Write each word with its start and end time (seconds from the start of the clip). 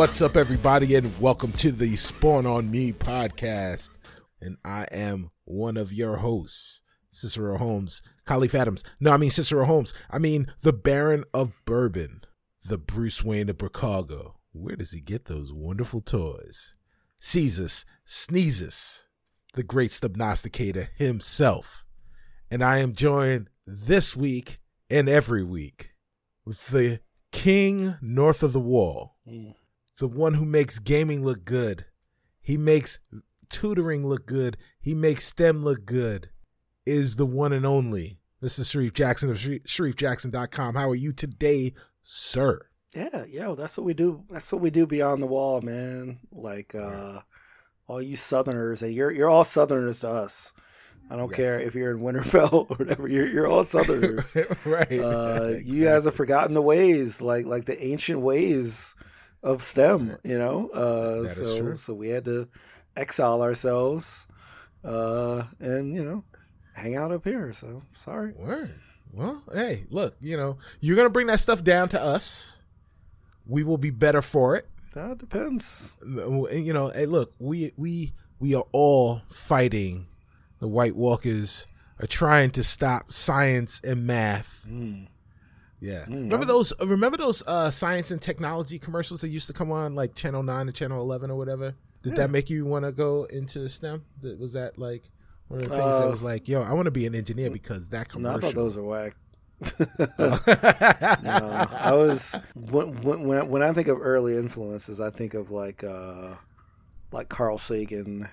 What's 0.00 0.22
up, 0.22 0.34
everybody, 0.34 0.94
and 0.94 1.20
welcome 1.20 1.52
to 1.52 1.70
the 1.70 1.94
Spawn 1.94 2.46
on 2.46 2.70
Me 2.70 2.90
podcast. 2.90 3.90
And 4.40 4.56
I 4.64 4.86
am 4.90 5.30
one 5.44 5.76
of 5.76 5.92
your 5.92 6.16
hosts, 6.16 6.80
Cicero 7.10 7.58
Holmes, 7.58 8.00
Kahlief 8.26 8.54
Adams. 8.54 8.82
No, 8.98 9.10
I 9.10 9.18
mean 9.18 9.30
Cicero 9.30 9.66
Holmes. 9.66 9.92
I 10.10 10.18
mean 10.18 10.50
the 10.62 10.72
Baron 10.72 11.24
of 11.34 11.52
Bourbon, 11.66 12.22
the 12.64 12.78
Bruce 12.78 13.22
Wayne 13.22 13.50
of 13.50 13.58
Chicago. 13.60 14.36
Where 14.52 14.74
does 14.74 14.92
he 14.92 15.02
get 15.02 15.26
those 15.26 15.52
wonderful 15.52 16.00
toys? 16.00 16.72
Caesar 17.18 17.68
Sneezes, 18.06 19.04
the 19.52 19.62
great 19.62 19.90
stubnosticator 19.90 20.88
himself. 20.96 21.84
And 22.50 22.64
I 22.64 22.78
am 22.78 22.94
joined 22.94 23.50
this 23.66 24.16
week 24.16 24.60
and 24.88 25.10
every 25.10 25.44
week 25.44 25.90
with 26.46 26.68
the 26.68 27.00
king 27.32 27.96
north 28.00 28.42
of 28.42 28.54
the 28.54 28.60
wall, 28.60 29.16
mm. 29.28 29.54
The 30.00 30.08
one 30.08 30.34
who 30.34 30.44
makes 30.44 30.78
gaming 30.80 31.22
look 31.24 31.44
good. 31.44 31.84
He 32.42 32.56
makes 32.56 32.98
tutoring 33.48 34.04
look 34.06 34.26
good. 34.26 34.56
He 34.80 34.94
makes 34.94 35.26
STEM 35.26 35.62
look 35.62 35.84
good. 35.84 36.30
Is 36.86 37.16
the 37.16 37.26
one 37.26 37.52
and 37.52 37.64
only 37.66 38.18
Mr. 38.42 38.68
Sharif 38.68 38.94
Jackson 38.94 39.30
of 39.30 39.38
Sharif- 39.38 39.64
SharifJackson.com. 39.64 40.74
How 40.74 40.88
are 40.90 40.94
you 40.94 41.12
today, 41.12 41.74
sir? 42.02 42.66
Yeah, 42.96 43.24
yo, 43.26 43.54
that's 43.54 43.76
what 43.76 43.84
we 43.84 43.94
do. 43.94 44.24
That's 44.30 44.50
what 44.50 44.62
we 44.62 44.70
do 44.70 44.86
beyond 44.86 45.22
the 45.22 45.26
wall, 45.28 45.60
man. 45.60 46.18
Like 46.32 46.74
uh 46.74 47.20
all 47.86 48.00
you 48.02 48.16
Southerners, 48.16 48.82
and 48.82 48.92
you're 48.94 49.10
you're 49.12 49.28
all 49.28 49.44
Southerners 49.44 50.00
to 50.00 50.08
us. 50.08 50.52
I 51.10 51.16
don't 51.16 51.28
Yes. 51.30 51.36
care 51.36 51.60
if 51.60 51.74
you're 51.74 51.90
in 51.90 51.98
Winterfell 52.02 52.52
or 52.70 52.76
whatever. 52.76 53.06
You're 53.06 53.28
you're 53.28 53.46
all 53.46 53.62
Southerners. 53.64 54.34
right. 54.64 54.90
uh, 54.92 55.52
You 55.64 55.84
guys 55.84 56.04
have 56.04 56.14
forgotten 56.16 56.54
the 56.54 56.62
ways, 56.62 57.20
like 57.20 57.46
like 57.46 57.66
the 57.66 57.80
ancient 57.84 58.20
ways 58.20 58.94
of 59.42 59.62
STEM. 59.62 60.16
You 60.24 60.38
know, 60.38 60.68
uh, 60.70 61.26
so 61.28 61.76
so 61.76 61.94
we 61.94 62.08
had 62.08 62.24
to 62.26 62.48
exile 62.96 63.42
ourselves, 63.42 64.26
uh, 64.84 65.44
and 65.58 65.94
you 65.94 66.04
know, 66.04 66.24
hang 66.74 66.96
out 66.96 67.12
up 67.12 67.24
here. 67.24 67.52
So 67.52 67.82
sorry. 67.92 68.32
Word. 68.32 68.74
Well, 69.12 69.42
hey, 69.52 69.86
look, 69.90 70.16
you 70.20 70.36
know, 70.36 70.58
you're 70.80 70.96
gonna 70.96 71.10
bring 71.10 71.26
that 71.28 71.40
stuff 71.40 71.64
down 71.64 71.88
to 71.90 72.00
us. 72.00 72.58
We 73.46 73.64
will 73.64 73.78
be 73.78 73.90
better 73.90 74.22
for 74.22 74.56
it. 74.56 74.68
That 74.94 75.18
depends. 75.18 75.96
You 76.04 76.72
know, 76.72 76.88
hey, 76.88 77.06
look, 77.06 77.34
we 77.38 77.72
we 77.76 78.12
we 78.38 78.54
are 78.54 78.66
all 78.72 79.22
fighting. 79.28 80.06
The 80.60 80.68
White 80.68 80.94
Walkers 80.94 81.66
are 82.00 82.06
trying 82.06 82.50
to 82.52 82.64
stop 82.64 83.12
science 83.12 83.80
and 83.84 84.06
math. 84.06 84.66
Mm. 84.68 85.08
Yeah, 85.80 86.04
Mm, 86.06 86.24
remember 86.24 86.44
those? 86.46 86.72
Remember 86.84 87.16
those 87.16 87.42
uh, 87.46 87.70
science 87.70 88.10
and 88.10 88.20
technology 88.20 88.78
commercials 88.78 89.22
that 89.22 89.28
used 89.28 89.46
to 89.46 89.52
come 89.54 89.72
on 89.72 89.94
like 89.94 90.14
Channel 90.14 90.42
Nine 90.42 90.66
and 90.68 90.74
Channel 90.76 91.00
Eleven 91.00 91.30
or 91.30 91.36
whatever? 91.38 91.74
Did 92.02 92.12
Yeah. 92.12 92.16
that 92.18 92.30
make 92.30 92.50
you 92.50 92.66
want 92.66 92.84
to 92.84 92.92
go 92.92 93.24
into 93.24 93.66
STEM? 93.68 94.04
Was 94.38 94.52
that 94.52 94.78
like 94.78 95.02
one 95.48 95.60
of 95.60 95.68
the 95.68 95.74
things 95.76 95.98
that 95.98 96.06
Uh, 96.06 96.10
was 96.10 96.22
like, 96.22 96.48
yo, 96.48 96.60
I 96.62 96.74
want 96.74 96.84
to 96.84 96.90
be 96.90 97.06
an 97.06 97.14
engineer 97.14 97.50
because 97.50 97.88
that 97.90 98.08
No, 98.14 98.28
I 98.28 98.32
commercial. 98.34 98.40
thought 98.50 98.54
those 98.54 98.76
were 98.76 98.84
whack. 98.84 99.16
Oh. 100.18 100.38
No, 101.22 101.66
I 101.70 101.92
was 101.92 102.34
when 102.54 102.92
when 103.02 103.22
when 103.24 103.38
I, 103.38 103.42
when 103.42 103.62
I 103.62 103.72
think 103.72 103.88
of 103.88 103.98
early 104.00 104.36
influences, 104.36 105.00
I 105.00 105.10
think 105.10 105.34
of 105.34 105.50
like 105.50 105.82
uh 105.84 106.34
like 107.12 107.28
Carl 107.28 107.58
Sagan 107.58 108.28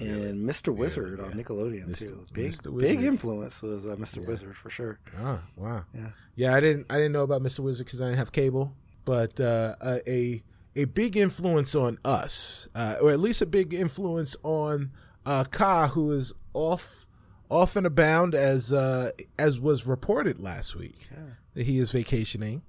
and 0.00 0.48
Mr. 0.48 0.74
Wizard 0.74 1.20
on 1.20 1.30
yeah. 1.36 1.42
Nickelodeon 1.42 1.88
Mr. 1.88 1.98
too. 2.08 2.26
Big 2.32 2.52
Mr. 2.52 2.78
big 2.80 3.02
influence 3.02 3.60
was 3.62 3.86
uh, 3.86 3.96
Mr. 3.96 4.20
Yeah. 4.22 4.28
Wizard 4.28 4.56
for 4.56 4.70
sure. 4.70 4.98
Ah, 5.18 5.42
wow. 5.56 5.84
Yeah. 5.94 6.08
Yeah, 6.36 6.54
I 6.54 6.60
didn't 6.60 6.86
I 6.90 6.94
didn't 6.96 7.12
know 7.12 7.22
about 7.24 7.42
Mr. 7.42 7.60
Wizard 7.60 7.86
because 7.86 8.00
I 8.00 8.04
didn't 8.06 8.18
have 8.18 8.32
cable, 8.32 8.72
but 9.04 9.38
uh, 9.40 9.74
a 9.80 10.10
a- 10.10 10.42
a 10.76 10.86
big 10.86 11.16
influence 11.16 11.76
on 11.76 11.98
us, 12.04 12.66
uh, 12.74 12.96
or 13.00 13.12
at 13.12 13.20
least 13.20 13.40
a 13.40 13.46
big 13.46 13.72
influence 13.72 14.34
on 14.42 14.90
uh, 15.24 15.44
Ka, 15.44 15.86
who 15.86 16.10
is 16.10 16.32
off 16.52 17.06
off 17.48 17.76
and 17.76 17.86
abound 17.86 18.34
as 18.34 18.72
uh, 18.72 19.10
as 19.38 19.60
was 19.60 19.86
reported 19.86 20.40
last 20.40 20.74
week 20.74 21.06
Yeah. 21.12 21.18
that 21.54 21.66
he 21.66 21.78
is 21.78 21.92
vacationing 21.92 22.62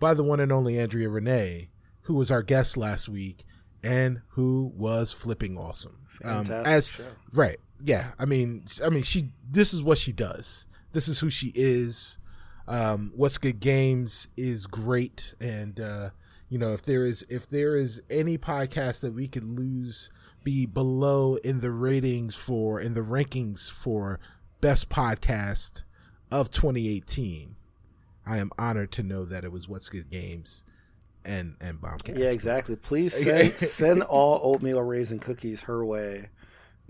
by 0.00 0.14
the 0.14 0.24
one 0.24 0.40
and 0.40 0.50
only 0.50 0.78
Andrea 0.80 1.08
Renee, 1.08 1.68
who 2.02 2.14
was 2.14 2.28
our 2.30 2.42
guest 2.42 2.76
last 2.76 3.08
week 3.08 3.44
and 3.84 4.22
who 4.30 4.72
was 4.76 5.12
flipping 5.12 5.56
awesome. 5.56 5.98
Um, 6.24 6.50
as 6.50 6.88
show. 6.88 7.04
right, 7.32 7.58
yeah. 7.84 8.12
I 8.18 8.24
mean, 8.24 8.64
I 8.84 8.88
mean, 8.88 9.02
she. 9.02 9.30
This 9.48 9.74
is 9.74 9.82
what 9.82 9.98
she 9.98 10.12
does. 10.12 10.66
This 10.92 11.08
is 11.08 11.20
who 11.20 11.30
she 11.30 11.52
is. 11.54 12.18
Um, 12.66 13.12
What's 13.14 13.36
Good 13.36 13.60
Games 13.60 14.28
is 14.36 14.66
great, 14.66 15.34
and 15.40 15.78
uh, 15.78 16.10
you 16.48 16.58
know, 16.58 16.72
if 16.72 16.82
there 16.82 17.04
is 17.04 17.24
if 17.28 17.48
there 17.48 17.76
is 17.76 18.00
any 18.08 18.38
podcast 18.38 19.00
that 19.00 19.12
we 19.12 19.28
could 19.28 19.44
lose, 19.44 20.10
be 20.44 20.66
below 20.66 21.36
in 21.36 21.60
the 21.60 21.70
ratings 21.70 22.34
for 22.34 22.80
in 22.80 22.94
the 22.94 23.00
rankings 23.00 23.70
for 23.70 24.20
best 24.60 24.88
podcast 24.88 25.82
of 26.30 26.50
2018. 26.50 27.56
I 28.26 28.38
am 28.38 28.50
honored 28.58 28.90
to 28.92 29.02
know 29.02 29.26
that 29.26 29.44
it 29.44 29.52
was 29.52 29.68
What's 29.68 29.90
Good 29.90 30.10
Games 30.10 30.64
and 31.24 31.56
and 31.60 31.80
Bombcast. 31.80 32.18
Yeah, 32.18 32.26
exactly. 32.30 32.76
Please 32.76 33.12
send 33.24 33.52
send 33.54 34.02
all 34.02 34.40
oatmeal 34.42 34.80
raisin 34.82 35.18
cookies 35.18 35.62
her 35.62 35.84
way. 35.84 36.28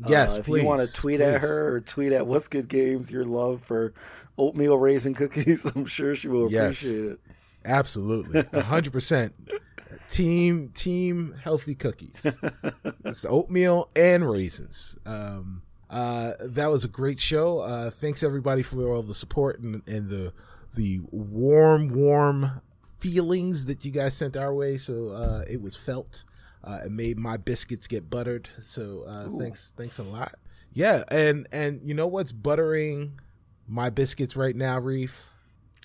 Yes, 0.08 0.36
Uh, 0.36 0.40
if 0.40 0.46
please. 0.46 0.62
you 0.62 0.68
want 0.68 0.80
to 0.86 0.92
tweet 0.92 1.20
at 1.20 1.40
her 1.40 1.74
or 1.74 1.80
tweet 1.80 2.12
at 2.12 2.26
What's 2.26 2.48
Good 2.48 2.66
Games 2.68 3.10
your 3.12 3.24
love 3.24 3.62
for 3.62 3.94
oatmeal 4.36 4.76
raisin 4.76 5.14
cookies, 5.14 5.64
I'm 5.64 5.86
sure 5.86 6.16
she 6.16 6.28
will 6.28 6.50
Yes. 6.50 6.82
appreciate 6.82 7.04
it. 7.12 7.20
Absolutely, 7.64 8.42
hundred 8.62 8.92
percent. 8.92 9.34
Team 10.10 10.70
team 10.74 11.34
healthy 11.42 11.74
cookies. 11.74 12.26
It's 13.04 13.24
oatmeal 13.24 13.88
and 13.96 14.28
raisins. 14.28 14.96
Um, 15.06 15.62
uh, 15.88 16.32
that 16.40 16.66
was 16.66 16.84
a 16.84 16.88
great 16.88 17.20
show. 17.20 17.60
Uh, 17.60 17.90
thanks 17.90 18.22
everybody 18.22 18.62
for 18.62 18.86
all 18.92 19.02
the 19.02 19.14
support 19.14 19.60
and, 19.60 19.82
and 19.88 20.10
the 20.10 20.32
the 20.74 21.00
warm 21.10 21.88
warm 21.88 22.60
feelings 23.04 23.66
that 23.66 23.84
you 23.84 23.90
guys 23.90 24.16
sent 24.16 24.34
our 24.34 24.54
way. 24.54 24.78
So 24.78 25.08
uh, 25.08 25.44
it 25.48 25.60
was 25.60 25.76
felt. 25.76 26.24
Uh, 26.62 26.80
it 26.86 26.90
made 26.90 27.18
my 27.18 27.36
biscuits 27.36 27.86
get 27.86 28.08
buttered. 28.08 28.48
So 28.62 29.04
uh, 29.06 29.28
Ooh. 29.28 29.38
thanks 29.38 29.74
thanks 29.76 29.98
a 29.98 30.02
lot. 30.02 30.34
Yeah, 30.72 31.04
and 31.10 31.46
and 31.52 31.80
you 31.84 31.92
know 31.92 32.06
what's 32.06 32.32
buttering 32.32 33.20
my 33.68 33.90
biscuits 33.90 34.36
right 34.36 34.56
now, 34.56 34.78
Reef? 34.78 35.28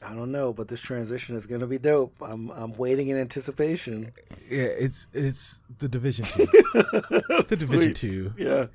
I 0.01 0.13
don't 0.15 0.31
know, 0.31 0.53
but 0.53 0.69
this 0.69 0.79
transition 0.79 1.35
is 1.35 1.45
going 1.45 1.59
to 1.59 1.67
be 1.67 1.77
dope. 1.77 2.15
I'm 2.21 2.49
I'm 2.51 2.71
waiting 2.73 3.09
in 3.09 3.17
anticipation. 3.17 4.05
Yeah, 4.49 4.63
it's 4.63 5.07
it's 5.11 5.61
the 5.79 5.89
division 5.89 6.23
two. 6.23 6.45
the 6.73 7.57
division 7.59 7.93
Sweet. 7.93 7.95
two. 7.97 8.33
Yeah. 8.37 8.67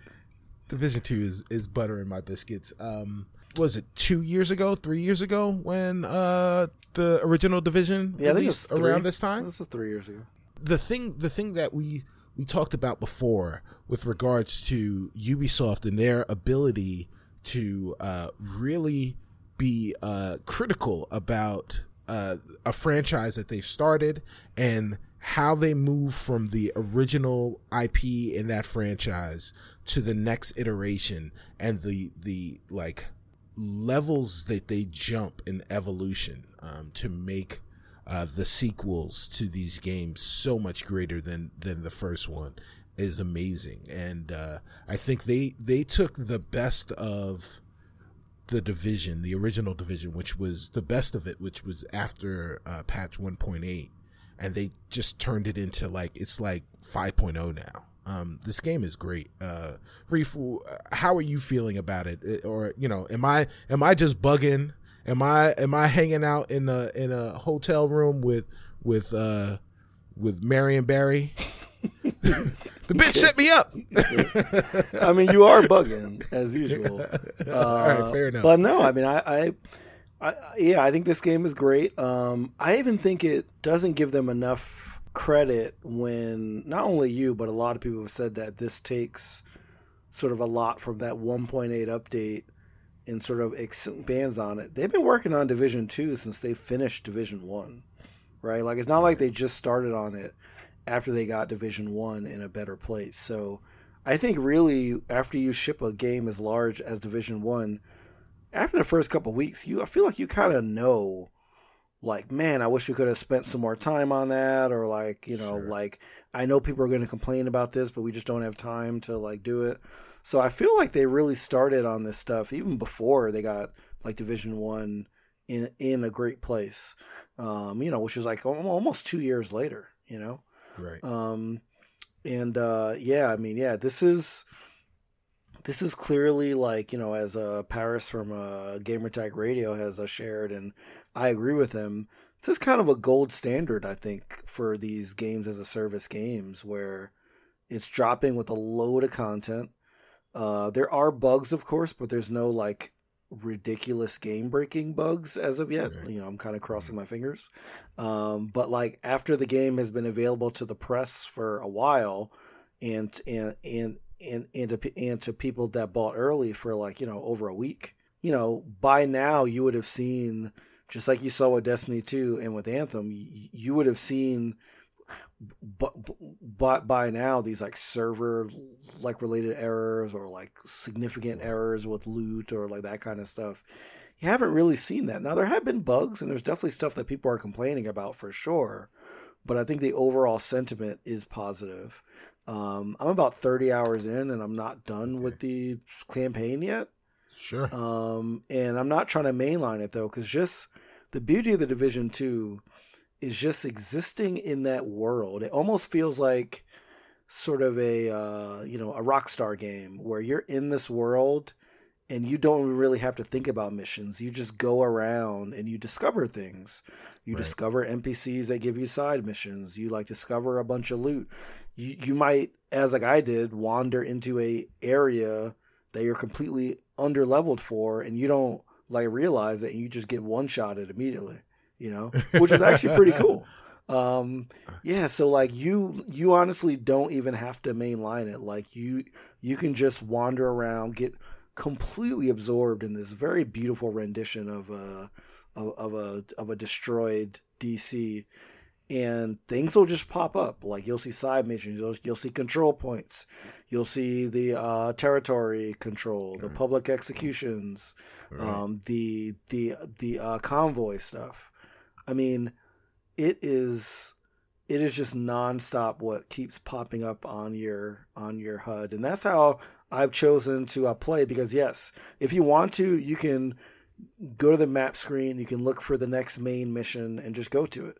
Division 0.68 1.00
two 1.00 1.20
is 1.22 1.44
is 1.50 1.66
buttering 1.66 2.08
my 2.08 2.20
biscuits. 2.20 2.74
Um, 2.78 3.26
was 3.58 3.76
it 3.76 3.84
two 3.94 4.22
years 4.22 4.50
ago, 4.50 4.74
three 4.74 5.00
years 5.00 5.20
ago 5.22 5.50
when 5.52 6.04
uh 6.04 6.66
the 6.94 7.20
original 7.24 7.60
division 7.60 8.14
Yeah, 8.18 8.32
released 8.32 8.70
around 8.72 9.02
this 9.02 9.18
time? 9.18 9.44
This 9.44 9.58
was 9.58 9.68
three 9.68 9.88
years 9.88 10.08
ago. 10.08 10.20
the 10.62 10.78
thing 10.78 11.14
the 11.18 11.30
thing 11.30 11.54
that 11.54 11.74
we 11.74 12.04
we 12.36 12.44
talked 12.44 12.74
about 12.74 12.98
before 13.00 13.62
with 13.86 14.06
regards 14.06 14.64
to 14.66 15.10
Ubisoft 15.16 15.84
and 15.86 15.98
their 15.98 16.24
ability 16.28 17.08
to 17.44 17.94
uh, 18.00 18.28
really 18.58 19.16
be 19.58 19.94
uh, 20.02 20.38
critical 20.46 21.06
about 21.10 21.82
uh, 22.08 22.36
a 22.66 22.72
franchise 22.72 23.34
that 23.36 23.48
they've 23.48 23.64
started 23.64 24.22
and 24.56 24.98
how 25.18 25.54
they 25.54 25.74
move 25.74 26.14
from 26.14 26.48
the 26.48 26.72
original 26.76 27.60
IP 27.82 28.04
in 28.04 28.46
that 28.48 28.66
franchise 28.66 29.52
to 29.86 30.00
the 30.00 30.14
next 30.14 30.52
iteration 30.56 31.30
and 31.60 31.82
the 31.82 32.10
the 32.20 32.58
like 32.68 33.04
levels 33.56 34.44
that 34.46 34.68
they 34.68 34.84
jump 34.84 35.42
in 35.46 35.62
evolution 35.70 36.44
um, 36.60 36.90
to 36.94 37.08
make 37.08 37.60
uh, 38.06 38.26
the 38.36 38.44
sequels 38.44 39.28
to 39.28 39.48
these 39.48 39.78
games 39.78 40.20
so 40.20 40.58
much 40.58 40.84
greater 40.84 41.20
than 41.20 41.50
than 41.58 41.82
the 41.82 41.90
first 41.90 42.28
one 42.28 42.54
is 42.96 43.18
amazing. 43.18 43.80
And 43.90 44.30
uh, 44.30 44.58
i 44.88 44.96
think 44.96 45.24
they 45.24 45.54
they 45.58 45.84
took 45.84 46.16
the 46.16 46.38
best 46.38 46.92
of 46.92 47.60
the 48.48 48.60
division 48.60 49.22
the 49.22 49.34
original 49.34 49.72
division 49.72 50.12
which 50.12 50.38
was 50.38 50.70
the 50.70 50.82
best 50.82 51.14
of 51.14 51.26
it 51.26 51.40
which 51.40 51.64
was 51.64 51.84
after 51.94 52.60
uh, 52.66 52.82
patch 52.82 53.18
1.8 53.18 53.88
and 54.38 54.54
they 54.54 54.70
just 54.90 55.18
turned 55.18 55.48
it 55.48 55.56
into 55.56 55.88
like 55.88 56.10
it's 56.14 56.38
like 56.40 56.62
5.0 56.82 57.56
now 57.56 57.84
um, 58.06 58.40
this 58.44 58.60
game 58.60 58.84
is 58.84 58.96
great. 58.96 59.30
Uh, 59.40 59.72
Reef, 60.10 60.36
how 60.92 61.14
are 61.16 61.22
you 61.22 61.38
feeling 61.38 61.78
about 61.78 62.06
it? 62.06 62.44
Or 62.44 62.74
you 62.76 62.88
know, 62.88 63.06
am 63.10 63.24
I 63.24 63.46
am 63.70 63.82
I 63.82 63.94
just 63.94 64.20
bugging? 64.20 64.72
Am 65.06 65.22
I 65.22 65.52
am 65.52 65.74
I 65.74 65.86
hanging 65.86 66.24
out 66.24 66.50
in 66.50 66.68
a 66.68 66.90
in 66.94 67.12
a 67.12 67.38
hotel 67.38 67.88
room 67.88 68.20
with 68.20 68.44
with 68.82 69.12
uh 69.12 69.58
with 70.16 70.42
Marion 70.42 70.84
Barry? 70.84 71.34
the 72.02 72.94
bitch 72.94 73.14
set 73.14 73.36
me 73.36 73.50
up. 73.50 73.74
I 75.00 75.12
mean, 75.12 75.30
you 75.30 75.44
are 75.44 75.62
bugging 75.62 76.24
as 76.32 76.54
usual. 76.54 77.02
Uh, 77.02 77.52
All 77.52 77.88
right, 77.88 78.12
fair 78.12 78.28
enough. 78.28 78.42
But 78.42 78.60
no, 78.60 78.80
I 78.80 78.92
mean, 78.92 79.04
I, 79.04 79.18
I, 79.18 79.52
I, 80.20 80.34
yeah, 80.56 80.82
I 80.82 80.90
think 80.90 81.04
this 81.04 81.20
game 81.20 81.44
is 81.44 81.52
great. 81.52 81.98
Um, 81.98 82.52
I 82.58 82.78
even 82.78 82.96
think 82.96 83.24
it 83.24 83.46
doesn't 83.60 83.92
give 83.92 84.12
them 84.12 84.28
enough 84.30 84.93
credit 85.14 85.76
when 85.82 86.68
not 86.68 86.84
only 86.84 87.10
you 87.10 87.34
but 87.34 87.48
a 87.48 87.52
lot 87.52 87.76
of 87.76 87.82
people 87.82 88.00
have 88.00 88.10
said 88.10 88.34
that 88.34 88.58
this 88.58 88.80
takes 88.80 89.42
sort 90.10 90.32
of 90.32 90.40
a 90.40 90.46
lot 90.46 90.80
from 90.80 90.98
that 90.98 91.14
1.8 91.14 91.70
update 91.86 92.42
and 93.06 93.22
sort 93.22 93.40
of 93.40 93.52
expands 93.54 94.38
on 94.38 94.58
it. 94.58 94.74
They've 94.74 94.90
been 94.90 95.04
working 95.04 95.34
on 95.34 95.46
Division 95.46 95.86
2 95.86 96.16
since 96.16 96.38
they 96.38 96.54
finished 96.54 97.04
Division 97.04 97.46
1. 97.46 97.82
Right? 98.42 98.64
Like 98.64 98.78
it's 98.78 98.88
not 98.88 99.02
like 99.02 99.18
they 99.18 99.30
just 99.30 99.56
started 99.56 99.94
on 99.94 100.14
it 100.14 100.34
after 100.86 101.12
they 101.12 101.26
got 101.26 101.48
Division 101.48 101.94
1 101.94 102.26
in 102.26 102.42
a 102.42 102.48
better 102.48 102.76
place. 102.76 103.16
So 103.16 103.60
I 104.04 104.16
think 104.16 104.36
really 104.38 105.00
after 105.08 105.38
you 105.38 105.52
ship 105.52 105.80
a 105.80 105.92
game 105.92 106.28
as 106.28 106.40
large 106.40 106.80
as 106.80 106.98
Division 106.98 107.42
1, 107.42 107.80
after 108.52 108.78
the 108.78 108.84
first 108.84 109.10
couple 109.10 109.32
weeks, 109.32 109.66
you 109.66 109.82
I 109.82 109.86
feel 109.86 110.04
like 110.04 110.18
you 110.18 110.26
kind 110.26 110.52
of 110.52 110.64
know 110.64 111.30
like 112.04 112.30
man 112.30 112.62
i 112.62 112.66
wish 112.66 112.88
we 112.88 112.94
could 112.94 113.08
have 113.08 113.18
spent 113.18 113.46
some 113.46 113.60
more 113.60 113.76
time 113.76 114.12
on 114.12 114.28
that 114.28 114.72
or 114.72 114.86
like 114.86 115.26
you 115.26 115.36
know 115.36 115.58
sure. 115.58 115.68
like 115.68 115.98
i 116.32 116.46
know 116.46 116.60
people 116.60 116.84
are 116.84 116.88
going 116.88 117.00
to 117.00 117.06
complain 117.06 117.48
about 117.48 117.72
this 117.72 117.90
but 117.90 118.02
we 118.02 118.12
just 118.12 118.26
don't 118.26 118.42
have 118.42 118.56
time 118.56 119.00
to 119.00 119.16
like 119.16 119.42
do 119.42 119.62
it. 119.62 119.80
So 120.22 120.40
i 120.40 120.48
feel 120.48 120.74
like 120.76 120.92
they 120.92 121.06
really 121.06 121.34
started 121.34 121.84
on 121.84 122.02
this 122.02 122.18
stuff 122.18 122.52
even 122.52 122.76
before 122.76 123.30
they 123.30 123.42
got 123.42 123.70
like 124.04 124.16
division 124.16 124.56
one 124.56 125.06
in 125.48 125.70
in 125.78 126.04
a 126.04 126.10
great 126.10 126.40
place 126.40 126.94
um 127.38 127.82
you 127.82 127.90
know 127.90 128.00
which 128.00 128.16
is 128.16 128.24
like 128.24 128.44
almost 128.46 129.06
two 129.06 129.20
years 129.20 129.52
later 129.52 129.88
you 130.06 130.18
know? 130.18 130.40
Right. 130.78 131.02
Um 131.02 131.60
and 132.24 132.56
uh 132.56 132.94
yeah 132.98 133.30
i 133.30 133.36
mean 133.36 133.56
yeah 133.56 133.76
this 133.76 134.02
is 134.02 134.44
this 135.64 135.80
is 135.80 135.94
clearly 135.94 136.54
like 136.54 136.92
you 136.92 136.98
know 136.98 137.14
as 137.14 137.36
uh, 137.36 137.62
Parris 137.64 138.08
from 138.08 138.32
uh, 138.32 138.78
Gamertag 138.78 139.34
Radio 139.34 139.74
has 139.74 139.98
uh, 139.98 140.06
shared, 140.06 140.52
and 140.52 140.72
I 141.14 141.28
agree 141.28 141.54
with 141.54 141.72
him. 141.72 142.08
This 142.40 142.54
is 142.54 142.58
kind 142.58 142.80
of 142.80 142.88
a 142.88 142.96
gold 142.96 143.32
standard, 143.32 143.86
I 143.86 143.94
think, 143.94 144.42
for 144.46 144.76
these 144.76 145.14
games 145.14 145.46
as 145.46 145.58
a 145.58 145.64
service 145.64 146.08
games 146.08 146.64
where 146.64 147.12
it's 147.70 147.88
dropping 147.88 148.36
with 148.36 148.50
a 148.50 148.54
load 148.54 149.04
of 149.04 149.10
content. 149.10 149.70
Uh, 150.34 150.70
there 150.70 150.90
are 150.92 151.10
bugs, 151.10 151.52
of 151.52 151.64
course, 151.64 151.92
but 151.92 152.08
there's 152.08 152.30
no 152.30 152.50
like 152.50 152.92
ridiculous 153.30 154.18
game 154.18 154.48
breaking 154.48 154.94
bugs 154.94 155.36
as 155.36 155.58
of 155.58 155.72
yet. 155.72 155.92
You 156.08 156.20
know, 156.20 156.26
I'm 156.26 156.38
kind 156.38 156.56
of 156.56 156.62
crossing 156.62 156.96
my 156.96 157.04
fingers. 157.04 157.50
Um, 157.96 158.46
but 158.52 158.70
like 158.70 158.98
after 159.02 159.36
the 159.36 159.46
game 159.46 159.78
has 159.78 159.90
been 159.90 160.06
available 160.06 160.50
to 160.52 160.64
the 160.64 160.74
press 160.74 161.24
for 161.24 161.60
a 161.60 161.68
while, 161.68 162.32
and 162.82 163.18
and 163.26 163.56
and 163.64 163.98
and 164.20 164.46
and 164.54 164.70
to, 164.70 164.98
and 164.98 165.22
to 165.22 165.32
people 165.32 165.68
that 165.68 165.92
bought 165.92 166.16
early 166.16 166.52
for 166.52 166.74
like 166.74 167.00
you 167.00 167.06
know 167.06 167.22
over 167.24 167.48
a 167.48 167.54
week, 167.54 167.94
you 168.20 168.32
know, 168.32 168.64
by 168.80 169.06
now 169.06 169.44
you 169.44 169.62
would 169.64 169.74
have 169.74 169.86
seen 169.86 170.52
just 170.94 171.08
like 171.08 171.24
you 171.24 171.30
saw 171.30 171.48
with 171.48 171.64
Destiny 171.64 172.00
2 172.00 172.38
and 172.40 172.54
with 172.54 172.68
Anthem, 172.68 173.10
you, 173.10 173.48
you 173.50 173.74
would 173.74 173.86
have 173.86 173.98
seen 173.98 174.54
but, 175.60 175.92
but 176.40 176.86
by 176.86 177.10
now 177.10 177.40
these 177.40 177.60
like 177.60 177.76
server 177.76 178.48
like 179.00 179.20
related 179.20 179.56
errors 179.58 180.14
or 180.14 180.28
like 180.28 180.52
significant 180.64 181.42
errors 181.42 181.84
with 181.84 182.06
loot 182.06 182.52
or 182.52 182.68
like 182.68 182.82
that 182.82 183.00
kind 183.00 183.18
of 183.18 183.26
stuff. 183.26 183.64
You 184.20 184.28
haven't 184.28 184.52
really 184.52 184.76
seen 184.76 185.06
that. 185.06 185.20
Now 185.20 185.34
there 185.34 185.46
have 185.46 185.64
been 185.64 185.80
bugs 185.80 186.22
and 186.22 186.30
there's 186.30 186.42
definitely 186.42 186.70
stuff 186.70 186.94
that 186.94 187.08
people 187.08 187.28
are 187.28 187.38
complaining 187.38 187.88
about 187.88 188.14
for 188.14 188.30
sure 188.30 188.88
but 189.44 189.56
i 189.58 189.64
think 189.64 189.80
the 189.80 189.92
overall 189.94 190.38
sentiment 190.38 191.00
is 191.04 191.24
positive. 191.24 192.04
Um, 192.46 192.96
i'm 193.00 193.08
about 193.08 193.34
30 193.34 193.72
hours 193.72 194.06
in 194.06 194.30
and 194.30 194.40
i'm 194.40 194.54
not 194.54 194.86
done 194.86 195.16
okay. 195.16 195.24
with 195.24 195.40
the 195.40 195.78
campaign 196.08 196.62
yet. 196.62 196.88
Sure. 197.36 197.74
Um, 197.74 198.44
and 198.48 198.78
I'm 198.78 198.88
not 198.88 199.08
trying 199.08 199.24
to 199.24 199.32
mainline 199.32 199.80
it 199.80 199.92
though, 199.92 200.08
because 200.08 200.28
just 200.28 200.68
the 201.14 201.20
beauty 201.20 201.52
of 201.52 201.60
the 201.60 201.66
Division 201.66 202.10
Two 202.10 202.60
is 203.20 203.36
just 203.36 203.64
existing 203.64 204.36
in 204.36 204.64
that 204.64 204.84
world. 204.84 205.44
It 205.44 205.52
almost 205.52 205.88
feels 205.88 206.18
like 206.18 206.64
sort 207.28 207.62
of 207.62 207.78
a 207.78 208.10
uh, 208.10 208.62
you 208.62 208.78
know 208.78 208.92
a 208.92 209.00
Rockstar 209.00 209.56
game 209.56 210.00
where 210.02 210.20
you're 210.20 210.40
in 210.40 210.70
this 210.70 210.90
world 210.90 211.54
and 212.10 212.26
you 212.26 212.36
don't 212.36 212.66
really 212.66 212.98
have 212.98 213.14
to 213.16 213.24
think 213.24 213.46
about 213.46 213.72
missions. 213.72 214.20
You 214.20 214.32
just 214.32 214.58
go 214.58 214.82
around 214.82 215.54
and 215.54 215.68
you 215.68 215.78
discover 215.78 216.26
things. 216.26 216.82
You 217.24 217.34
right. 217.34 217.42
discover 217.42 217.86
NPCs 217.86 218.48
that 218.48 218.58
give 218.58 218.76
you 218.76 218.86
side 218.86 219.24
missions. 219.24 219.78
You 219.78 219.90
like 219.90 220.06
discover 220.06 220.58
a 220.58 220.64
bunch 220.64 220.90
of 220.90 220.98
loot. 220.98 221.28
You 221.76 221.96
you 222.02 222.14
might, 222.16 222.50
as 222.72 222.92
like 222.92 223.04
I 223.04 223.20
did, 223.20 223.54
wander 223.54 224.02
into 224.02 224.40
a 224.40 224.66
area 224.82 225.54
that 225.92 226.02
you're 226.02 226.16
completely 226.16 226.78
under 226.98 227.24
leveled 227.24 227.60
for, 227.60 228.02
and 228.02 228.18
you 228.18 228.26
don't 228.26 228.62
like 228.88 229.08
realize 229.08 229.62
it, 229.62 229.72
and 229.72 229.80
you 229.80 229.88
just 229.88 230.08
get 230.08 230.22
one 230.22 230.46
shot 230.48 230.78
at 230.78 230.90
immediately. 230.90 231.38
You 231.78 231.90
know, 231.90 232.12
which 232.38 232.52
is 232.52 232.62
actually 232.62 232.96
pretty 232.96 233.12
cool. 233.20 233.44
Um, 233.88 234.48
yeah, 234.82 235.08
so 235.08 235.28
like 235.28 235.54
you 235.54 236.04
you 236.10 236.34
honestly 236.34 236.76
don't 236.76 237.12
even 237.12 237.34
have 237.34 237.60
to 237.62 237.74
mainline 237.74 238.32
it. 238.32 238.40
Like 238.40 238.74
you 238.74 239.04
you 239.40 239.56
can 239.56 239.74
just 239.74 240.02
wander 240.02 240.48
around, 240.48 240.96
get 240.96 241.14
completely 241.54 242.28
absorbed 242.28 242.82
in 242.82 242.94
this 242.94 243.10
very 243.10 243.44
beautiful 243.44 243.90
rendition 243.90 244.48
of 244.48 244.70
a 244.70 245.10
of, 245.54 245.72
of 245.76 245.94
a 245.94 246.24
of 246.38 246.50
a 246.50 246.56
destroyed 246.56 247.40
DC 247.60 248.24
and 248.90 249.38
things 249.48 249.74
will 249.74 249.86
just 249.86 250.08
pop 250.08 250.36
up. 250.36 250.62
Like 250.62 250.86
you'll 250.86 250.98
see 250.98 251.10
side 251.10 251.46
missions, 251.46 251.78
you'll, 251.78 251.96
you'll 252.02 252.16
see 252.16 252.30
control 252.30 252.72
points, 252.72 253.26
you'll 253.68 253.84
see 253.84 254.26
the 254.26 254.54
uh, 254.54 254.92
territory 254.92 255.74
control, 255.78 256.36
the 256.38 256.48
public 256.48 256.88
executions, 256.88 257.94
right. 258.30 258.48
um, 258.48 258.80
the 258.86 259.34
the 259.48 259.74
the 259.98 260.18
uh, 260.18 260.38
convoy 260.38 260.98
stuff. 260.98 261.50
I 262.06 262.12
mean, 262.12 262.52
it 263.16 263.38
is 263.42 264.14
it 264.68 264.80
is 264.80 264.94
just 264.94 265.16
nonstop 265.16 266.00
what 266.00 266.28
keeps 266.28 266.58
popping 266.58 267.04
up 267.04 267.24
on 267.26 267.54
your 267.54 268.06
on 268.16 268.38
your 268.38 268.58
HUD, 268.58 268.92
and 268.92 269.04
that's 269.04 269.22
how 269.22 269.60
I've 269.90 270.12
chosen 270.12 270.66
to 270.66 270.88
uh, 270.88 270.94
play. 270.94 271.24
Because 271.24 271.54
yes, 271.54 271.92
if 272.20 272.32
you 272.32 272.42
want 272.42 272.72
to, 272.74 272.98
you 272.98 273.16
can 273.16 273.54
go 274.36 274.50
to 274.50 274.56
the 274.56 274.66
map 274.66 274.96
screen, 274.96 275.38
you 275.38 275.46
can 275.46 275.64
look 275.64 275.80
for 275.80 275.96
the 275.96 276.06
next 276.06 276.38
main 276.38 276.72
mission, 276.72 277.18
and 277.18 277.34
just 277.34 277.50
go 277.50 277.64
to 277.66 277.86
it 277.86 277.96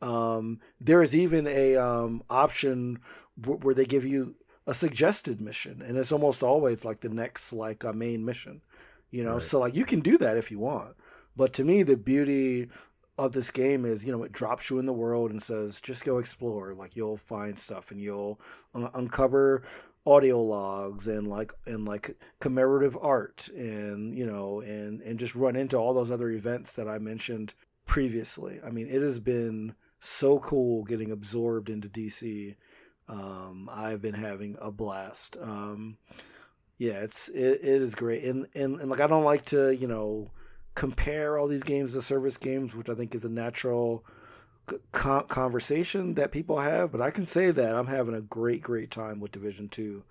um, 0.00 0.60
there 0.80 1.02
is 1.02 1.14
even 1.14 1.46
a 1.46 1.76
um, 1.76 2.22
option 2.30 3.00
w- 3.40 3.60
where 3.60 3.74
they 3.74 3.84
give 3.84 4.04
you 4.04 4.36
a 4.66 4.74
suggested 4.74 5.40
mission, 5.40 5.82
and 5.82 5.96
it's 5.96 6.12
almost 6.12 6.42
always 6.42 6.84
like 6.84 7.00
the 7.00 7.08
next 7.08 7.52
like 7.52 7.84
a 7.84 7.92
main 7.92 8.24
mission. 8.24 8.62
You 9.10 9.24
know, 9.24 9.34
right. 9.34 9.42
so 9.42 9.60
like 9.60 9.74
you 9.74 9.84
can 9.84 10.00
do 10.00 10.18
that 10.18 10.36
if 10.36 10.50
you 10.50 10.58
want. 10.58 10.94
But 11.36 11.52
to 11.54 11.64
me, 11.64 11.82
the 11.82 11.96
beauty 11.96 12.68
of 13.16 13.32
this 13.32 13.50
game 13.50 13.84
is 13.84 14.04
you 14.04 14.12
know 14.12 14.22
it 14.22 14.32
drops 14.32 14.70
you 14.70 14.78
in 14.78 14.86
the 14.86 14.92
world 14.92 15.30
and 15.30 15.42
says 15.42 15.80
just 15.80 16.04
go 16.04 16.18
explore. 16.18 16.74
Like 16.74 16.94
you'll 16.94 17.16
find 17.16 17.58
stuff 17.58 17.90
and 17.90 18.00
you'll 18.00 18.40
un- 18.74 18.90
uncover 18.94 19.62
audio 20.06 20.40
logs 20.40 21.08
and 21.08 21.28
like 21.28 21.52
and 21.66 21.84
like 21.84 22.16
commemorative 22.40 22.96
art 23.00 23.48
and 23.48 24.16
you 24.16 24.24
know 24.24 24.60
and 24.60 25.02
and 25.02 25.18
just 25.18 25.34
run 25.34 25.56
into 25.56 25.76
all 25.76 25.92
those 25.92 26.10
other 26.10 26.30
events 26.30 26.72
that 26.74 26.88
I 26.88 26.98
mentioned 26.98 27.54
previously. 27.86 28.60
I 28.64 28.70
mean, 28.70 28.88
it 28.88 29.02
has 29.02 29.18
been 29.18 29.74
so 30.00 30.38
cool 30.38 30.84
getting 30.84 31.10
absorbed 31.10 31.68
into 31.68 31.88
DC. 31.88 32.56
Um, 33.08 33.70
I've 33.72 34.02
been 34.02 34.14
having 34.14 34.56
a 34.60 34.70
blast. 34.70 35.36
Um, 35.40 35.96
yeah, 36.76 37.00
it's 37.00 37.28
it, 37.28 37.60
it 37.62 37.82
is 37.82 37.94
great, 37.94 38.24
and, 38.24 38.46
and 38.54 38.80
and 38.80 38.90
like 38.90 39.00
I 39.00 39.06
don't 39.06 39.24
like 39.24 39.44
to 39.46 39.74
you 39.74 39.88
know 39.88 40.30
compare 40.74 41.38
all 41.38 41.48
these 41.48 41.64
games 41.64 41.94
to 41.94 42.02
service 42.02 42.36
games, 42.36 42.74
which 42.74 42.88
I 42.88 42.94
think 42.94 43.14
is 43.14 43.24
a 43.24 43.28
natural 43.28 44.04
conversation 44.92 46.14
that 46.14 46.30
people 46.30 46.60
have. 46.60 46.92
But 46.92 47.00
I 47.00 47.10
can 47.10 47.26
say 47.26 47.50
that 47.50 47.74
I'm 47.74 47.86
having 47.86 48.14
a 48.14 48.20
great 48.20 48.62
great 48.62 48.90
time 48.90 49.20
with 49.20 49.32
Division 49.32 49.68
Two. 49.68 50.04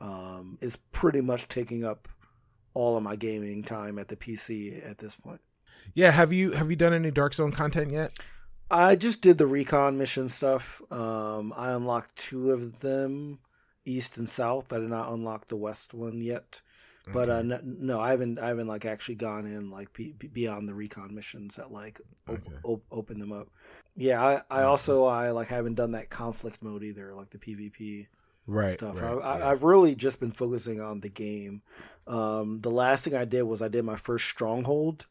Um, 0.00 0.56
is 0.62 0.76
pretty 0.76 1.20
much 1.20 1.46
taking 1.48 1.84
up 1.84 2.08
all 2.72 2.96
of 2.96 3.02
my 3.02 3.16
gaming 3.16 3.62
time 3.62 3.98
at 3.98 4.08
the 4.08 4.16
PC 4.16 4.88
at 4.88 4.98
this 4.98 5.14
point. 5.14 5.40
Yeah, 5.94 6.10
have 6.10 6.32
you 6.32 6.52
have 6.52 6.70
you 6.70 6.76
done 6.76 6.92
any 6.92 7.10
Dark 7.10 7.34
Zone 7.34 7.52
content 7.52 7.90
yet? 7.92 8.12
I 8.70 8.96
just 8.96 9.20
did 9.20 9.38
the 9.38 9.46
recon 9.46 9.98
mission 9.98 10.28
stuff. 10.28 10.80
Um, 10.90 11.52
I 11.56 11.72
unlocked 11.72 12.16
two 12.16 12.52
of 12.52 12.80
them, 12.80 13.40
east 13.84 14.16
and 14.16 14.28
south. 14.28 14.72
I 14.72 14.78
did 14.78 14.90
not 14.90 15.12
unlock 15.12 15.46
the 15.46 15.56
west 15.56 15.92
one 15.92 16.20
yet. 16.20 16.62
But 17.12 17.28
uh, 17.28 17.42
no, 17.42 17.60
no, 17.62 18.00
I 18.00 18.10
haven't. 18.10 18.38
I 18.38 18.48
haven't 18.48 18.68
like 18.68 18.84
actually 18.84 19.16
gone 19.16 19.46
in 19.46 19.70
like 19.70 19.92
be, 19.92 20.12
beyond 20.12 20.68
the 20.68 20.74
recon 20.74 21.14
missions 21.14 21.56
that 21.56 21.72
like 21.72 22.00
op- 22.28 22.46
okay. 22.46 22.56
op- 22.62 22.84
open 22.90 23.18
them 23.18 23.32
up. 23.32 23.48
Yeah, 23.96 24.22
I, 24.22 24.42
I 24.50 24.62
also 24.62 25.04
I 25.04 25.30
like 25.30 25.48
haven't 25.48 25.74
done 25.74 25.92
that 25.92 26.10
conflict 26.10 26.62
mode 26.62 26.84
either, 26.84 27.14
like 27.14 27.30
the 27.30 27.38
PvP 27.38 28.06
right 28.46 28.74
stuff. 28.74 29.00
Right, 29.00 29.22
I, 29.22 29.48
have 29.48 29.64
really 29.64 29.94
just 29.94 30.20
been 30.20 30.30
focusing 30.30 30.80
on 30.80 31.00
the 31.00 31.08
game. 31.08 31.62
Um, 32.06 32.60
the 32.60 32.70
last 32.70 33.04
thing 33.04 33.14
I 33.14 33.24
did 33.24 33.42
was 33.42 33.62
I 33.62 33.68
did 33.68 33.84
my 33.84 33.96
first 33.96 34.28
stronghold, 34.28 35.06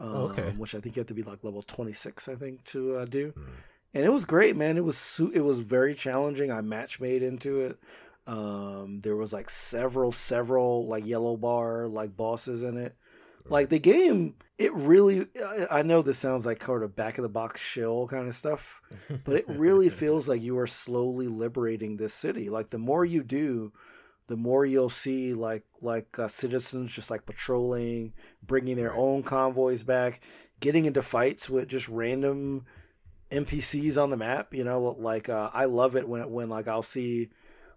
um, 0.00 0.08
oh, 0.08 0.24
okay. 0.28 0.50
which 0.56 0.74
I 0.74 0.80
think 0.80 0.96
you 0.96 1.00
have 1.00 1.08
to 1.08 1.14
be 1.14 1.22
like 1.22 1.44
level 1.44 1.62
26, 1.62 2.28
I 2.28 2.34
think, 2.34 2.64
to 2.64 2.96
uh, 2.96 3.04
do. 3.04 3.32
Mm. 3.32 3.46
And 3.94 4.04
it 4.04 4.12
was 4.12 4.24
great, 4.24 4.56
man. 4.56 4.76
It 4.76 4.84
was 4.84 4.96
su- 4.96 5.32
it 5.34 5.40
was 5.40 5.58
very 5.58 5.94
challenging. 5.94 6.50
I 6.50 6.60
match 6.62 7.00
made 7.00 7.22
into 7.22 7.60
it. 7.60 7.78
Um, 8.26 9.00
there 9.02 9.16
was 9.16 9.32
like 9.32 9.50
several, 9.50 10.12
several 10.12 10.86
like 10.86 11.04
yellow 11.04 11.36
bar 11.36 11.88
like 11.88 12.16
bosses 12.16 12.62
in 12.62 12.76
it. 12.76 12.96
Like 13.48 13.70
the 13.70 13.80
game, 13.80 14.34
it 14.56 14.72
really. 14.72 15.26
I 15.70 15.82
know 15.82 16.00
this 16.00 16.18
sounds 16.18 16.46
like 16.46 16.60
kind 16.60 16.82
of 16.82 16.94
back 16.94 17.18
of 17.18 17.22
the 17.22 17.28
box 17.28 17.60
shell 17.60 18.06
kind 18.06 18.28
of 18.28 18.36
stuff, 18.36 18.80
but 19.24 19.36
it 19.36 19.44
really 19.48 19.88
feels 19.90 20.28
like 20.28 20.40
you 20.40 20.58
are 20.58 20.66
slowly 20.66 21.26
liberating 21.26 21.96
this 21.96 22.14
city. 22.14 22.48
Like 22.48 22.70
the 22.70 22.78
more 22.78 23.04
you 23.04 23.24
do, 23.24 23.72
the 24.26 24.36
more 24.36 24.64
you'll 24.64 24.88
see 24.88 25.34
like 25.34 25.64
like 25.80 26.18
uh, 26.18 26.28
citizens 26.28 26.92
just 26.92 27.10
like 27.10 27.26
patrolling, 27.26 28.12
bringing 28.42 28.76
their 28.76 28.94
own 28.94 29.22
convoys 29.22 29.82
back, 29.82 30.20
getting 30.60 30.84
into 30.84 31.02
fights 31.02 31.50
with 31.50 31.68
just 31.68 31.88
random 31.88 32.66
NPCs 33.30 34.00
on 34.00 34.10
the 34.10 34.16
map. 34.16 34.54
You 34.54 34.64
know, 34.64 34.96
like 34.98 35.28
uh, 35.28 35.50
I 35.52 35.64
love 35.64 35.96
it 35.96 36.08
when 36.08 36.30
when 36.30 36.48
like 36.48 36.68
I'll 36.68 36.82
see 36.82 37.30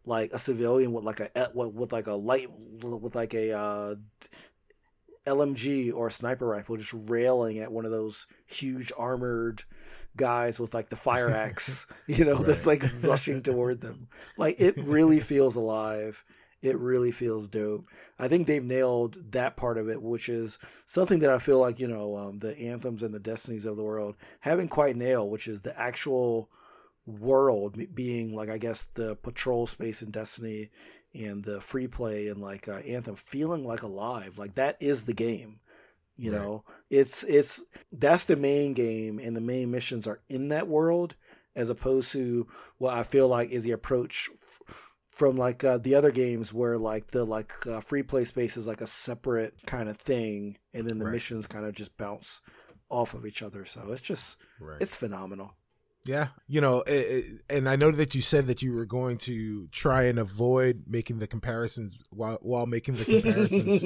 like 0.06 0.32
a 0.34 0.40
civilian 0.40 0.94
with 0.94 1.04
like 1.04 1.20
a 1.20 1.52
with, 1.54 1.74
with 1.74 1.94
like 1.94 2.08
a 2.08 2.14
light 2.14 2.50
with 2.82 3.16
like 3.16 3.34
a 3.34 3.58
uh, 3.58 3.96
LMG 5.26 5.94
or 5.94 6.08
a 6.08 6.12
sniper 6.12 6.46
rifle 6.46 6.78
just 6.78 6.94
railing 6.94 7.60
at 7.60 7.72
one 7.72 7.86
of 7.86 7.92
those 7.92 8.28
huge 8.46 8.92
armored 8.98 9.64
guys 10.16 10.60
with 10.60 10.74
like 10.74 10.90
the 10.90 10.96
fire 10.96 11.30
axe, 11.36 11.88
you 12.08 12.26
know, 12.26 12.36
right. 12.36 12.46
that's 12.46 12.68
like 12.68 12.84
rushing 13.02 13.42
toward 13.42 13.82
them. 13.82 14.08
Like 14.38 14.60
it 14.60 14.78
really 14.78 15.20
feels 15.20 15.56
alive. 15.56 16.24
It 16.62 16.80
really 16.80 17.12
feels 17.12 17.48
dope. 17.48 17.86
I 18.18 18.28
think 18.28 18.48
they've 18.48 18.64
nailed 18.64 19.32
that 19.34 19.56
part 19.56 19.78
of 19.78 19.88
it, 19.88 20.02
which 20.02 20.30
is 20.30 20.58
something 20.86 21.20
that 21.20 21.30
I 21.30 21.38
feel 21.38 21.60
like, 21.60 21.80
you 21.80 21.88
know, 21.88 22.18
um, 22.18 22.40
the 22.40 22.58
anthems 22.58 23.04
and 23.04 23.14
the 23.14 23.20
destinies 23.20 23.66
of 23.66 23.78
the 23.78 23.84
world 23.84 24.16
haven't 24.40 24.70
quite 24.70 24.96
nailed, 24.96 25.30
which 25.30 25.48
is 25.48 25.62
the 25.62 25.80
actual 25.80 26.50
world 27.06 27.78
being 27.94 28.34
like, 28.34 28.50
I 28.50 28.58
guess, 28.58 28.86
the 28.86 29.16
patrol 29.16 29.68
space 29.68 30.02
in 30.02 30.10
Destiny 30.12 30.72
and 31.14 31.44
the 31.44 31.62
free 31.62 31.88
play 31.88 32.28
and 32.28 32.42
like 32.42 32.68
uh, 32.68 32.78
Anthem 32.78 33.16
feeling 33.16 33.66
like 33.66 33.84
alive. 33.84 34.38
Like 34.38 34.54
that 34.54 34.78
is 34.80 35.06
the 35.06 35.14
game. 35.14 35.60
You 36.18 36.32
right. 36.32 36.42
know, 36.42 36.64
it's 36.90 37.24
it's 37.24 37.64
that's 37.92 38.26
the 38.26 38.36
main 38.36 38.74
game, 38.74 39.20
and 39.20 39.36
the 39.36 39.42
main 39.42 39.72
missions 39.72 40.08
are 40.08 40.22
in 40.30 40.50
that 40.50 40.68
world, 40.68 41.16
as 41.56 41.70
opposed 41.70 42.12
to 42.12 42.48
what 42.78 42.94
I 42.94 43.04
feel 43.04 43.28
like 43.28 43.50
is 43.50 43.64
the 43.64 43.72
approach 43.72 44.30
f- 44.34 44.62
from 45.10 45.38
like 45.38 45.64
uh, 45.64 45.78
the 45.78 45.96
other 45.96 46.12
games 46.12 46.54
where 46.54 46.78
like 46.78 47.08
the 47.08 47.26
like 47.26 47.52
uh, 47.68 47.80
free 47.80 48.04
play 48.04 48.26
space 48.26 48.58
is 48.58 48.68
like 48.68 48.82
a 48.82 48.88
separate 48.88 49.56
kind 49.66 49.90
of 49.90 49.98
thing, 49.98 50.58
and 50.74 50.88
then 50.88 51.00
the 51.00 51.06
right. 51.06 51.14
missions 51.14 51.48
kind 51.48 51.66
of 51.66 51.74
just 51.74 51.98
bounce 51.98 52.42
off 52.90 53.14
of 53.14 53.26
each 53.26 53.42
other. 53.42 53.66
So 53.66 53.92
it's 53.92 54.02
just 54.02 54.38
right. 54.60 54.82
it's 54.82 54.96
phenomenal. 54.96 55.54
Yeah, 56.08 56.28
you 56.48 56.62
know, 56.62 56.84
it, 56.86 57.26
and 57.50 57.68
I 57.68 57.76
know 57.76 57.90
that 57.90 58.14
you 58.14 58.22
said 58.22 58.46
that 58.46 58.62
you 58.62 58.74
were 58.74 58.86
going 58.86 59.18
to 59.20 59.68
try 59.70 60.04
and 60.04 60.20
avoid 60.20 60.84
making 60.86 61.18
the 61.18 61.26
comparisons 61.26 61.98
while 62.12 62.38
while 62.44 62.68
making 62.68 62.98
the 62.98 63.06
comparisons. 63.06 63.82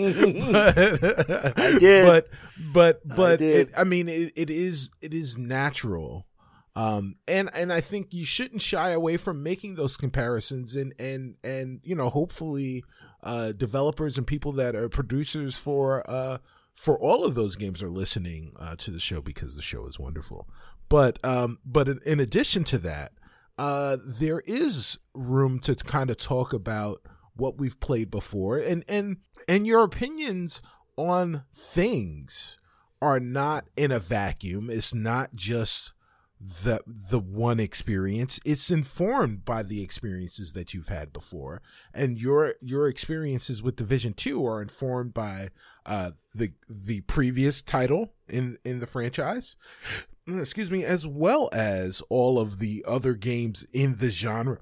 but, 0.52 1.58
I 1.58 1.80
did, 1.80 2.06
but 2.06 2.28
but 2.74 3.08
but 3.08 3.42
I, 3.42 3.46
it, 3.46 3.72
I 3.78 3.86
mean, 3.86 4.10
it, 4.10 4.34
it 4.36 4.50
is 4.50 4.90
it 5.02 5.14
is 5.14 5.38
natural, 5.38 6.28
um, 6.76 7.16
and 7.26 7.50
and 7.54 7.72
I 7.72 7.80
think 7.80 8.14
you 8.14 8.26
shouldn't 8.26 8.62
shy 8.62 8.90
away 8.90 9.16
from 9.16 9.42
making 9.42 9.76
those 9.76 9.96
comparisons, 9.96 10.76
and 10.76 10.94
and 11.00 11.36
and 11.42 11.80
you 11.84 11.96
know, 11.96 12.10
hopefully, 12.10 12.84
uh, 13.24 13.54
developers 13.54 14.18
and 14.18 14.28
people 14.28 14.52
that 14.54 14.76
are 14.76 14.90
producers 14.90 15.56
for 15.58 16.04
uh 16.10 16.40
for 16.80 16.98
all 16.98 17.26
of 17.26 17.36
those 17.36 17.58
games 17.58 17.84
are 17.84 17.90
listening 17.90 18.54
uh, 18.58 18.74
to 18.78 18.90
the 18.90 19.02
show 19.02 19.22
because 19.22 19.58
the 19.58 19.62
show 19.62 19.86
is 19.86 20.00
wonderful. 20.00 20.48
But 20.90 21.20
um, 21.24 21.60
but 21.64 21.88
in, 21.88 22.20
addition 22.20 22.64
to 22.66 22.80
that, 22.80 23.12
uh, 23.58 23.98
there 24.04 24.42
is 24.46 24.98
room 25.14 25.60
to 25.60 25.76
kind 25.76 26.10
of 26.10 26.18
talk 26.18 26.52
about 26.52 27.02
what 27.36 27.58
we've 27.58 27.80
played 27.80 28.10
before, 28.10 28.58
and 28.58 28.84
and 28.88 29.18
and 29.48 29.68
your 29.68 29.84
opinions 29.84 30.62
on 30.98 31.44
things 31.56 32.58
are 33.02 33.20
not 33.20 33.66
in 33.78 33.92
a 33.92 34.00
vacuum. 34.00 34.70
It's 34.70 34.94
not 34.94 35.36
just 35.36 35.94
the 36.40 36.80
the 36.88 37.20
one 37.20 37.60
experience. 37.60 38.40
It's 38.46 38.72
informed 38.72 39.44
by 39.44 39.64
the 39.64 39.84
experiences 39.84 40.54
that 40.54 40.74
you've 40.74 40.88
had 40.88 41.12
before. 41.12 41.62
And 41.94 42.18
your 42.18 42.56
your 42.62 42.88
experiences 42.88 43.62
with 43.62 43.76
division 43.76 44.14
2 44.14 44.46
are 44.46 44.62
informed 44.62 45.14
by 45.14 45.50
uh 45.86 46.12
the 46.34 46.52
the 46.70 47.02
previous 47.02 47.62
title 47.62 48.14
in 48.30 48.58
in 48.64 48.80
the 48.80 48.88
franchise. 48.88 49.58
Excuse 50.28 50.70
me, 50.70 50.84
as 50.84 51.08
well 51.08 51.50
as 51.52 52.02
all 52.10 52.40
of 52.40 52.60
the 52.60 52.86
other 52.88 53.16
games 53.16 53.66
in 53.74 53.96
the 53.98 54.10
genre. 54.10 54.60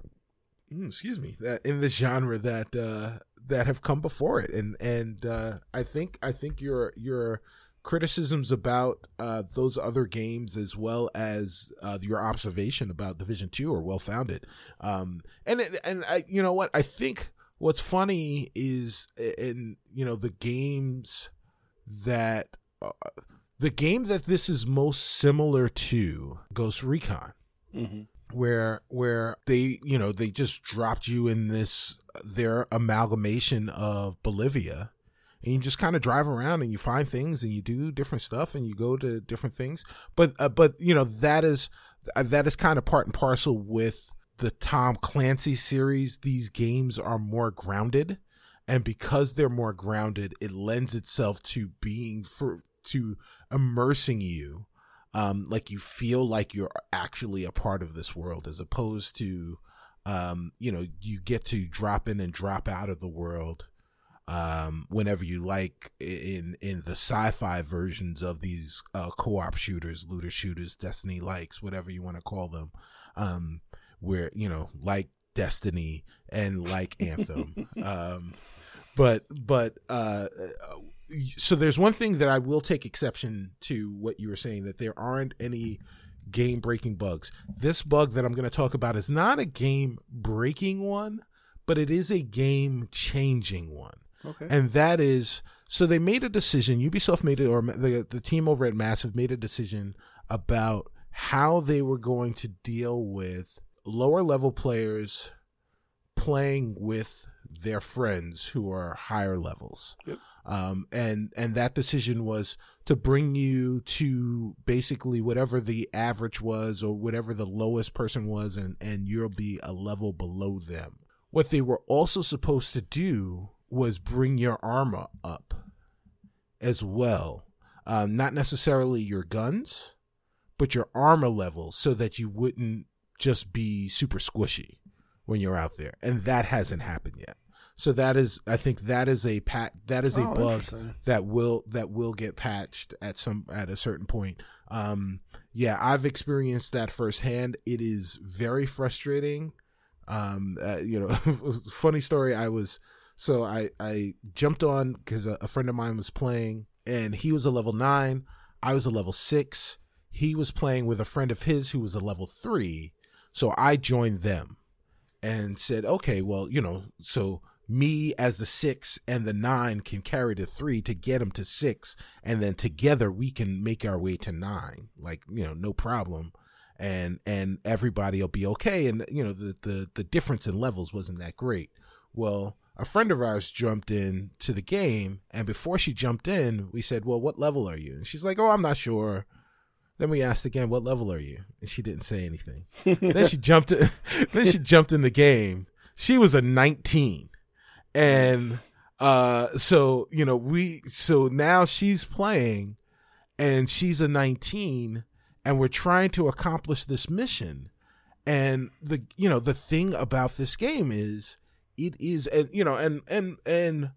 Mm, 0.73 0.87
excuse 0.87 1.19
me, 1.19 1.35
that 1.39 1.65
in 1.65 1.81
the 1.81 1.89
genre 1.89 2.37
that 2.37 2.75
uh, 2.75 3.19
that 3.47 3.67
have 3.67 3.81
come 3.81 4.01
before 4.01 4.39
it, 4.39 4.49
and 4.51 4.75
and 4.79 5.25
uh, 5.25 5.59
I 5.73 5.83
think 5.83 6.17
I 6.21 6.31
think 6.31 6.61
your 6.61 6.93
your 6.95 7.41
criticisms 7.87 8.51
about 8.51 9.07
uh, 9.17 9.43
those 9.55 9.77
other 9.77 10.05
games 10.05 10.57
as 10.57 10.75
well 10.75 11.09
as 11.15 11.71
uh, 11.81 11.97
your 12.01 12.21
observation 12.21 12.91
about 12.91 13.17
Division 13.17 13.47
Two 13.47 13.73
are 13.73 13.81
well 13.81 13.97
founded. 13.97 14.45
Um, 14.81 15.21
and 15.45 15.61
and 15.85 16.03
I, 16.03 16.25
you 16.27 16.43
know 16.43 16.51
what, 16.51 16.69
I 16.73 16.81
think 16.81 17.29
what's 17.59 17.79
funny 17.79 18.51
is 18.53 19.07
in 19.17 19.77
you 19.91 20.03
know 20.05 20.15
the 20.15 20.31
games 20.31 21.29
that. 21.87 22.57
Uh, 22.81 22.91
the 23.59 23.71
game 23.71 24.03
that 24.03 24.25
this 24.25 24.49
is 24.49 24.67
most 24.67 25.03
similar 25.03 25.67
to 25.67 26.37
Ghost 26.53 26.83
Recon. 26.83 27.33
Mm-hmm. 27.73 28.01
Where 28.31 28.81
where 28.89 29.37
they 29.47 29.79
you 29.83 29.97
know 29.97 30.11
they 30.11 30.29
just 30.29 30.61
dropped 30.61 31.07
you 31.07 31.27
in 31.27 31.47
this 31.47 31.97
their 32.23 32.67
amalgamation 32.71 33.67
of 33.69 34.21
Bolivia, 34.21 34.91
and 35.43 35.53
you 35.53 35.59
just 35.59 35.77
kind 35.77 35.95
of 35.95 36.01
drive 36.01 36.27
around 36.27 36.61
and 36.61 36.71
you 36.71 36.77
find 36.77 37.07
things 37.07 37.43
and 37.43 37.51
you 37.51 37.61
do 37.61 37.91
different 37.91 38.21
stuff 38.21 38.55
and 38.55 38.67
you 38.67 38.75
go 38.75 38.97
to 38.97 39.21
different 39.21 39.55
things. 39.55 39.85
But 40.15 40.33
uh, 40.39 40.49
but 40.49 40.75
you 40.79 40.93
know 40.93 41.03
that 41.03 41.43
is 41.43 41.69
uh, 42.15 42.23
that 42.23 42.47
is 42.47 42.55
kind 42.55 42.77
of 42.77 42.85
part 42.85 43.07
and 43.07 43.13
parcel 43.13 43.57
with 43.57 44.11
the 44.37 44.51
Tom 44.51 44.95
Clancy 44.95 45.55
series. 45.55 46.19
These 46.19 46.49
games 46.49 46.97
are 46.99 47.19
more 47.19 47.51
grounded, 47.51 48.17
and 48.67 48.83
because 48.83 49.33
they're 49.33 49.49
more 49.49 49.73
grounded, 49.73 50.33
it 50.41 50.51
lends 50.51 50.95
itself 50.95 51.41
to 51.43 51.69
being 51.81 52.23
for 52.23 52.59
to 52.85 53.17
immersing 53.51 54.21
you 54.21 54.65
um, 55.13 55.47
like 55.49 55.71
you 55.71 55.79
feel 55.79 56.27
like 56.27 56.53
you're 56.53 56.71
actually 56.93 57.43
a 57.43 57.51
part 57.51 57.81
of 57.81 57.95
this 57.95 58.15
world 58.15 58.47
as 58.47 58.59
opposed 58.59 59.15
to 59.17 59.57
um, 60.05 60.51
you 60.59 60.71
know 60.71 60.85
you 61.01 61.19
get 61.19 61.43
to 61.45 61.67
drop 61.67 62.07
in 62.07 62.19
and 62.19 62.31
drop 62.31 62.67
out 62.67 62.89
of 62.89 62.99
the 62.99 63.07
world 63.07 63.67
um, 64.27 64.85
whenever 64.89 65.23
you 65.23 65.45
like 65.45 65.91
in 65.99 66.57
in 66.61 66.83
the 66.85 66.91
sci-fi 66.91 67.61
versions 67.61 68.21
of 68.21 68.41
these 68.41 68.83
uh, 68.93 69.09
co-op 69.17 69.55
shooters 69.55 70.05
looter 70.09 70.31
shooters 70.31 70.75
destiny 70.75 71.19
likes 71.19 71.61
whatever 71.61 71.89
you 71.89 72.01
want 72.01 72.17
to 72.17 72.21
call 72.21 72.47
them 72.49 72.71
um, 73.15 73.61
where 73.99 74.29
you 74.33 74.49
know 74.49 74.69
like 74.81 75.09
destiny 75.33 76.03
and 76.29 76.69
like 76.69 76.95
anthem 77.01 77.67
um, 77.83 78.33
but 78.97 79.23
but 79.29 79.77
uh, 79.89 80.27
so 81.37 81.55
there's 81.55 81.79
one 81.79 81.93
thing 81.93 82.17
that 82.17 82.27
I 82.27 82.39
will 82.39 82.61
take 82.61 82.85
exception 82.85 83.51
to 83.61 83.95
what 83.99 84.19
you 84.19 84.29
were 84.29 84.35
saying 84.35 84.65
that 84.65 84.77
there 84.77 84.97
aren't 84.99 85.33
any 85.39 85.79
game 86.29 86.59
breaking 86.59 86.95
bugs. 86.95 87.31
This 87.47 87.81
bug 87.81 88.13
that 88.13 88.25
I'm 88.25 88.33
going 88.33 88.43
to 88.43 88.49
talk 88.49 88.73
about 88.73 88.97
is 88.97 89.09
not 89.09 89.39
a 89.39 89.45
game 89.45 89.99
breaking 90.09 90.81
one, 90.81 91.21
but 91.65 91.77
it 91.77 91.89
is 91.89 92.11
a 92.11 92.21
game 92.21 92.89
changing 92.91 93.73
one. 93.73 93.93
Okay. 94.25 94.47
And 94.49 94.71
that 94.71 94.99
is 94.99 95.41
so 95.67 95.85
they 95.85 95.99
made 95.99 96.23
a 96.23 96.29
decision. 96.29 96.79
Ubisoft 96.79 97.23
made 97.23 97.39
it, 97.39 97.47
or 97.47 97.61
the 97.61 98.05
the 98.09 98.21
team 98.21 98.47
over 98.47 98.65
at 98.65 98.73
Massive 98.73 99.15
made 99.15 99.31
a 99.31 99.37
decision 99.37 99.95
about 100.29 100.91
how 101.11 101.59
they 101.59 101.81
were 101.81 101.97
going 101.97 102.33
to 102.35 102.47
deal 102.47 103.03
with 103.03 103.59
lower 103.85 104.21
level 104.21 104.51
players 104.51 105.31
playing 106.15 106.75
with 106.77 107.27
their 107.49 107.81
friends 107.81 108.49
who 108.49 108.71
are 108.71 108.95
higher 108.95 109.37
levels. 109.37 109.95
Yep. 110.05 110.17
Um, 110.45 110.87
and 110.91 111.33
and 111.35 111.55
that 111.55 111.75
decision 111.75 112.23
was 112.23 112.57
to 112.85 112.95
bring 112.95 113.35
you 113.35 113.81
to 113.81 114.55
basically 114.65 115.19
whatever 115.19 115.59
the 115.59 115.89
average 115.93 116.39
was 116.39 116.81
or 116.81 116.95
whatever 116.95 117.33
the 117.33 117.45
lowest 117.45 117.93
person 117.93 118.27
was, 118.27 118.55
and 118.55 118.77
and 118.79 119.07
you'll 119.07 119.27
be 119.27 119.59
a 119.61 119.73
level 119.73 120.13
below 120.13 120.59
them. 120.59 120.99
What 121.31 121.49
they 121.49 121.61
were 121.61 121.81
also 121.87 122.21
supposed 122.21 122.73
to 122.73 122.81
do 122.81 123.49
was 123.69 123.99
bring 123.99 124.37
your 124.37 124.59
armor 124.63 125.07
up 125.23 125.53
as 126.61 126.83
well, 126.83 127.45
um, 127.85 128.15
not 128.15 128.33
necessarily 128.33 129.01
your 129.01 129.23
guns, 129.23 129.95
but 130.57 130.73
your 130.73 130.89
armor 130.95 131.29
level, 131.29 131.71
so 131.71 131.93
that 131.93 132.17
you 132.17 132.29
wouldn't 132.29 132.85
just 133.19 133.53
be 133.53 133.89
super 133.89 134.19
squishy 134.19 134.77
when 135.25 135.41
you're 135.41 135.57
out 135.57 135.77
there, 135.77 135.93
and 136.01 136.23
that 136.23 136.45
hasn't 136.45 136.81
happened 136.81 137.15
yet. 137.19 137.37
So 137.75 137.91
that 137.93 138.17
is, 138.17 138.39
I 138.47 138.57
think 138.57 138.81
that 138.81 139.07
is 139.07 139.23
a 139.23 139.39
pat 139.41 139.73
that 139.85 140.03
is 140.03 140.17
a 140.17 140.27
oh, 140.27 140.33
bug 140.33 140.63
that 141.05 141.25
will 141.25 141.63
that 141.67 141.91
will 141.91 142.13
get 142.13 142.35
patched 142.35 142.95
at 143.01 143.19
some 143.19 143.45
at 143.53 143.69
a 143.69 143.75
certain 143.75 144.07
point. 144.07 144.41
Um, 144.69 145.19
yeah, 145.53 145.77
I've 145.79 146.05
experienced 146.05 146.73
that 146.73 146.89
firsthand. 146.89 147.55
It 147.67 147.79
is 147.79 148.19
very 148.21 148.65
frustrating. 148.65 149.53
Um, 150.07 150.57
uh, 150.61 150.77
you 150.77 150.99
know, 150.99 151.07
funny 151.71 152.01
story. 152.01 152.33
I 152.33 152.47
was 152.47 152.79
so 153.17 153.43
I 153.43 153.71
I 153.79 154.13
jumped 154.33 154.63
on 154.63 154.93
because 154.93 155.25
a, 155.25 155.37
a 155.41 155.49
friend 155.49 155.67
of 155.67 155.75
mine 155.75 155.97
was 155.97 156.09
playing 156.09 156.67
and 156.85 157.15
he 157.15 157.33
was 157.33 157.45
a 157.45 157.51
level 157.51 157.73
nine. 157.73 158.23
I 158.63 158.73
was 158.73 158.85
a 158.85 158.91
level 158.91 159.11
six. 159.11 159.77
He 160.09 160.33
was 160.33 160.51
playing 160.51 160.85
with 160.85 161.01
a 161.01 161.05
friend 161.05 161.31
of 161.31 161.43
his 161.43 161.71
who 161.71 161.81
was 161.81 161.93
a 161.93 161.99
level 161.99 162.25
three. 162.25 162.93
So 163.33 163.53
I 163.57 163.75
joined 163.75 164.21
them 164.21 164.57
and 165.21 165.59
said, 165.59 165.83
okay, 165.83 166.21
well, 166.21 166.47
you 166.49 166.61
know, 166.61 166.83
so 167.01 167.41
me 167.67 168.13
as 168.17 168.37
the 168.37 168.45
six 168.45 168.97
and 169.07 169.25
the 169.25 169.33
nine 169.33 169.81
can 169.81 170.01
carry 170.01 170.33
the 170.33 170.45
three 170.45 170.81
to 170.81 170.93
get 170.93 171.21
him 171.21 171.31
to 171.31 171.43
six. 171.43 171.95
And 172.23 172.41
then 172.41 172.53
together 172.53 173.11
we 173.11 173.31
can 173.31 173.63
make 173.63 173.83
our 173.83 173.99
way 173.99 174.15
to 174.17 174.31
nine. 174.31 174.89
Like, 174.97 175.23
you 175.29 175.43
know, 175.43 175.53
no 175.53 175.73
problem. 175.73 176.31
And, 176.79 177.19
and 177.25 177.57
everybody 177.65 178.21
will 178.21 178.27
be 178.27 178.45
okay. 178.45 178.87
And, 178.87 179.05
you 179.11 179.23
know, 179.23 179.33
the, 179.33 179.55
the, 179.63 179.89
the 179.95 180.03
difference 180.03 180.47
in 180.47 180.59
levels 180.59 180.93
wasn't 180.93 181.19
that 181.19 181.35
great. 181.35 181.71
Well, 182.13 182.57
a 182.77 182.85
friend 182.85 183.11
of 183.11 183.21
ours 183.21 183.49
jumped 183.49 183.89
in 183.89 184.31
to 184.39 184.53
the 184.53 184.61
game, 184.61 185.21
and 185.31 185.47
before 185.47 185.79
she 185.79 185.93
jumped 185.93 186.27
in, 186.27 186.69
we 186.71 186.81
said, 186.81 187.05
"Well, 187.05 187.19
what 187.19 187.39
level 187.39 187.67
are 187.67 187.77
you?" 187.77 187.93
And 187.93 188.07
she's 188.07 188.23
like, 188.23 188.39
"Oh, 188.39 188.49
I'm 188.49 188.61
not 188.61 188.77
sure." 188.77 189.25
Then 189.97 190.11
we 190.11 190.21
asked 190.21 190.45
again, 190.45 190.69
"What 190.69 190.83
level 190.83 191.11
are 191.11 191.19
you?" 191.19 191.43
And 191.59 191.69
she 191.69 191.81
didn't 191.81 192.03
say 192.03 192.25
anything. 192.25 192.65
then 192.85 193.25
she 193.27 193.37
jumped. 193.37 193.71
In, 193.71 193.89
then 194.31 194.45
she 194.45 194.59
jumped 194.59 194.91
in 194.91 195.01
the 195.01 195.09
game. 195.09 195.67
She 195.95 196.19
was 196.19 196.35
a 196.35 196.41
19, 196.41 197.29
and 197.95 198.59
uh, 198.99 199.47
so 199.57 200.07
you 200.11 200.23
know 200.23 200.37
we. 200.37 200.81
So 200.87 201.27
now 201.27 201.65
she's 201.65 202.05
playing, 202.05 202.77
and 203.39 203.67
she's 203.69 204.01
a 204.01 204.07
19, 204.07 205.03
and 205.43 205.59
we're 205.59 205.67
trying 205.67 206.11
to 206.11 206.27
accomplish 206.27 206.83
this 206.83 207.09
mission. 207.09 207.71
And 208.27 208.69
the 208.83 209.01
you 209.15 209.29
know 209.29 209.39
the 209.39 209.55
thing 209.55 209.95
about 209.95 210.37
this 210.37 210.55
game 210.55 210.91
is 210.91 211.37
it 211.77 211.95
is 211.99 212.27
and 212.27 212.49
you 212.51 212.63
know 212.63 212.75
and 212.75 213.01
and 213.09 213.37
and 213.45 213.91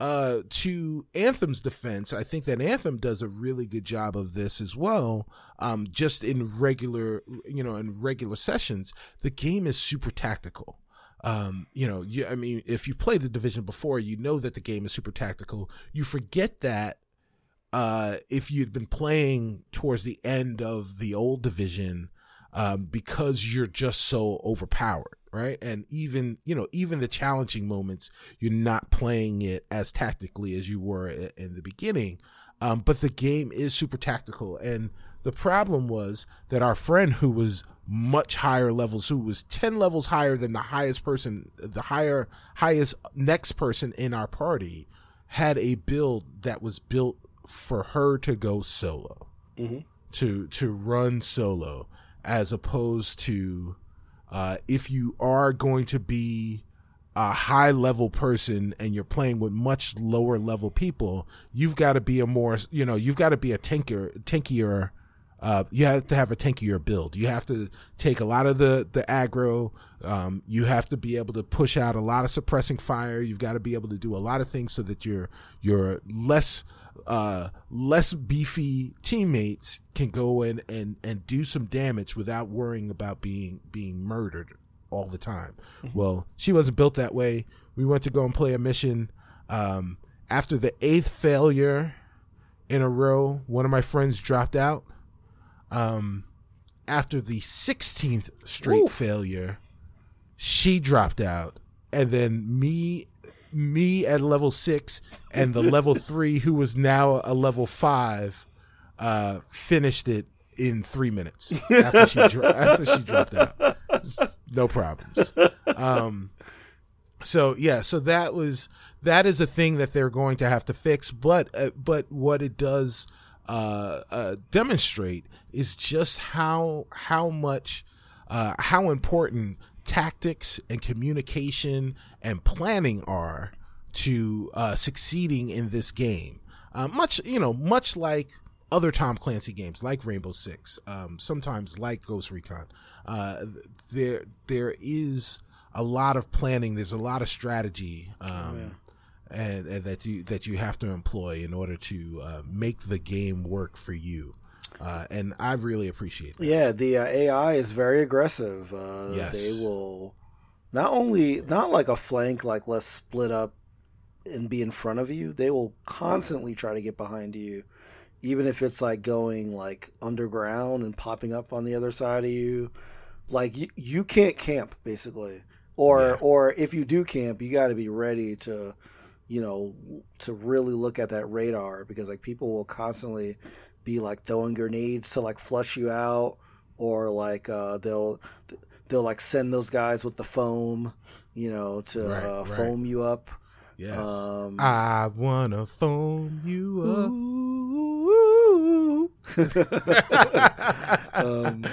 uh 0.00 0.40
to 0.50 1.06
Anthem's 1.14 1.60
defense, 1.60 2.12
I 2.12 2.22
think 2.22 2.44
that 2.44 2.60
Anthem 2.60 2.96
does 2.98 3.22
a 3.22 3.28
really 3.28 3.66
good 3.66 3.84
job 3.84 4.16
of 4.16 4.34
this 4.34 4.60
as 4.60 4.76
well. 4.76 5.28
Um 5.58 5.86
just 5.90 6.24
in 6.24 6.58
regular 6.58 7.22
you 7.46 7.62
know, 7.62 7.76
in 7.76 8.00
regular 8.00 8.36
sessions, 8.36 8.92
the 9.22 9.30
game 9.30 9.66
is 9.66 9.78
super 9.78 10.10
tactical. 10.10 10.78
Um, 11.24 11.66
you 11.72 11.88
know, 11.88 12.02
you 12.02 12.26
I 12.26 12.34
mean, 12.36 12.62
if 12.66 12.86
you 12.86 12.94
played 12.94 13.22
the 13.22 13.28
division 13.28 13.64
before, 13.64 13.98
you 13.98 14.16
know 14.16 14.38
that 14.38 14.54
the 14.54 14.60
game 14.60 14.84
is 14.84 14.92
super 14.92 15.10
tactical. 15.10 15.70
You 15.92 16.04
forget 16.04 16.60
that 16.60 16.98
uh 17.72 18.16
if 18.28 18.50
you'd 18.50 18.72
been 18.72 18.86
playing 18.86 19.64
towards 19.72 20.04
the 20.04 20.18
end 20.24 20.62
of 20.62 20.98
the 20.98 21.14
old 21.14 21.42
division 21.42 22.10
um 22.52 22.84
because 22.84 23.54
you're 23.54 23.66
just 23.66 24.00
so 24.00 24.40
overpowered 24.44 25.15
right? 25.32 25.58
And 25.62 25.84
even, 25.88 26.38
you 26.44 26.54
know, 26.54 26.66
even 26.72 27.00
the 27.00 27.08
challenging 27.08 27.68
moments, 27.68 28.10
you're 28.38 28.52
not 28.52 28.90
playing 28.90 29.42
it 29.42 29.66
as 29.70 29.92
tactically 29.92 30.54
as 30.54 30.68
you 30.68 30.80
were 30.80 31.08
in 31.08 31.54
the 31.54 31.62
beginning. 31.62 32.18
Um, 32.60 32.80
but 32.80 33.00
the 33.00 33.08
game 33.08 33.52
is 33.52 33.74
super 33.74 33.96
tactical. 33.96 34.56
And 34.56 34.90
the 35.22 35.32
problem 35.32 35.88
was 35.88 36.26
that 36.48 36.62
our 36.62 36.74
friend 36.74 37.14
who 37.14 37.30
was 37.30 37.64
much 37.86 38.36
higher 38.36 38.72
levels, 38.72 39.08
who 39.08 39.18
was 39.18 39.42
10 39.44 39.78
levels 39.78 40.06
higher 40.06 40.36
than 40.36 40.52
the 40.52 40.58
highest 40.58 41.04
person, 41.04 41.50
the 41.56 41.82
higher, 41.82 42.28
highest 42.56 42.94
next 43.14 43.52
person 43.52 43.92
in 43.96 44.14
our 44.14 44.26
party, 44.26 44.88
had 45.28 45.58
a 45.58 45.74
build 45.74 46.24
that 46.42 46.62
was 46.62 46.78
built 46.78 47.16
for 47.46 47.82
her 47.82 48.18
to 48.18 48.34
go 48.34 48.60
solo, 48.60 49.26
mm-hmm. 49.58 49.78
to, 50.12 50.46
to 50.48 50.72
run 50.72 51.20
solo, 51.20 51.86
as 52.24 52.52
opposed 52.52 53.20
to, 53.20 53.76
uh, 54.30 54.56
if 54.68 54.90
you 54.90 55.14
are 55.20 55.52
going 55.52 55.86
to 55.86 55.98
be 55.98 56.64
a 57.14 57.32
high 57.32 57.70
level 57.70 58.10
person 58.10 58.74
and 58.78 58.94
you're 58.94 59.04
playing 59.04 59.38
with 59.38 59.52
much 59.52 59.98
lower 59.98 60.38
level 60.38 60.70
people, 60.70 61.26
you've 61.52 61.76
got 61.76 61.94
to 61.94 62.00
be 62.00 62.20
a 62.20 62.26
more, 62.26 62.58
you 62.70 62.84
know, 62.84 62.94
you've 62.94 63.16
got 63.16 63.30
to 63.30 63.36
be 63.36 63.52
a 63.52 63.58
tanker, 63.58 64.10
tankier. 64.24 64.90
Uh, 65.40 65.64
you 65.70 65.84
have 65.84 66.06
to 66.06 66.14
have 66.14 66.30
a 66.30 66.36
tankier 66.36 66.82
build. 66.82 67.14
You 67.14 67.28
have 67.28 67.46
to 67.46 67.68
take 67.98 68.20
a 68.20 68.24
lot 68.24 68.46
of 68.46 68.58
the 68.58 68.86
the 68.90 69.02
aggro. 69.02 69.70
Um, 70.02 70.42
you 70.46 70.64
have 70.64 70.88
to 70.88 70.96
be 70.96 71.16
able 71.16 71.34
to 71.34 71.42
push 71.42 71.76
out 71.76 71.94
a 71.94 72.00
lot 72.00 72.24
of 72.24 72.30
suppressing 72.30 72.78
fire. 72.78 73.20
You've 73.20 73.38
got 73.38 73.52
to 73.52 73.60
be 73.60 73.74
able 73.74 73.88
to 73.90 73.98
do 73.98 74.16
a 74.16 74.18
lot 74.18 74.40
of 74.40 74.48
things 74.48 74.72
so 74.72 74.82
that 74.82 75.04
you're 75.04 75.28
you're 75.60 76.00
less 76.10 76.64
uh, 77.06 77.50
less 77.70 78.12
beefy 78.14 78.94
teammates 79.02 79.80
can 79.94 80.10
go 80.10 80.42
in 80.42 80.62
and, 80.68 80.96
and 81.02 81.26
do 81.26 81.44
some 81.44 81.66
damage 81.66 82.16
without 82.16 82.48
worrying 82.48 82.90
about 82.90 83.20
being 83.20 83.60
being 83.70 84.02
murdered 84.02 84.54
all 84.90 85.06
the 85.06 85.18
time. 85.18 85.54
Mm-hmm. 85.82 85.98
Well, 85.98 86.26
she 86.36 86.52
wasn't 86.52 86.76
built 86.76 86.94
that 86.94 87.14
way. 87.14 87.46
We 87.74 87.84
went 87.84 88.02
to 88.04 88.10
go 88.10 88.24
and 88.24 88.34
play 88.34 88.54
a 88.54 88.58
mission. 88.58 89.10
Um, 89.48 89.98
after 90.30 90.56
the 90.56 90.72
eighth 90.80 91.08
failure 91.08 91.94
in 92.68 92.82
a 92.82 92.88
row, 92.88 93.42
one 93.46 93.64
of 93.64 93.70
my 93.70 93.80
friends 93.80 94.18
dropped 94.18 94.56
out. 94.56 94.84
Um, 95.70 96.24
after 96.88 97.20
the 97.20 97.40
16th 97.40 98.30
straight 98.44 98.84
Ooh. 98.84 98.88
failure, 98.88 99.58
she 100.36 100.80
dropped 100.80 101.20
out. 101.20 101.58
And 101.92 102.10
then 102.10 102.58
me 102.58 103.06
me 103.56 104.06
at 104.06 104.20
level 104.20 104.50
six 104.50 105.00
and 105.30 105.54
the 105.54 105.62
level 105.62 105.94
three 106.10 106.40
who 106.40 106.54
was 106.54 106.76
now 106.76 107.20
a 107.24 107.34
level 107.34 107.66
five 107.66 108.46
uh, 108.98 109.40
finished 109.50 110.08
it 110.08 110.26
in 110.58 110.82
three 110.82 111.10
minutes 111.10 111.52
after 111.70 112.06
she 112.06 112.28
dro- 112.28 112.48
after 112.54 112.86
she 112.86 113.02
dropped 113.02 113.34
out. 113.34 113.76
No 114.52 114.68
problems. 114.68 115.32
Um, 115.66 116.30
so 117.22 117.54
yeah, 117.58 117.82
so 117.82 117.98
that 118.00 118.34
was 118.34 118.68
that 119.02 119.26
is 119.26 119.40
a 119.40 119.46
thing 119.46 119.76
that 119.76 119.92
they're 119.92 120.10
going 120.10 120.36
to 120.38 120.48
have 120.48 120.64
to 120.66 120.74
fix. 120.74 121.10
But 121.10 121.48
uh, 121.54 121.70
but 121.76 122.10
what 122.10 122.42
it 122.42 122.56
does 122.56 123.06
uh, 123.48 124.00
uh, 124.10 124.36
demonstrate 124.50 125.26
is 125.52 125.74
just 125.74 126.18
how 126.18 126.86
how 126.90 127.30
much 127.30 127.84
uh, 128.28 128.54
how 128.58 128.90
important 128.90 129.58
tactics 129.86 130.60
and 130.68 130.82
communication 130.82 131.94
and 132.20 132.44
planning 132.44 133.02
are 133.06 133.52
to 133.92 134.50
uh, 134.52 134.76
succeeding 134.76 135.48
in 135.48 135.70
this 135.70 135.90
game. 135.92 136.40
Uh, 136.74 136.88
much, 136.88 137.20
you 137.24 137.40
know, 137.40 137.54
much 137.54 137.96
like 137.96 138.28
other 138.70 138.90
Tom 138.90 139.16
Clancy 139.16 139.52
games, 139.52 139.82
like 139.82 140.04
Rainbow 140.04 140.32
Six, 140.32 140.78
um, 140.86 141.18
sometimes 141.18 141.78
like 141.78 142.04
Ghost 142.04 142.30
Recon. 142.30 142.66
Uh, 143.06 143.46
there, 143.90 144.24
there 144.48 144.74
is 144.80 145.38
a 145.72 145.82
lot 145.82 146.16
of 146.16 146.30
planning. 146.32 146.74
There's 146.74 146.92
a 146.92 146.98
lot 146.98 147.22
of 147.22 147.28
strategy, 147.28 148.10
um, 148.20 148.30
oh, 148.30 148.56
yeah. 149.34 149.42
and, 149.42 149.66
and, 149.66 149.84
that 149.84 150.04
you 150.04 150.22
that 150.24 150.46
you 150.46 150.58
have 150.58 150.78
to 150.80 150.88
employ 150.88 151.42
in 151.42 151.54
order 151.54 151.76
to 151.76 152.20
uh, 152.22 152.42
make 152.46 152.80
the 152.80 152.98
game 152.98 153.44
work 153.44 153.76
for 153.76 153.92
you. 153.92 154.34
Uh, 154.80 155.06
and 155.10 155.34
I 155.38 155.54
really 155.54 155.88
appreciate 155.88 156.36
that. 156.36 156.44
Yeah, 156.44 156.72
the 156.72 156.98
uh, 156.98 157.04
AI 157.04 157.54
is 157.54 157.70
very 157.70 158.02
aggressive. 158.02 158.72
Uh, 158.72 159.08
yes. 159.12 159.32
They 159.32 159.64
will 159.64 160.14
not 160.72 160.92
only 160.92 161.40
not 161.40 161.70
like 161.70 161.88
a 161.88 161.96
flank, 161.96 162.44
like 162.44 162.68
let's 162.68 162.86
split 162.86 163.30
up 163.30 163.54
and 164.26 164.48
be 164.48 164.62
in 164.62 164.70
front 164.70 164.98
of 164.98 165.10
you. 165.10 165.32
They 165.32 165.50
will 165.50 165.72
constantly 165.84 166.54
try 166.54 166.74
to 166.74 166.82
get 166.82 166.96
behind 166.96 167.34
you, 167.34 167.64
even 168.22 168.46
if 168.46 168.62
it's 168.62 168.82
like 168.82 169.02
going 169.02 169.54
like 169.54 169.90
underground 170.02 170.84
and 170.84 170.96
popping 170.96 171.32
up 171.32 171.52
on 171.52 171.64
the 171.64 171.74
other 171.74 171.90
side 171.90 172.24
of 172.24 172.30
you. 172.30 172.70
Like 173.28 173.56
you, 173.56 173.68
you 173.76 174.04
can't 174.04 174.36
camp 174.36 174.74
basically, 174.84 175.42
or 175.76 176.00
yeah. 176.00 176.16
or 176.20 176.52
if 176.52 176.74
you 176.74 176.84
do 176.84 177.04
camp, 177.04 177.42
you 177.42 177.50
got 177.50 177.68
to 177.68 177.74
be 177.74 177.88
ready 177.88 178.36
to, 178.36 178.74
you 179.26 179.40
know, 179.40 179.74
to 180.20 180.32
really 180.32 180.74
look 180.74 180.98
at 180.98 181.08
that 181.08 181.26
radar 181.26 181.84
because 181.84 182.08
like 182.08 182.22
people 182.22 182.52
will 182.52 182.64
constantly 182.64 183.36
be 183.86 184.00
like 184.00 184.22
throwing 184.22 184.52
grenades 184.52 185.10
to 185.10 185.22
like 185.22 185.38
flush 185.38 185.78
you 185.78 185.90
out, 185.90 186.36
or 186.76 187.08
like 187.08 187.48
uh, 187.48 187.78
they'll 187.78 188.20
they'll 188.88 189.02
like 189.02 189.22
send 189.22 189.54
those 189.54 189.70
guys 189.70 190.04
with 190.04 190.16
the 190.16 190.24
foam, 190.24 190.92
you 191.32 191.50
know, 191.50 191.80
to 191.82 192.02
right, 192.02 192.22
uh, 192.24 192.44
right. 192.44 192.56
foam 192.56 192.84
you 192.84 193.02
up. 193.02 193.30
Yes. 193.78 193.96
Um, 193.96 194.56
I 194.58 195.06
wanna 195.06 195.64
foam 195.66 196.42
you 196.44 196.82
up. 196.82 197.10
um, 201.14 201.64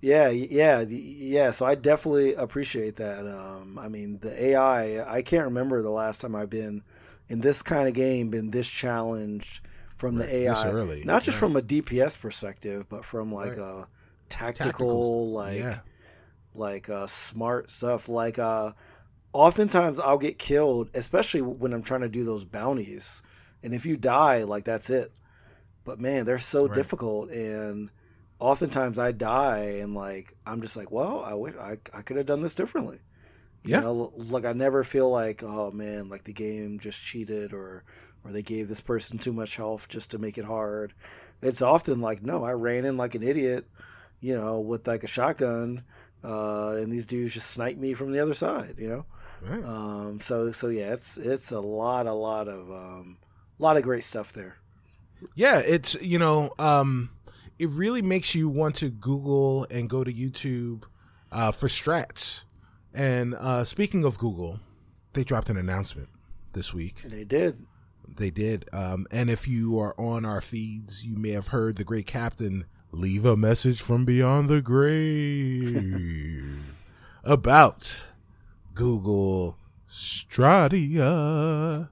yeah, 0.00 0.28
yeah, 0.28 0.80
yeah. 0.80 1.50
So 1.52 1.66
I 1.66 1.76
definitely 1.76 2.34
appreciate 2.34 2.96
that. 2.96 3.26
Um, 3.26 3.78
I 3.78 3.88
mean, 3.88 4.18
the 4.20 4.44
AI. 4.44 5.04
I 5.08 5.22
can't 5.22 5.44
remember 5.44 5.82
the 5.82 5.90
last 5.90 6.20
time 6.20 6.34
I've 6.34 6.50
been 6.50 6.82
in 7.28 7.40
this 7.40 7.62
kind 7.62 7.86
of 7.86 7.94
game, 7.94 8.30
been 8.30 8.50
this 8.50 8.68
challenged 8.68 9.60
from 10.04 10.16
right, 10.16 10.28
the 10.28 10.36
AI. 10.36 10.70
Early, 10.70 11.04
not 11.04 11.22
just 11.22 11.36
right. 11.36 11.40
from 11.40 11.56
a 11.56 11.62
DPS 11.62 12.20
perspective, 12.20 12.86
but 12.88 13.04
from 13.04 13.32
like 13.32 13.56
right. 13.56 13.58
a 13.58 13.88
tactical, 14.28 15.30
like 15.30 15.58
yeah. 15.58 15.80
like 16.54 16.90
uh, 16.90 17.06
smart 17.06 17.70
stuff. 17.70 18.06
Like 18.06 18.38
uh, 18.38 18.72
oftentimes 19.32 19.98
I'll 19.98 20.18
get 20.18 20.38
killed, 20.38 20.90
especially 20.92 21.40
when 21.40 21.72
I'm 21.72 21.82
trying 21.82 22.02
to 22.02 22.08
do 22.08 22.22
those 22.22 22.44
bounties. 22.44 23.22
And 23.62 23.72
if 23.72 23.86
you 23.86 23.96
die, 23.96 24.42
like 24.42 24.64
that's 24.64 24.90
it. 24.90 25.10
But 25.84 25.98
man, 26.00 26.26
they're 26.26 26.38
so 26.38 26.68
difficult, 26.68 27.30
and 27.30 27.90
oftentimes 28.38 28.98
I 28.98 29.12
die, 29.12 29.78
and 29.80 29.94
like 29.94 30.34
I'm 30.44 30.60
just 30.60 30.76
like, 30.76 30.90
well, 30.90 31.22
I 31.24 31.32
wish 31.32 31.54
I 31.56 31.78
I 31.94 32.02
could 32.02 32.18
have 32.18 32.26
done 32.26 32.42
this 32.42 32.54
differently. 32.54 32.98
You 33.62 33.70
yeah. 33.70 33.80
know, 33.80 34.12
like 34.16 34.44
I 34.44 34.52
never 34.52 34.84
feel 34.84 35.08
like, 35.08 35.42
oh 35.42 35.70
man, 35.70 36.10
like 36.10 36.24
the 36.24 36.34
game 36.34 36.78
just 36.78 37.00
cheated 37.00 37.54
or 37.54 37.84
or 38.24 38.32
they 38.32 38.42
gave 38.42 38.68
this 38.68 38.80
person 38.80 39.18
too 39.18 39.32
much 39.32 39.56
health 39.56 39.88
just 39.88 40.10
to 40.10 40.18
make 40.18 40.38
it 40.38 40.44
hard. 40.44 40.92
It's 41.42 41.62
often 41.62 42.00
like, 42.00 42.22
no, 42.22 42.44
I 42.44 42.52
ran 42.52 42.84
in 42.84 42.96
like 42.96 43.14
an 43.14 43.22
idiot, 43.22 43.66
you 44.20 44.34
know, 44.34 44.60
with 44.60 44.86
like 44.86 45.04
a 45.04 45.08
shotgun, 45.08 45.84
uh, 46.22 46.76
and 46.78 46.90
these 46.90 47.06
dudes 47.06 47.34
just 47.34 47.50
sniped 47.50 47.78
me 47.78 47.94
from 47.94 48.12
the 48.12 48.20
other 48.20 48.34
side, 48.34 48.76
you 48.78 48.88
know. 48.88 49.06
Right. 49.42 49.64
Um, 49.64 50.20
so 50.20 50.52
so 50.52 50.68
yeah, 50.68 50.94
it's 50.94 51.18
it's 51.18 51.52
a 51.52 51.60
lot, 51.60 52.06
a 52.06 52.14
lot 52.14 52.48
of 52.48 52.70
um, 52.70 53.18
a 53.58 53.62
lot 53.62 53.76
of 53.76 53.82
great 53.82 54.04
stuff 54.04 54.32
there. 54.32 54.56
Yeah, 55.34 55.60
it's 55.64 56.00
you 56.00 56.18
know, 56.18 56.52
um, 56.58 57.10
it 57.58 57.68
really 57.68 58.00
makes 58.02 58.34
you 58.34 58.48
want 58.48 58.76
to 58.76 58.88
Google 58.88 59.66
and 59.70 59.90
go 59.90 60.02
to 60.02 60.12
YouTube 60.12 60.84
uh, 61.30 61.52
for 61.52 61.66
strats. 61.66 62.44
And 62.94 63.34
uh, 63.34 63.64
speaking 63.64 64.04
of 64.04 64.16
Google, 64.16 64.60
they 65.12 65.24
dropped 65.24 65.50
an 65.50 65.56
announcement 65.56 66.08
this 66.54 66.72
week. 66.72 67.02
They 67.02 67.24
did. 67.24 67.66
They 68.06 68.30
did. 68.30 68.68
Um, 68.72 69.06
and 69.10 69.30
if 69.30 69.48
you 69.48 69.78
are 69.78 69.94
on 69.98 70.24
our 70.24 70.40
feeds, 70.40 71.04
you 71.04 71.16
may 71.16 71.30
have 71.30 71.48
heard 71.48 71.76
the 71.76 71.84
great 71.84 72.06
captain 72.06 72.66
leave 72.92 73.24
a 73.24 73.36
message 73.36 73.80
from 73.82 74.04
beyond 74.04 74.48
the 74.48 74.62
grave 74.62 76.60
about 77.24 78.06
Google 78.74 79.58
Stradia. 79.88 81.88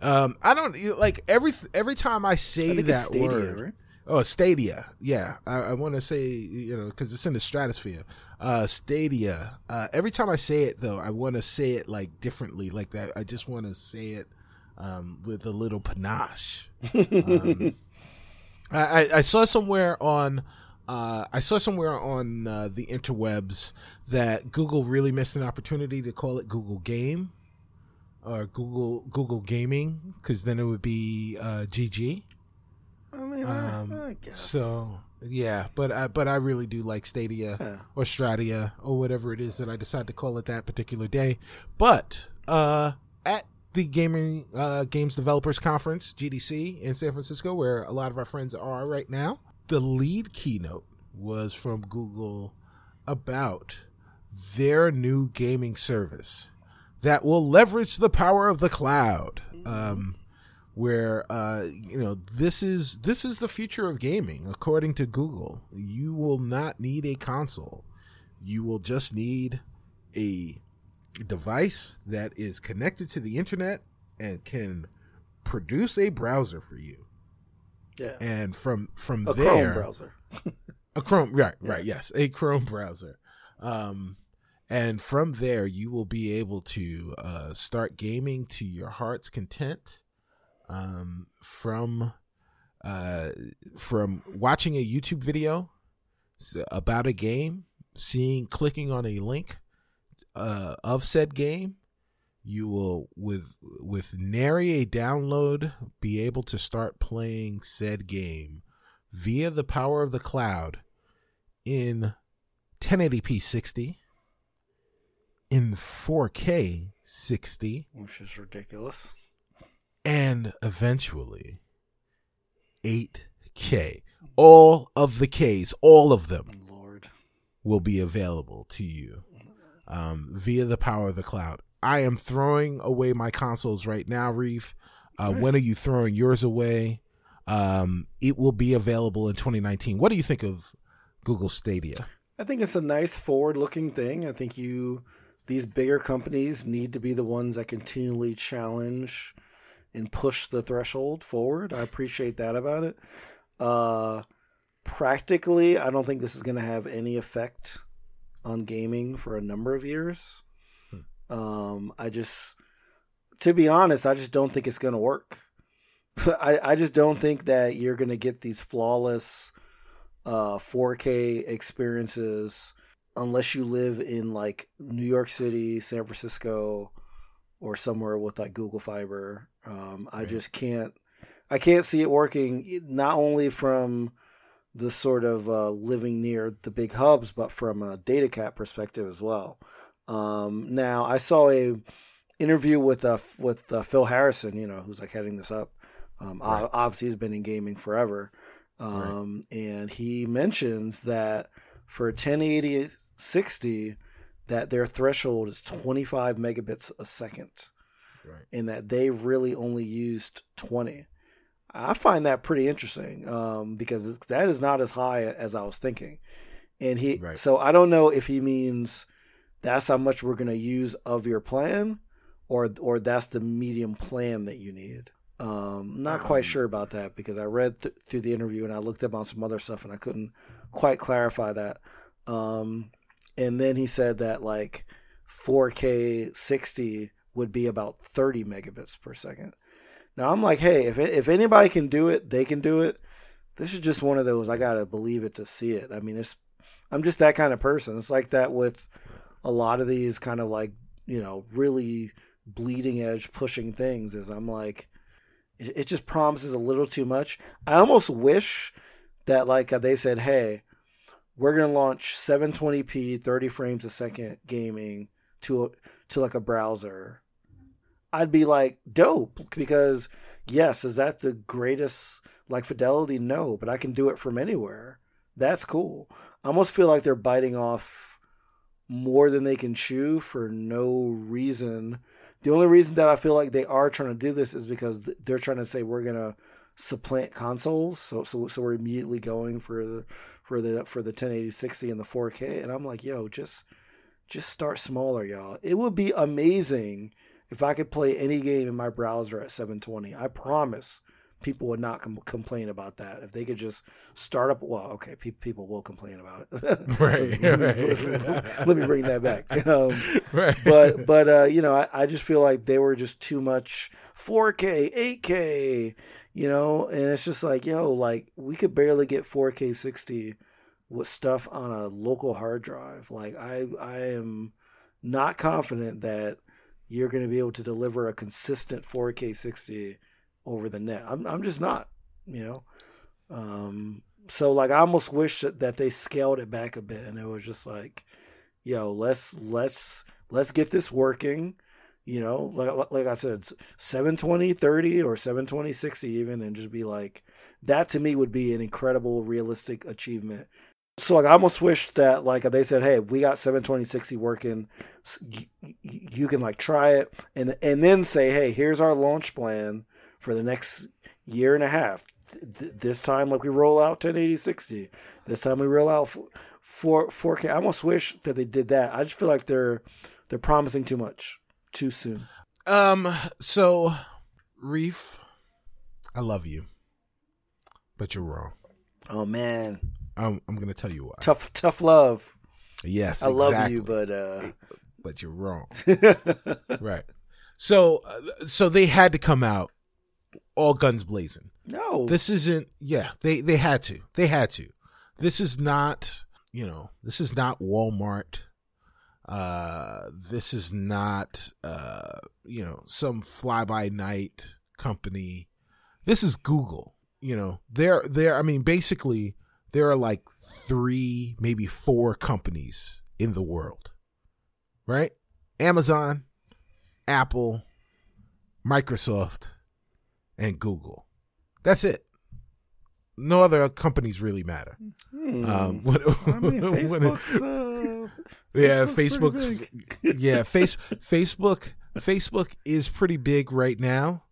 Um, 0.00 0.36
I 0.42 0.54
don't 0.54 0.76
like 0.98 1.20
every 1.28 1.52
every 1.72 1.94
time 1.94 2.24
I 2.26 2.34
say 2.34 2.78
I 2.78 2.82
that 2.82 3.04
Stadia, 3.04 3.26
word. 3.28 3.60
right? 3.60 3.72
Oh, 4.06 4.22
Stadia. 4.22 4.84
Yeah, 5.00 5.36
I, 5.46 5.60
I 5.60 5.74
want 5.74 5.94
to 5.94 6.00
say 6.02 6.26
you 6.28 6.76
know 6.76 6.86
because 6.86 7.12
it's 7.12 7.24
in 7.26 7.32
the 7.32 7.40
stratosphere. 7.40 8.02
Uh, 8.38 8.66
Stadia. 8.66 9.58
Uh, 9.70 9.88
every 9.94 10.10
time 10.10 10.28
I 10.28 10.36
say 10.36 10.64
it 10.64 10.80
though, 10.80 10.98
I 10.98 11.08
want 11.10 11.36
to 11.36 11.42
say 11.42 11.72
it 11.72 11.88
like 11.88 12.20
differently, 12.20 12.68
like 12.68 12.90
that. 12.90 13.12
I 13.16 13.24
just 13.24 13.48
want 13.48 13.64
to 13.66 13.74
say 13.74 14.08
it 14.10 14.26
um, 14.78 15.18
with 15.24 15.44
a 15.46 15.50
little 15.50 15.80
panache. 15.80 16.68
Um, 16.94 17.74
I, 18.70 19.08
I, 19.16 19.20
saw 19.20 19.44
somewhere 19.44 20.02
on. 20.02 20.42
Uh, 20.88 21.24
I 21.32 21.40
saw 21.40 21.58
somewhere 21.58 21.98
on 21.98 22.46
uh, 22.46 22.68
the 22.72 22.86
interwebs 22.86 23.72
that 24.08 24.50
Google 24.50 24.84
really 24.84 25.12
missed 25.12 25.36
an 25.36 25.42
opportunity 25.42 26.02
to 26.02 26.12
call 26.12 26.38
it 26.38 26.48
Google 26.48 26.78
Game 26.80 27.32
or 28.24 28.46
Google 28.46 29.00
Google 29.10 29.40
Gaming 29.40 30.14
because 30.18 30.44
then 30.44 30.58
it 30.58 30.64
would 30.64 30.82
be 30.82 31.36
uh, 31.40 31.66
GG. 31.68 32.22
I 33.12 33.16
mean, 33.18 33.44
Um, 33.44 33.92
I, 33.92 34.06
I 34.08 34.16
guess. 34.20 34.38
So 34.38 35.00
yeah, 35.22 35.68
but 35.74 35.92
I, 35.92 36.08
but 36.08 36.26
I 36.28 36.34
really 36.36 36.66
do 36.66 36.82
like 36.82 37.06
Stadia 37.06 37.56
Yeah. 37.60 37.76
or 37.94 38.04
Stradia 38.04 38.72
or 38.82 38.98
whatever 38.98 39.32
it 39.32 39.40
is 39.40 39.56
that 39.58 39.68
I 39.68 39.76
decide 39.76 40.06
to 40.08 40.12
call 40.12 40.36
it 40.38 40.46
that 40.46 40.66
particular 40.66 41.06
day. 41.06 41.38
But 41.78 42.26
uh, 42.48 42.92
at 43.24 43.46
the 43.74 43.84
gaming 43.84 44.46
uh, 44.54 44.84
games 44.84 45.16
developers 45.16 45.58
conference 45.58 46.14
GDC 46.16 46.80
in 46.80 46.94
San 46.94 47.12
Francisco, 47.12 47.52
where 47.52 47.82
a 47.82 47.92
lot 47.92 48.10
of 48.10 48.18
our 48.18 48.24
friends 48.24 48.54
are 48.54 48.86
right 48.86 49.10
now, 49.10 49.40
the 49.68 49.80
lead 49.80 50.32
keynote 50.32 50.86
was 51.16 51.52
from 51.52 51.82
Google 51.82 52.54
about 53.06 53.78
their 54.56 54.90
new 54.90 55.28
gaming 55.30 55.76
service 55.76 56.50
that 57.02 57.24
will 57.24 57.48
leverage 57.48 57.98
the 57.98 58.10
power 58.10 58.48
of 58.48 58.58
the 58.58 58.68
cloud. 58.68 59.42
Um, 59.66 60.16
where 60.74 61.24
uh, 61.30 61.64
you 61.70 61.96
know 61.96 62.16
this 62.32 62.62
is 62.62 62.98
this 62.98 63.24
is 63.24 63.38
the 63.38 63.48
future 63.48 63.88
of 63.88 64.00
gaming, 64.00 64.46
according 64.48 64.94
to 64.94 65.06
Google. 65.06 65.62
You 65.72 66.12
will 66.14 66.38
not 66.38 66.80
need 66.80 67.06
a 67.06 67.14
console. 67.14 67.84
You 68.42 68.64
will 68.64 68.80
just 68.80 69.14
need 69.14 69.60
a 70.16 70.60
device 71.26 72.00
that 72.06 72.32
is 72.36 72.60
connected 72.60 73.08
to 73.10 73.20
the 73.20 73.38
internet 73.38 73.82
and 74.18 74.44
can 74.44 74.86
produce 75.44 75.98
a 75.98 76.08
browser 76.08 76.60
for 76.60 76.76
you. 76.76 77.06
yeah, 77.98 78.16
And 78.20 78.54
from 78.54 78.88
from 78.94 79.26
a 79.28 79.34
there, 79.34 79.72
Chrome 79.72 79.74
browser. 79.74 80.12
a 80.96 81.02
Chrome, 81.02 81.32
right, 81.32 81.54
right, 81.60 81.84
yes, 81.84 82.10
a 82.14 82.28
Chrome 82.28 82.64
browser. 82.64 83.18
Um, 83.60 84.16
and 84.68 85.00
from 85.00 85.32
there, 85.32 85.66
you 85.66 85.90
will 85.90 86.06
be 86.06 86.32
able 86.34 86.60
to 86.62 87.14
uh, 87.18 87.54
start 87.54 87.96
gaming 87.96 88.46
to 88.46 88.64
your 88.64 88.88
heart's 88.88 89.28
content. 89.28 90.00
Um, 90.66 91.26
from 91.42 92.14
uh, 92.82 93.28
from 93.76 94.22
watching 94.34 94.76
a 94.76 94.84
YouTube 94.84 95.22
video 95.22 95.70
about 96.72 97.06
a 97.06 97.12
game, 97.12 97.64
seeing 97.96 98.46
clicking 98.46 98.90
on 98.90 99.04
a 99.04 99.18
link 99.20 99.58
uh, 100.36 100.76
of 100.82 101.04
said 101.04 101.34
game, 101.34 101.76
you 102.44 102.68
will 102.68 103.08
with 103.16 103.56
with 103.80 104.16
nary 104.18 104.72
a 104.74 104.86
download 104.86 105.72
be 106.00 106.20
able 106.20 106.42
to 106.42 106.58
start 106.58 107.00
playing 107.00 107.62
said 107.62 108.06
game 108.06 108.62
via 109.12 109.50
the 109.50 109.64
power 109.64 110.02
of 110.02 110.10
the 110.10 110.20
cloud 110.20 110.80
in 111.64 112.12
1080p 112.80 113.40
60 113.40 113.98
in 115.50 115.72
4K 115.72 116.90
60 117.02 117.88
which 117.94 118.20
is 118.20 118.36
ridiculous. 118.36 119.14
and 120.04 120.52
eventually 120.62 121.60
8K 122.84 124.02
all 124.36 124.90
of 124.94 125.18
the 125.18 125.26
Ks 125.26 125.72
all 125.80 126.12
of 126.12 126.28
them 126.28 126.50
Lord, 126.68 127.08
will 127.62 127.80
be 127.80 127.98
available 128.00 128.66
to 128.70 128.84
you 128.84 129.24
um, 129.94 130.28
via 130.32 130.64
the 130.64 130.76
power 130.76 131.08
of 131.08 131.16
the 131.16 131.22
cloud. 131.22 131.60
I 131.82 132.00
am 132.00 132.16
throwing 132.16 132.80
away 132.82 133.12
my 133.12 133.30
consoles 133.30 133.86
right 133.86 134.08
now, 134.08 134.30
Reef. 134.30 134.74
Uh, 135.18 135.30
Nice. 135.30 135.42
When 135.42 135.54
are 135.54 135.58
you 135.58 135.74
throwing 135.74 136.14
yours 136.14 136.42
away? 136.42 137.00
Um, 137.46 138.08
it 138.20 138.36
will 138.36 138.52
be 138.52 138.74
available 138.74 139.28
in 139.28 139.36
2019. 139.36 139.98
What 139.98 140.08
do 140.08 140.16
you 140.16 140.22
think 140.22 140.42
of 140.42 140.74
Google 141.24 141.48
Stadia? 141.48 142.06
I 142.38 142.44
think 142.44 142.62
it's 142.62 142.74
a 142.74 142.80
nice 142.80 143.16
forward-looking 143.16 143.92
thing. 143.92 144.26
I 144.26 144.32
think 144.32 144.58
you, 144.58 145.04
these 145.46 145.66
bigger 145.66 146.00
companies, 146.00 146.66
need 146.66 146.94
to 146.94 147.00
be 147.00 147.12
the 147.12 147.22
ones 147.22 147.54
that 147.54 147.68
continually 147.68 148.34
challenge 148.34 149.34
and 149.92 150.10
push 150.10 150.48
the 150.48 150.62
threshold 150.62 151.22
forward. 151.22 151.72
I 151.72 151.82
appreciate 151.82 152.38
that 152.38 152.56
about 152.56 152.82
it. 152.82 152.98
Uh, 153.60 154.22
practically, 154.82 155.78
I 155.78 155.90
don't 155.90 156.04
think 156.04 156.20
this 156.20 156.34
is 156.34 156.42
going 156.42 156.56
to 156.56 156.62
have 156.62 156.88
any 156.88 157.16
effect 157.16 157.78
on 158.44 158.64
gaming 158.64 159.16
for 159.16 159.36
a 159.36 159.42
number 159.42 159.74
of 159.74 159.84
years. 159.84 160.42
Um, 161.30 161.92
I 161.98 162.10
just, 162.10 162.54
to 163.40 163.54
be 163.54 163.68
honest, 163.68 164.06
I 164.06 164.14
just 164.14 164.30
don't 164.32 164.52
think 164.52 164.66
it's 164.66 164.78
going 164.78 164.92
to 164.92 164.98
work. 164.98 165.38
I, 166.18 166.58
I 166.62 166.76
just 166.76 166.92
don't 166.92 167.18
think 167.18 167.46
that 167.46 167.76
you're 167.76 167.96
going 167.96 168.10
to 168.10 168.16
get 168.16 168.40
these 168.40 168.60
flawless 168.60 169.50
uh, 170.26 170.58
4K 170.58 171.48
experiences 171.48 172.74
unless 173.16 173.54
you 173.54 173.64
live 173.64 174.00
in 174.00 174.32
like 174.34 174.68
New 174.78 175.04
York 175.06 175.28
City, 175.28 175.80
San 175.80 176.04
Francisco, 176.04 176.90
or 177.60 177.76
somewhere 177.76 178.18
with 178.18 178.38
like 178.38 178.52
Google 178.52 178.78
Fiber. 178.80 179.48
Um, 179.66 180.08
I 180.12 180.20
Right. 180.20 180.28
just 180.28 180.52
can't. 180.52 180.92
I 181.50 181.58
can't 181.58 181.84
see 181.84 182.02
it 182.02 182.10
working. 182.10 182.80
Not 182.86 183.16
only 183.16 183.48
from 183.48 184.12
the 184.74 184.90
sort 184.90 185.24
of 185.24 185.48
uh, 185.48 185.70
living 185.70 186.20
near 186.20 186.56
the 186.62 186.70
big 186.70 186.92
hubs, 186.92 187.30
but 187.32 187.52
from 187.52 187.82
a 187.82 187.96
data 187.96 188.28
cap 188.28 188.56
perspective 188.56 189.06
as 189.08 189.20
well. 189.22 189.58
Um, 190.08 190.74
now, 190.74 191.04
I 191.04 191.18
saw 191.18 191.48
a 191.50 191.76
interview 192.38 192.78
with 192.80 193.04
uh, 193.04 193.18
with 193.38 193.72
uh, 193.72 193.82
Phil 193.82 194.04
Harrison, 194.04 194.56
you 194.56 194.66
know, 194.66 194.80
who's 194.80 195.00
like 195.00 195.12
heading 195.12 195.36
this 195.36 195.50
up. 195.50 195.70
Um, 196.20 196.40
Right. 196.40 196.62
ob- 196.64 196.70
Obviously, 196.72 197.08
he's 197.08 197.16
been 197.16 197.32
in 197.34 197.42
gaming 197.42 197.76
forever, 197.76 198.30
um, 198.78 199.42
and 199.50 199.90
he 199.90 200.26
mentions 200.26 201.00
that 201.02 201.50
for 201.86 202.06
1080 202.06 202.88
60, 203.16 203.96
that 204.48 204.70
their 204.70 204.86
threshold 204.86 205.48
is 205.48 205.60
25 205.62 206.36
megabits 206.36 206.90
a 206.98 207.04
second, 207.04 207.50
Right. 208.24 208.44
and 208.52 208.68
that 208.68 208.88
they 208.88 209.10
really 209.10 209.54
only 209.54 209.84
used 209.84 210.42
20. 210.56 211.06
I 211.74 211.92
find 211.94 212.24
that 212.26 212.42
pretty 212.44 212.68
interesting 212.68 213.28
um, 213.28 213.74
because 213.76 214.18
that 214.20 214.48
is 214.48 214.60
not 214.60 214.80
as 214.80 214.92
high 214.92 215.24
as 215.24 215.54
I 215.54 215.62
was 215.62 215.76
thinking. 215.78 216.18
And 216.80 216.98
he, 216.98 217.16
Right. 217.16 217.36
so 217.38 217.58
I 217.58 217.72
don't 217.72 217.90
know 217.90 218.08
if 218.10 218.26
he 218.28 218.40
means 218.40 219.06
that's 219.62 219.88
how 219.88 219.96
much 219.98 220.22
we're 220.22 220.34
going 220.36 220.48
to 220.48 220.56
use 220.56 220.94
of 221.06 221.26
your 221.26 221.40
plan, 221.40 221.98
or 222.48 222.68
or 222.80 222.98
that's 223.00 223.26
the 223.26 223.40
medium 223.40 223.94
plan 223.94 224.44
that 224.44 224.56
you 224.58 224.72
need. 224.72 225.10
Um, 225.40 226.02
not 226.02 226.20
quite 226.20 226.44
Um, 226.44 226.50
sure 226.50 226.64
about 226.64 226.90
that 226.90 227.16
because 227.16 227.38
I 227.38 227.44
read 227.44 227.80
th- 227.80 227.94
through 228.06 228.20
the 228.20 228.34
interview 228.34 228.64
and 228.64 228.72
I 228.72 228.78
looked 228.78 229.02
up 229.02 229.14
on 229.14 229.24
some 229.24 229.42
other 229.42 229.58
stuff 229.58 229.82
and 229.84 229.92
I 229.92 229.96
couldn't 229.96 230.32
quite 230.70 230.98
clarify 230.98 231.52
that. 231.54 231.80
Um, 232.28 232.90
and 233.36 233.60
then 233.60 233.74
he 233.76 233.86
said 233.86 234.18
that 234.18 234.42
like 234.42 234.84
4K 235.28 236.34
60 236.36 237.10
would 237.34 237.50
be 237.52 237.66
about 237.66 237.98
30 238.04 238.44
megabits 238.44 238.98
per 239.00 239.12
second. 239.14 239.54
Now 240.16 240.30
I'm 240.30 240.42
like, 240.42 240.58
hey, 240.58 240.86
if 240.86 240.98
if 240.98 241.28
anybody 241.28 241.68
can 241.68 241.88
do 241.88 242.08
it, 242.08 242.30
they 242.30 242.44
can 242.44 242.60
do 242.60 242.82
it. 242.82 243.00
This 243.56 243.74
is 243.74 243.80
just 243.80 244.02
one 244.02 244.18
of 244.18 244.26
those 244.26 244.48
I 244.48 244.56
gotta 244.56 244.86
believe 244.86 245.24
it 245.24 245.34
to 245.34 245.46
see 245.46 245.72
it. 245.72 245.90
I 245.92 246.00
mean, 246.00 246.16
it's 246.16 246.36
I'm 246.90 247.02
just 247.02 247.18
that 247.18 247.34
kind 247.34 247.52
of 247.52 247.60
person. 247.60 247.98
It's 247.98 248.10
like 248.10 248.30
that 248.30 248.52
with 248.52 248.86
a 249.42 249.50
lot 249.50 249.80
of 249.80 249.88
these 249.88 250.18
kind 250.18 250.40
of 250.40 250.48
like 250.48 250.72
you 251.06 251.22
know 251.22 251.44
really 251.52 252.12
bleeding 252.46 253.02
edge 253.02 253.32
pushing 253.32 253.72
things. 253.72 254.14
Is 254.14 254.28
I'm 254.28 254.46
like, 254.48 254.88
it, 255.58 255.76
it 255.76 255.86
just 255.86 256.06
promises 256.06 256.54
a 256.54 256.58
little 256.58 256.86
too 256.86 257.04
much. 257.04 257.38
I 257.66 257.74
almost 257.74 258.10
wish 258.10 258.72
that 259.26 259.48
like 259.48 259.72
uh, 259.72 259.78
they 259.78 259.96
said, 259.96 260.20
hey, 260.20 260.62
we're 261.36 261.56
gonna 261.56 261.72
launch 261.72 262.14
720p, 262.14 263.22
30 263.22 263.48
frames 263.48 263.84
a 263.84 263.90
second 263.90 264.38
gaming 264.46 265.08
to 265.42 265.72
to 266.10 266.20
like 266.20 266.34
a 266.34 266.40
browser. 266.40 267.22
I'd 268.14 268.30
be 268.30 268.44
like 268.44 268.78
dope 268.90 269.40
because 269.56 270.08
yes, 270.46 270.84
is 270.84 270.96
that 270.96 271.18
the 271.18 271.32
greatest 271.32 272.20
like 272.48 272.64
fidelity? 272.64 273.18
No, 273.18 273.56
but 273.56 273.68
I 273.68 273.76
can 273.76 273.92
do 273.92 274.08
it 274.08 274.18
from 274.18 274.38
anywhere. 274.38 275.00
That's 275.36 275.64
cool. 275.64 276.08
I 276.44 276.48
almost 276.48 276.72
feel 276.72 276.86
like 276.86 277.02
they're 277.02 277.16
biting 277.16 277.56
off 277.56 278.20
more 278.88 279.30
than 279.30 279.42
they 279.42 279.56
can 279.56 279.74
chew 279.74 280.20
for 280.20 280.48
no 280.48 281.06
reason. 281.06 281.98
The 282.42 282.52
only 282.52 282.66
reason 282.66 282.94
that 282.94 283.08
I 283.08 283.16
feel 283.16 283.34
like 283.34 283.50
they 283.50 283.64
are 283.64 283.90
trying 283.90 284.10
to 284.10 284.14
do 284.14 284.32
this 284.32 284.54
is 284.54 284.68
because 284.68 285.02
they're 285.02 285.38
trying 285.38 285.56
to 285.56 285.64
say 285.64 285.82
we're 285.82 286.02
gonna 286.02 286.36
supplant 286.76 287.34
consoles. 287.34 287.98
So 287.98 288.22
so 288.22 288.46
so 288.46 288.62
we're 288.62 288.74
immediately 288.74 289.18
going 289.18 289.58
for 289.58 289.84
the 289.84 290.04
for 290.44 290.60
the 290.60 290.84
for 290.84 291.02
the 291.02 291.10
1080 291.10 291.50
60 291.50 291.90
and 291.90 291.98
the 291.98 292.04
4K. 292.04 292.62
And 292.62 292.70
I'm 292.70 292.84
like, 292.84 293.02
yo, 293.02 293.26
just 293.26 293.64
just 294.28 294.50
start 294.50 294.78
smaller, 294.78 295.24
y'all. 295.24 295.58
It 295.62 295.76
would 295.76 295.96
be 295.96 296.12
amazing 296.12 297.12
if 297.50 297.62
I 297.62 297.74
could 297.74 297.90
play 297.90 298.16
any 298.16 298.40
game 298.40 298.68
in 298.68 298.74
my 298.74 298.90
browser 298.90 299.40
at 299.40 299.50
720. 299.50 300.14
I 300.14 300.28
promise 300.28 301.00
people 301.44 301.68
would 301.68 301.78
not 301.78 302.00
com- 302.00 302.20
complain 302.24 302.68
about 302.68 302.96
that 302.96 303.22
if 303.22 303.30
they 303.30 303.44
could 303.44 303.58
just 303.58 303.84
start 304.14 304.50
up. 304.50 304.62
Well, 304.62 304.92
okay, 304.92 305.14
pe- 305.14 305.30
people 305.30 305.68
will 305.68 305.82
complain 305.82 306.18
about 306.18 306.48
it. 306.50 306.98
right, 306.98 307.40
right. 307.60 308.66
Let 308.66 308.76
me 308.76 308.86
bring 308.86 309.02
that 309.02 309.22
back. 309.22 309.66
Um, 309.66 310.00
right. 310.32 310.56
But 310.64 311.06
but 311.06 311.28
uh, 311.28 311.44
you 311.44 311.62
know, 311.62 311.76
I, 311.76 311.88
I 311.92 312.06
just 312.06 312.24
feel 312.24 312.40
like 312.40 312.64
they 312.64 312.78
were 312.78 312.96
just 312.96 313.20
too 313.20 313.40
much 313.40 313.90
4K, 314.18 315.20
8K, 315.20 315.94
you 316.32 316.48
know, 316.48 316.88
and 316.88 317.02
it's 317.02 317.24
just 317.24 317.44
like 317.44 317.66
yo, 317.66 317.92
like 317.92 318.32
we 318.36 318.56
could 318.56 318.74
barely 318.74 319.06
get 319.06 319.24
4K 319.24 319.76
60 319.76 320.34
with 320.88 321.08
stuff 321.08 321.46
on 321.52 321.70
a 321.70 321.86
local 321.88 322.34
hard 322.34 322.62
drive. 322.62 323.10
Like 323.10 323.36
I 323.36 323.66
I 323.78 323.98
am 324.12 324.52
not 325.02 325.36
confident 325.36 326.00
that 326.00 326.38
you're 326.88 327.08
going 327.08 327.24
to 327.24 327.30
be 327.30 327.38
able 327.38 327.52
to 327.52 327.62
deliver 327.62 328.08
a 328.08 328.14
consistent 328.14 328.84
4K 328.84 329.36
60 329.36 329.98
over 330.46 330.68
the 330.68 330.78
net. 330.78 331.04
I'm 331.08 331.26
I'm 331.26 331.42
just 331.42 331.60
not, 331.60 331.88
you 332.26 332.44
know. 332.44 332.62
Um, 333.30 334.02
so 334.28 334.52
like 334.52 334.70
I 334.70 334.78
almost 334.78 335.12
wish 335.12 335.40
that, 335.40 335.60
that 335.60 335.76
they 335.76 335.90
scaled 335.90 336.38
it 336.38 336.50
back 336.50 336.76
a 336.76 336.82
bit 336.82 337.04
and 337.04 337.18
it 337.18 337.26
was 337.26 337.44
just 337.44 337.66
like, 337.66 338.04
yo, 338.62 338.92
let's 338.92 339.34
let's 339.40 340.04
let's 340.30 340.52
get 340.52 340.70
this 340.70 340.92
working. 340.92 341.54
You 342.04 342.20
know, 342.20 342.52
like 342.54 342.90
like 342.90 343.06
I 343.06 343.14
said, 343.14 343.46
720 343.78 344.52
30 344.52 345.02
or 345.02 345.16
720 345.16 345.72
60 345.72 346.08
even 346.08 346.42
and 346.42 346.54
just 346.54 346.70
be 346.70 346.84
like 346.84 347.24
that 347.62 347.88
to 347.90 348.00
me 348.00 348.14
would 348.14 348.32
be 348.32 348.54
an 348.54 348.60
incredible 348.60 349.22
realistic 349.22 349.86
achievement 349.86 350.46
so 350.96 351.16
like 351.16 351.24
I 351.24 351.32
almost 351.32 351.60
wish 351.60 351.90
that 351.90 352.24
like 352.24 352.42
they 352.42 352.62
said, 352.62 352.82
hey, 352.82 353.00
we 353.00 353.20
got 353.20 353.38
720 353.38 353.84
60 353.84 354.16
working, 354.16 354.68
you, 355.28 355.46
you 355.82 356.28
can 356.28 356.40
like 356.40 356.56
try 356.56 356.94
it 356.94 357.12
and 357.34 357.56
and 357.62 357.82
then 357.82 358.04
say, 358.04 358.30
hey, 358.30 358.52
here's 358.52 358.80
our 358.80 358.94
launch 358.94 359.34
plan 359.34 359.84
for 360.20 360.34
the 360.34 360.42
next 360.42 360.88
year 361.26 361.54
and 361.54 361.64
a 361.64 361.68
half. 361.68 362.04
This 362.42 363.02
time, 363.02 363.30
like 363.30 363.42
we 363.42 363.48
roll 363.48 363.78
out 363.78 364.04
1080 364.04 364.36
60. 364.36 364.90
This 365.26 365.40
time 365.42 365.58
we 365.58 365.66
roll 365.66 365.88
out 365.88 366.08
4 366.60 367.08
4K. 367.08 367.50
I 367.50 367.54
almost 367.54 367.84
wish 367.84 368.18
that 368.22 368.36
they 368.36 368.44
did 368.44 368.68
that. 368.68 368.94
I 368.94 369.02
just 369.04 369.14
feel 369.14 369.28
like 369.28 369.46
they're 369.46 369.82
they're 370.28 370.38
promising 370.38 370.84
too 370.84 370.96
much 370.96 371.38
too 371.72 371.90
soon. 371.90 372.26
Um. 372.66 373.12
So, 373.40 373.94
Reef, 374.60 375.18
I 376.14 376.20
love 376.20 376.46
you, 376.46 376.66
but 377.98 378.14
you're 378.14 378.24
wrong. 378.24 378.52
Oh 379.10 379.26
man. 379.26 379.80
I'm, 380.16 380.40
I'm 380.48 380.56
going 380.56 380.68
to 380.68 380.74
tell 380.74 380.92
you 380.92 381.06
why. 381.06 381.14
Tough, 381.20 381.52
tough 381.52 381.80
love. 381.80 382.34
Yes, 382.84 383.22
I 383.22 383.30
exactly. 383.30 383.32
love 383.32 383.70
you, 383.70 383.82
but 383.82 384.10
uh... 384.10 384.42
but 385.02 385.22
you're 385.22 385.30
wrong. 385.30 385.66
right. 386.80 387.04
So, 387.56 388.02
uh, 388.06 388.46
so 388.46 388.68
they 388.68 388.86
had 388.86 389.12
to 389.12 389.18
come 389.18 389.42
out 389.42 389.70
all 390.54 390.74
guns 390.74 391.04
blazing. 391.04 391.50
No, 391.66 392.06
this 392.06 392.28
isn't. 392.28 392.68
Yeah, 392.80 393.12
they 393.20 393.40
they 393.40 393.56
had 393.56 393.82
to. 393.84 394.00
They 394.14 394.26
had 394.26 394.50
to. 394.50 394.68
This 395.18 395.40
is 395.40 395.58
not. 395.58 396.24
You 396.52 396.66
know, 396.66 396.90
this 397.02 397.20
is 397.20 397.34
not 397.34 397.58
Walmart. 397.58 398.42
Uh, 399.26 400.10
this 400.12 400.52
is 400.52 400.72
not. 400.72 401.52
Uh, 401.62 402.18
you 402.44 402.64
know, 402.64 402.82
some 402.86 403.22
fly 403.22 403.64
by 403.64 403.88
night 403.88 404.44
company. 404.76 405.48
This 406.04 406.22
is 406.22 406.36
Google. 406.36 406.94
You 407.20 407.36
know, 407.36 407.60
they're 407.72 408.02
they're. 408.04 408.36
I 408.36 408.42
mean, 408.42 408.62
basically, 408.62 409.34
there 409.74 409.90
are 409.90 409.96
like 409.96 410.22
three, 410.30 411.34
maybe 411.40 411.66
four 411.66 412.14
companies 412.14 413.02
in 413.18 413.34
the 413.34 413.42
world, 413.42 413.90
right? 414.86 415.10
Amazon, 415.58 416.22
Apple, 417.08 417.64
Microsoft, 418.64 419.54
and 420.38 420.60
Google. 420.60 421.06
That's 421.64 421.82
it. 421.82 422.06
No 423.16 423.42
other 423.42 423.68
companies 423.68 424.22
really 424.22 424.44
matter. 424.44 424.78
Hmm. 425.10 425.44
Um, 425.44 425.82
what, 425.82 426.02
I 426.28 426.38
mean, 426.38 426.60
Facebook's, 426.60 427.34
uh, 427.34 428.08
yeah, 428.54 428.86
Facebook. 428.86 429.68
yeah, 430.02 430.44
face 430.44 430.76
Facebook. 431.00 431.72
Facebook 431.96 432.54
is 432.64 432.88
pretty 432.88 433.16
big 433.16 433.50
right 433.50 433.78
now, 433.80 434.22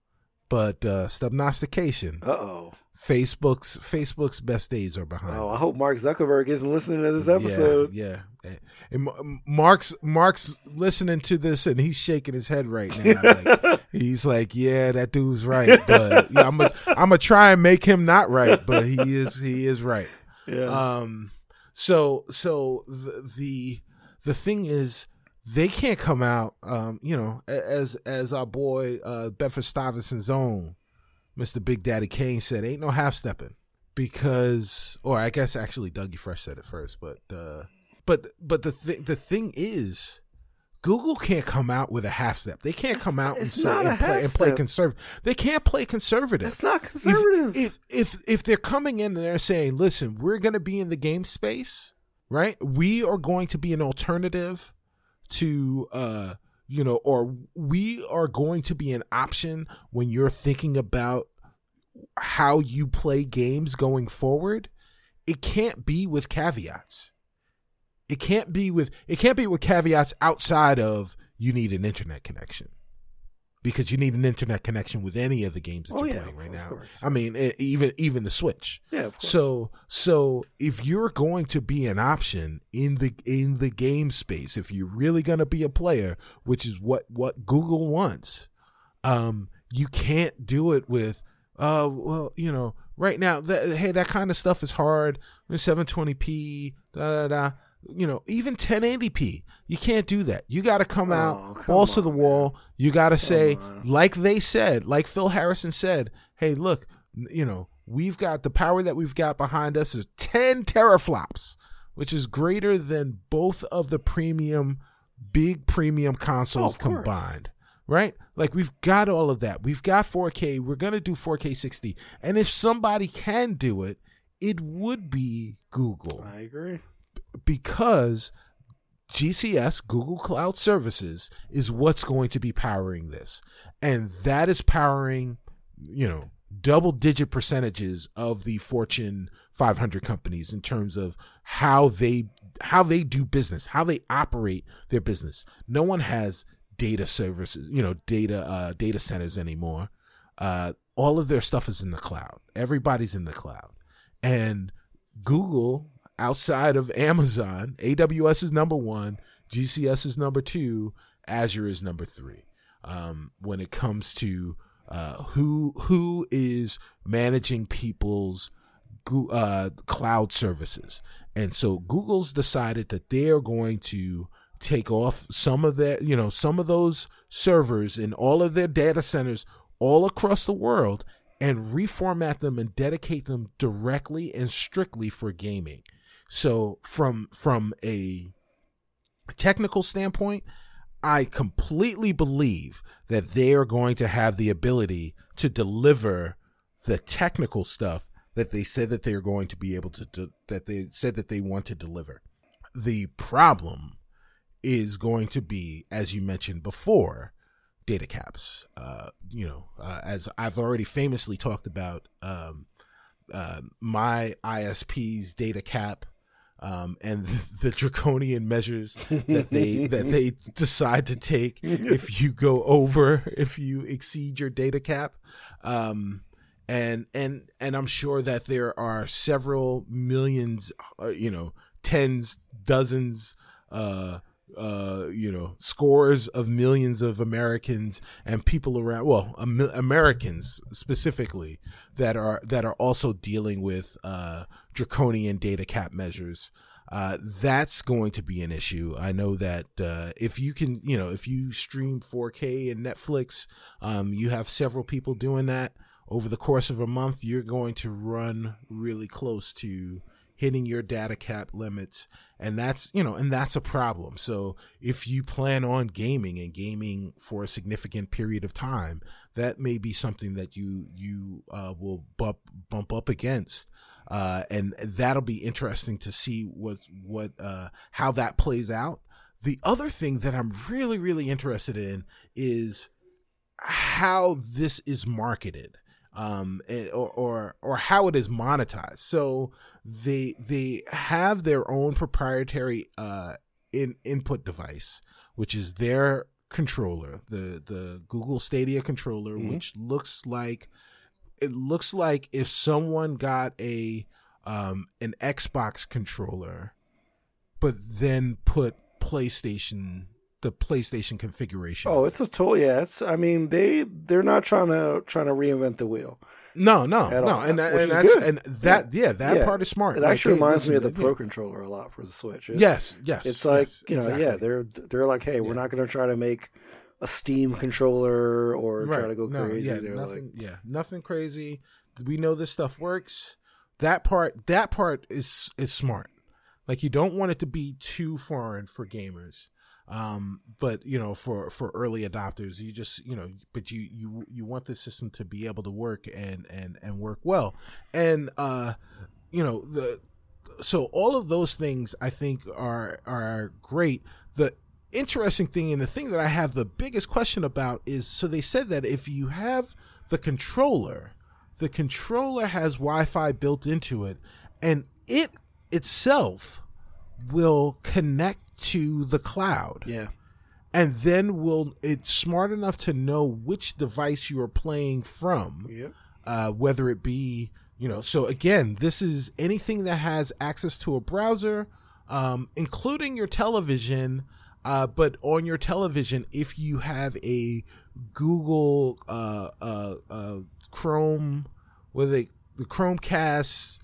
but 0.48 0.84
uh, 0.84 1.08
stubnostication. 1.08 2.24
Uh 2.24 2.30
oh. 2.30 2.74
Facebook's 3.06 3.78
Facebook's 3.78 4.40
best 4.40 4.70
days 4.70 4.96
are 4.96 5.04
behind. 5.04 5.36
Oh, 5.36 5.48
I 5.48 5.56
hope 5.56 5.74
Mark 5.74 5.98
Zuckerberg 5.98 6.46
isn't 6.48 6.70
listening 6.70 7.02
to 7.02 7.10
this 7.10 7.28
episode. 7.28 7.92
Yeah, 7.92 8.20
yeah. 8.44 8.50
And 8.92 9.08
Mark's 9.46 9.92
Mark's 10.02 10.54
listening 10.66 11.20
to 11.20 11.36
this 11.36 11.66
and 11.66 11.80
he's 11.80 11.96
shaking 11.96 12.34
his 12.34 12.46
head 12.46 12.66
right 12.66 12.96
now. 13.04 13.20
Like, 13.22 13.80
he's 13.92 14.24
like, 14.24 14.54
"Yeah, 14.54 14.92
that 14.92 15.10
dude's 15.10 15.44
right," 15.44 15.80
but 15.86 16.30
yeah, 16.30 16.46
I'm 16.46 16.58
gonna 16.58 16.72
I'm 16.86 17.08
gonna 17.08 17.18
try 17.18 17.52
and 17.52 17.62
make 17.62 17.84
him 17.84 18.04
not 18.04 18.30
right, 18.30 18.60
but 18.64 18.86
he 18.86 18.98
is 18.98 19.40
he 19.40 19.66
is 19.66 19.82
right. 19.82 20.08
Yeah. 20.46 20.66
Um. 20.66 21.32
So 21.74 22.24
so 22.30 22.84
the 22.86 23.28
the 23.36 23.80
the 24.22 24.34
thing 24.34 24.66
is 24.66 25.08
they 25.44 25.66
can't 25.66 25.98
come 25.98 26.22
out 26.22 26.54
um 26.62 27.00
you 27.02 27.16
know 27.16 27.42
as 27.48 27.96
as 28.06 28.32
our 28.32 28.46
boy 28.46 28.98
uh 29.02 29.30
Bedford 29.30 29.64
Stuyvesant's 29.64 30.30
own 30.30 30.76
Mr. 31.38 31.64
Big 31.64 31.82
Daddy 31.82 32.06
Kane 32.06 32.40
said, 32.40 32.64
"Ain't 32.64 32.80
no 32.80 32.90
half 32.90 33.14
stepping," 33.14 33.54
because, 33.94 34.98
or 35.02 35.18
I 35.18 35.30
guess 35.30 35.56
actually 35.56 35.90
Dougie 35.90 36.18
Fresh 36.18 36.42
said 36.42 36.58
it 36.58 36.64
first, 36.64 36.98
but 37.00 37.18
uh, 37.34 37.64
but 38.06 38.26
but 38.40 38.62
the 38.62 38.72
th- 38.72 39.04
the 39.04 39.16
thing 39.16 39.52
is, 39.56 40.20
Google 40.82 41.16
can't 41.16 41.46
come 41.46 41.70
out 41.70 41.90
with 41.90 42.04
a 42.04 42.10
half 42.10 42.36
step. 42.36 42.62
They 42.62 42.72
can't 42.72 43.00
come 43.00 43.18
out 43.18 43.38
and 43.38 43.48
say 43.48 43.86
and 43.86 43.98
play, 43.98 44.24
and 44.24 44.32
play 44.32 44.52
conservative. 44.52 45.20
They 45.22 45.34
can't 45.34 45.64
play 45.64 45.86
conservative. 45.86 46.48
It's 46.48 46.62
not 46.62 46.82
conservative. 46.82 47.56
If, 47.56 47.78
if 47.88 48.14
if 48.14 48.22
if 48.28 48.42
they're 48.42 48.56
coming 48.56 49.00
in 49.00 49.16
and 49.16 49.24
they're 49.24 49.38
saying, 49.38 49.76
"Listen, 49.78 50.16
we're 50.16 50.38
going 50.38 50.52
to 50.54 50.60
be 50.60 50.80
in 50.80 50.88
the 50.88 50.96
game 50.96 51.24
space, 51.24 51.92
right? 52.28 52.56
We 52.62 53.02
are 53.02 53.18
going 53.18 53.46
to 53.48 53.58
be 53.58 53.72
an 53.72 53.80
alternative 53.80 54.72
to." 55.30 55.88
uh 55.92 56.34
you 56.66 56.84
know, 56.84 57.00
or 57.04 57.34
we 57.54 58.04
are 58.10 58.28
going 58.28 58.62
to 58.62 58.74
be 58.74 58.92
an 58.92 59.02
option 59.12 59.66
when 59.90 60.08
you're 60.08 60.30
thinking 60.30 60.76
about 60.76 61.28
how 62.18 62.58
you 62.60 62.86
play 62.86 63.24
games 63.24 63.74
going 63.74 64.08
forward. 64.08 64.68
It 65.26 65.40
can't 65.40 65.84
be 65.84 66.06
with 66.06 66.28
caveats. 66.28 67.12
It 68.08 68.18
can't 68.18 68.52
be 68.52 68.70
with 68.70 68.90
it 69.06 69.18
can't 69.18 69.36
be 69.36 69.46
with 69.46 69.60
caveats 69.60 70.12
outside 70.20 70.78
of 70.78 71.16
you 71.38 71.52
need 71.52 71.72
an 71.72 71.84
internet 71.84 72.22
connection 72.22 72.68
because 73.62 73.92
you 73.92 73.98
need 73.98 74.14
an 74.14 74.24
internet 74.24 74.62
connection 74.62 75.02
with 75.02 75.16
any 75.16 75.44
of 75.44 75.54
the 75.54 75.60
games 75.60 75.88
that 75.88 75.94
oh, 75.94 76.04
you're 76.04 76.16
yeah, 76.16 76.22
playing 76.22 76.36
right 76.36 76.50
now. 76.50 76.78
I 77.02 77.08
mean, 77.08 77.36
even 77.58 77.92
even 77.96 78.24
the 78.24 78.30
Switch. 78.30 78.82
Yeah. 78.90 79.10
So 79.18 79.70
so 79.88 80.44
if 80.58 80.84
you're 80.84 81.10
going 81.10 81.46
to 81.46 81.60
be 81.60 81.86
an 81.86 81.98
option 81.98 82.60
in 82.72 82.96
the 82.96 83.12
in 83.24 83.58
the 83.58 83.70
game 83.70 84.10
space, 84.10 84.56
if 84.56 84.72
you're 84.72 84.90
really 84.94 85.22
going 85.22 85.38
to 85.38 85.46
be 85.46 85.62
a 85.62 85.68
player, 85.68 86.16
which 86.44 86.66
is 86.66 86.80
what 86.80 87.04
what 87.08 87.46
Google 87.46 87.88
wants, 87.88 88.48
um, 89.04 89.48
you 89.72 89.86
can't 89.86 90.46
do 90.46 90.72
it 90.72 90.88
with, 90.88 91.22
uh, 91.58 91.88
well, 91.90 92.32
you 92.36 92.52
know, 92.52 92.74
right 92.96 93.18
now, 93.18 93.40
that, 93.40 93.76
hey, 93.76 93.92
that 93.92 94.06
kind 94.06 94.30
of 94.30 94.36
stuff 94.36 94.62
is 94.62 94.72
hard. 94.72 95.18
720p, 95.50 96.74
da 96.92 97.00
da 97.00 97.28
da 97.28 97.50
you 97.88 98.06
know, 98.06 98.22
even 98.26 98.56
1080p. 98.56 99.42
You 99.66 99.76
can't 99.76 100.06
do 100.06 100.22
that. 100.24 100.44
You 100.48 100.62
got 100.62 100.78
to 100.78 100.84
come 100.84 101.12
oh, 101.12 101.16
out 101.16 101.56
come 101.56 101.64
balls 101.66 101.90
on, 101.90 101.94
to 101.96 102.00
the 102.02 102.16
wall. 102.16 102.56
You 102.76 102.90
got 102.90 103.10
to 103.10 103.18
say, 103.18 103.56
on. 103.56 103.82
like 103.84 104.16
they 104.16 104.40
said, 104.40 104.84
like 104.86 105.06
Phil 105.06 105.30
Harrison 105.30 105.72
said, 105.72 106.10
hey, 106.36 106.54
look, 106.54 106.86
you 107.14 107.44
know, 107.44 107.68
we've 107.86 108.16
got 108.16 108.42
the 108.42 108.50
power 108.50 108.82
that 108.82 108.96
we've 108.96 109.14
got 109.14 109.36
behind 109.36 109.76
us 109.76 109.94
is 109.94 110.06
10 110.16 110.64
teraflops, 110.64 111.56
which 111.94 112.12
is 112.12 112.26
greater 112.26 112.78
than 112.78 113.18
both 113.30 113.64
of 113.64 113.90
the 113.90 113.98
premium, 113.98 114.78
big 115.32 115.66
premium 115.66 116.14
consoles 116.14 116.76
oh, 116.76 116.78
combined. 116.78 117.50
right? 117.86 118.14
Like 118.36 118.54
we've 118.54 118.72
got 118.80 119.08
all 119.08 119.30
of 119.30 119.40
that. 119.40 119.62
We've 119.62 119.82
got 119.82 120.06
4K. 120.06 120.60
We're 120.60 120.76
going 120.76 120.94
to 120.94 121.00
do 121.00 121.12
4K 121.12 121.56
60. 121.56 121.96
And 122.22 122.38
if 122.38 122.48
somebody 122.48 123.06
can 123.06 123.54
do 123.54 123.82
it, 123.82 123.98
it 124.40 124.60
would 124.60 125.08
be 125.08 125.56
Google. 125.70 126.24
I 126.26 126.40
agree. 126.40 126.80
Because 127.44 128.32
GCS, 129.10 129.86
Google 129.86 130.18
Cloud 130.18 130.56
Services, 130.56 131.28
is 131.50 131.70
what's 131.70 132.04
going 132.04 132.30
to 132.30 132.40
be 132.40 132.52
powering 132.52 133.10
this. 133.10 133.42
And 133.80 134.10
that 134.24 134.48
is 134.48 134.62
powering, 134.62 135.38
you 135.82 136.08
know, 136.08 136.30
double 136.60 136.92
digit 136.92 137.30
percentages 137.30 138.08
of 138.16 138.44
the 138.44 138.58
Fortune 138.58 139.30
500 139.52 140.02
companies 140.02 140.52
in 140.52 140.60
terms 140.60 140.96
of 140.96 141.16
how 141.42 141.88
they 141.88 142.24
how 142.60 142.82
they 142.82 143.02
do 143.02 143.24
business, 143.24 143.66
how 143.66 143.84
they 143.84 144.00
operate 144.08 144.64
their 144.88 145.00
business. 145.00 145.44
No 145.68 145.82
one 145.82 146.00
has 146.00 146.44
data 146.76 147.06
services, 147.06 147.68
you 147.70 147.82
know, 147.82 147.94
data 148.06 148.44
uh, 148.46 148.72
data 148.72 148.98
centers 148.98 149.36
anymore. 149.36 149.90
Uh, 150.38 150.72
all 150.96 151.18
of 151.18 151.28
their 151.28 151.40
stuff 151.40 151.68
is 151.68 151.82
in 151.82 151.90
the 151.90 151.96
cloud. 151.98 152.40
Everybody's 152.56 153.14
in 153.14 153.24
the 153.24 153.32
cloud, 153.32 153.70
and 154.22 154.72
Google 155.22 155.91
outside 156.22 156.76
of 156.76 156.90
Amazon, 156.92 157.74
AWS 157.78 158.44
is 158.44 158.52
number 158.52 158.76
one, 158.76 159.18
GCS 159.52 160.06
is 160.06 160.16
number 160.16 160.40
two, 160.40 160.94
Azure 161.26 161.66
is 161.66 161.82
number 161.82 162.04
three. 162.04 162.44
Um, 162.84 163.32
when 163.40 163.60
it 163.60 163.70
comes 163.70 164.14
to 164.14 164.56
uh, 164.88 165.22
who 165.22 165.72
who 165.82 166.26
is 166.30 166.78
managing 167.06 167.66
people's 167.66 168.50
uh, 169.30 169.70
cloud 169.86 170.32
services, 170.32 171.02
and 171.36 171.54
so 171.54 171.78
Google's 171.78 172.32
decided 172.32 172.88
that 172.88 173.10
they 173.10 173.28
are 173.28 173.40
going 173.40 173.78
to 173.78 174.28
take 174.58 174.90
off 174.90 175.26
some 175.30 175.64
of 175.64 175.76
their, 175.76 176.02
you 176.02 176.16
know, 176.16 176.28
some 176.28 176.58
of 176.58 176.66
those 176.66 177.08
servers 177.28 177.98
in 177.98 178.12
all 178.12 178.42
of 178.42 178.54
their 178.54 178.68
data 178.68 179.02
centers 179.02 179.44
all 179.78 180.06
across 180.06 180.44
the 180.44 180.52
world 180.52 181.04
and 181.40 181.58
reformat 181.58 182.38
them 182.38 182.58
and 182.58 182.74
dedicate 182.76 183.26
them 183.26 183.48
directly 183.58 184.32
and 184.34 184.50
strictly 184.50 185.08
for 185.08 185.32
gaming. 185.32 185.82
So 186.34 186.78
from 186.82 187.28
from 187.30 187.74
a 187.84 188.32
technical 189.36 189.82
standpoint, 189.82 190.44
I 191.02 191.26
completely 191.26 192.12
believe 192.12 192.82
that 193.08 193.32
they 193.32 193.52
are 193.52 193.66
going 193.66 193.96
to 193.96 194.08
have 194.08 194.38
the 194.38 194.48
ability 194.48 195.14
to 195.36 195.50
deliver 195.50 196.38
the 196.86 196.96
technical 196.96 197.64
stuff 197.64 198.08
that 198.34 198.50
they 198.50 198.64
said 198.64 198.88
that 198.88 199.02
they 199.02 199.12
are 199.12 199.20
going 199.20 199.46
to 199.48 199.58
be 199.58 199.74
able 199.74 199.90
to, 199.90 200.06
to 200.06 200.32
that 200.48 200.64
they 200.64 200.86
said 200.90 201.16
that 201.16 201.28
they 201.28 201.42
want 201.42 201.66
to 201.66 201.74
deliver. 201.74 202.22
The 202.74 203.08
problem 203.18 203.98
is 204.62 204.96
going 204.96 205.26
to 205.28 205.42
be, 205.42 205.84
as 205.90 206.14
you 206.14 206.22
mentioned 206.22 206.62
before, 206.62 207.34
data 207.84 208.06
caps. 208.06 208.66
Uh, 208.74 209.10
you 209.28 209.46
know, 209.46 209.68
uh, 209.78 210.00
as 210.02 210.30
I've 210.38 210.56
already 210.56 210.84
famously 210.84 211.36
talked 211.36 211.66
about, 211.66 212.08
um, 212.22 212.64
uh, 213.30 213.60
my 213.82 214.34
ISP's 214.42 215.34
data 215.34 215.60
cap. 215.60 216.06
Um, 216.62 216.96
and 217.00 217.26
the 217.60 217.72
draconian 217.72 218.46
measures 218.46 218.96
that 219.10 219.50
they 219.50 219.86
that 219.88 220.08
they 220.08 220.32
decide 220.54 221.06
to 221.06 221.16
take 221.16 221.58
if 221.62 222.20
you 222.20 222.32
go 222.32 222.62
over 222.62 223.24
if 223.36 223.58
you 223.58 223.80
exceed 223.82 224.38
your 224.38 224.48
data 224.48 224.78
cap, 224.78 225.16
um, 225.64 226.22
and 226.68 227.06
and 227.12 227.42
and 227.60 227.74
I'm 227.74 227.88
sure 227.88 228.22
that 228.22 228.44
there 228.44 228.78
are 228.78 229.08
several 229.08 229.84
millions, 229.88 230.72
uh, 231.02 231.08
you 231.08 231.32
know, 231.32 231.52
tens, 231.82 232.38
dozens, 232.64 233.34
uh, 233.72 234.20
uh, 234.56 235.06
you 235.12 235.30
know, 235.30 235.56
scores 235.58 236.28
of 236.28 236.48
millions 236.48 237.02
of 237.02 237.20
Americans 237.20 238.00
and 238.24 238.44
people 238.44 238.78
around, 238.78 239.06
well, 239.06 239.34
Americans 239.38 240.60
specifically 240.72 241.58
that 241.96 242.16
are 242.16 242.40
that 242.44 242.64
are 242.64 242.74
also 242.74 243.12
dealing 243.12 243.62
with 243.62 243.96
uh, 244.04 244.44
draconian 244.72 245.36
data 245.36 245.64
cap 245.64 245.92
measures. 245.92 246.50
Uh, 246.90 247.16
that's 247.22 247.80
going 247.80 248.10
to 248.10 248.22
be 248.22 248.42
an 248.42 248.52
issue. 248.52 248.94
I 248.98 249.12
know 249.12 249.34
that 249.36 249.64
uh, 249.80 250.10
if 250.20 250.38
you 250.38 250.52
can, 250.52 250.80
you 250.84 250.98
know, 250.98 251.08
if 251.08 251.26
you 251.26 251.50
stream 251.50 252.00
4K 252.00 252.70
and 252.70 252.84
Netflix, 252.84 253.46
um, 253.80 254.12
you 254.12 254.28
have 254.28 254.46
several 254.46 254.84
people 254.84 255.14
doing 255.14 255.46
that 255.46 255.72
over 256.06 256.28
the 256.28 256.36
course 256.36 256.68
of 256.68 256.80
a 256.80 256.86
month. 256.86 257.24
You're 257.24 257.42
going 257.42 257.72
to 257.76 257.90
run 257.90 258.56
really 258.68 259.08
close 259.08 259.54
to 259.54 260.02
hitting 260.42 260.66
your 260.66 260.82
data 260.82 261.14
cap 261.14 261.50
limits 261.52 262.08
and 262.36 262.58
that's 262.58 262.90
you 262.92 263.04
know 263.04 263.14
and 263.14 263.32
that's 263.32 263.54
a 263.54 263.60
problem. 263.60 264.16
So 264.16 264.56
if 264.80 265.06
you 265.06 265.22
plan 265.22 265.64
on 265.64 265.86
gaming 265.86 266.36
and 266.40 266.52
gaming 266.52 267.12
for 267.16 267.44
a 267.44 267.48
significant 267.48 268.10
period 268.10 268.42
of 268.42 268.52
time 268.52 269.02
that 269.36 269.60
may 269.60 269.78
be 269.78 269.92
something 269.92 270.34
that 270.34 270.56
you 270.56 270.88
you 270.92 271.44
uh, 271.52 271.74
will 271.78 272.04
bump 272.16 272.38
bump 272.68 272.92
up 272.92 273.08
against. 273.08 273.70
Uh, 274.10 274.42
and 274.50 274.74
that'll 274.84 275.22
be 275.22 275.36
interesting 275.36 275.96
to 275.98 276.10
see 276.10 276.42
what 276.42 276.78
what 277.04 277.30
uh, 277.38 277.68
how 277.92 278.10
that 278.10 278.36
plays 278.36 278.68
out. 278.68 279.00
The 279.42 279.60
other 279.62 279.90
thing 279.90 280.18
that 280.20 280.34
i'm 280.34 280.50
really 280.68 280.98
really 280.98 281.30
interested 281.30 281.76
in 281.76 282.04
is 282.34 282.88
how 283.58 284.38
this 284.40 284.80
is 284.80 285.06
marketed 285.06 285.78
um, 286.14 286.60
or, 286.92 287.10
or 287.10 287.56
or 287.62 287.76
how 287.76 288.08
it 288.08 288.16
is 288.16 288.28
monetized. 288.28 288.98
So 288.98 289.52
they 289.84 290.34
they 290.38 290.82
have 290.92 291.42
their 291.42 291.68
own 291.70 291.94
proprietary 291.94 292.86
uh, 292.96 293.34
in 293.72 293.96
input 294.04 294.44
device, 294.44 295.00
which 295.34 295.54
is 295.54 295.74
their 295.74 296.26
controller, 296.48 297.20
the 297.28 297.62
the 297.64 298.02
Google 298.08 298.40
Stadia 298.40 298.82
controller, 298.82 299.34
mm-hmm. 299.34 299.48
which 299.48 299.74
looks 299.76 300.24
like 300.26 300.68
it 301.40 301.50
looks 301.50 301.92
like 301.92 302.28
if 302.32 302.46
someone 302.46 303.14
got 303.14 303.54
a 303.60 304.06
um, 304.44 304.86
an 305.00 305.14
Xbox 305.20 305.88
controller, 305.88 306.74
but 307.60 307.74
then 307.78 308.38
put 308.44 308.76
PlayStation 309.00 310.06
the 310.42 310.52
PlayStation 310.52 311.18
configuration. 311.18 311.90
Oh, 311.90 312.04
it's 312.04 312.20
a 312.20 312.26
tool. 312.26 312.56
Yeah, 312.56 312.82
it's. 312.82 313.00
I 313.00 313.16
mean, 313.16 313.48
they 313.48 313.84
they're 313.88 314.22
not 314.22 314.44
trying 314.44 314.68
to 314.68 315.02
trying 315.06 315.26
to 315.26 315.32
reinvent 315.32 315.78
the 315.78 315.86
wheel. 315.86 316.18
No, 316.54 316.86
no, 316.86 317.08
no, 317.08 317.26
all, 317.26 317.40
and, 317.42 317.58
and 317.58 317.90
that's 317.90 318.14
good. 318.14 318.22
and 318.22 318.38
that 318.38 318.92
yeah, 318.92 319.06
yeah 319.06 319.12
that 319.12 319.36
yeah. 319.38 319.44
part 319.44 319.62
is 319.62 319.68
smart. 319.68 319.96
It 319.96 320.02
like, 320.02 320.12
actually 320.12 320.34
hey, 320.34 320.40
reminds 320.40 320.68
listen, 320.68 320.72
me 320.72 320.76
of 320.76 320.82
the 320.82 320.90
Pro 321.00 321.14
Controller 321.14 321.60
a 321.62 321.68
lot 321.68 321.92
for 321.92 322.02
the 322.02 322.12
Switch. 322.12 322.50
It's, 322.50 322.60
yes, 322.60 322.98
yes. 323.04 323.26
It's 323.26 323.44
like 323.44 323.68
yes, 323.68 323.84
you 323.88 323.96
know, 323.96 324.02
exactly. 324.02 324.24
yeah, 324.24 324.36
they're 324.36 324.64
they're 324.64 325.06
like, 325.06 325.22
hey, 325.22 325.40
we're 325.40 325.54
not 325.54 325.70
going 325.70 325.84
to 325.84 325.90
try 325.90 326.06
to 326.06 326.16
make 326.16 326.50
a 327.00 327.06
Steam 327.06 327.54
controller 327.54 328.54
or 328.54 328.84
right. 328.84 328.98
try 329.00 329.08
to 329.08 329.14
go 329.14 329.26
no, 329.26 329.46
crazy. 329.46 329.68
Yeah, 329.68 329.76
they're 329.76 329.94
nothing. 329.94 330.32
Like, 330.34 330.42
yeah, 330.42 330.56
nothing 330.64 331.02
crazy. 331.02 331.60
We 332.04 332.16
know 332.16 332.34
this 332.34 332.50
stuff 332.50 332.78
works. 332.78 333.36
That 333.78 334.04
part, 334.04 334.46
that 334.46 334.70
part 334.70 335.06
is 335.10 335.50
is 335.58 335.72
smart. 335.72 336.10
Like 336.68 336.82
you 336.82 336.90
don't 336.90 337.14
want 337.14 337.32
it 337.32 337.38
to 337.40 337.46
be 337.46 337.76
too 337.80 338.18
foreign 338.18 338.66
for 338.66 338.86
gamers 338.86 339.48
um, 339.88 340.40
but 340.58 340.84
you 340.86 340.98
know, 340.98 341.14
for 341.14 341.50
for 341.50 341.70
early 341.74 342.08
adopters, 342.08 342.60
you 342.60 342.72
just 342.72 343.04
you 343.04 343.16
know, 343.16 343.30
but 343.52 343.70
you 343.70 343.88
you 343.90 344.24
you 344.28 344.44
want 344.44 344.66
the 344.66 344.74
system 344.74 345.10
to 345.10 345.24
be 345.24 345.46
able 345.46 345.62
to 345.62 345.70
work 345.70 346.06
and 346.14 346.46
and 346.50 346.78
and 346.82 346.98
work 346.98 347.18
well, 347.24 347.54
and 347.92 348.30
uh, 348.36 348.74
you 349.30 349.42
know 349.42 349.60
the 349.60 350.00
so 350.60 350.84
all 350.92 351.16
of 351.16 351.28
those 351.28 351.56
things 351.56 351.94
I 352.00 352.10
think 352.10 352.42
are 352.54 353.00
are 353.06 353.52
great. 353.60 354.02
The 354.34 354.54
interesting 354.92 355.46
thing 355.46 355.72
and 355.72 355.82
the 355.82 355.86
thing 355.86 356.10
that 356.10 356.20
I 356.20 356.28
have 356.28 356.54
the 356.54 356.64
biggest 356.64 357.08
question 357.08 357.42
about 357.42 357.82
is 357.84 358.06
so 358.06 358.26
they 358.26 358.40
said 358.40 358.68
that 358.68 358.84
if 358.84 359.08
you 359.08 359.28
have 359.28 359.74
the 360.10 360.18
controller, 360.18 361.12
the 361.58 361.68
controller 361.68 362.46
has 362.46 362.74
Wi-Fi 362.74 363.32
built 363.32 363.66
into 363.66 364.04
it, 364.04 364.18
and 364.62 364.84
it 365.08 365.32
itself 365.72 366.62
will 367.30 367.78
connect 367.82 368.60
to 368.62 369.04
the 369.04 369.18
cloud. 369.18 369.84
Yeah. 369.86 370.08
And 370.72 370.94
then 370.96 371.42
will 371.42 371.74
it's 371.82 372.12
smart 372.12 372.50
enough 372.50 372.76
to 372.78 372.92
know 372.92 373.24
which 373.24 373.76
device 373.76 374.30
you 374.30 374.40
are 374.40 374.48
playing 374.48 375.02
from. 375.02 375.66
Yep. 375.70 375.94
Uh, 376.24 376.50
whether 376.50 376.88
it 376.88 377.02
be, 377.02 377.50
you 377.78 377.88
know, 377.88 378.00
so 378.00 378.26
again, 378.26 378.76
this 378.80 379.02
is 379.02 379.32
anything 379.38 379.84
that 379.84 379.96
has 379.96 380.32
access 380.40 380.78
to 380.78 380.94
a 380.94 381.00
browser, 381.00 381.66
um, 382.08 382.48
including 382.56 383.16
your 383.16 383.26
television. 383.26 384.24
Uh, 384.64 384.86
but 384.86 385.16
on 385.22 385.44
your 385.44 385.58
television, 385.58 386.24
if 386.30 386.56
you 386.58 386.78
have 386.78 387.16
a 387.24 387.64
Google 388.12 388.98
uh, 389.08 389.48
uh, 389.60 389.94
uh 390.08 390.36
Chrome, 390.70 391.46
with 391.92 392.14
a 392.14 392.28
the 392.56 392.64
Chromecast 392.64 393.80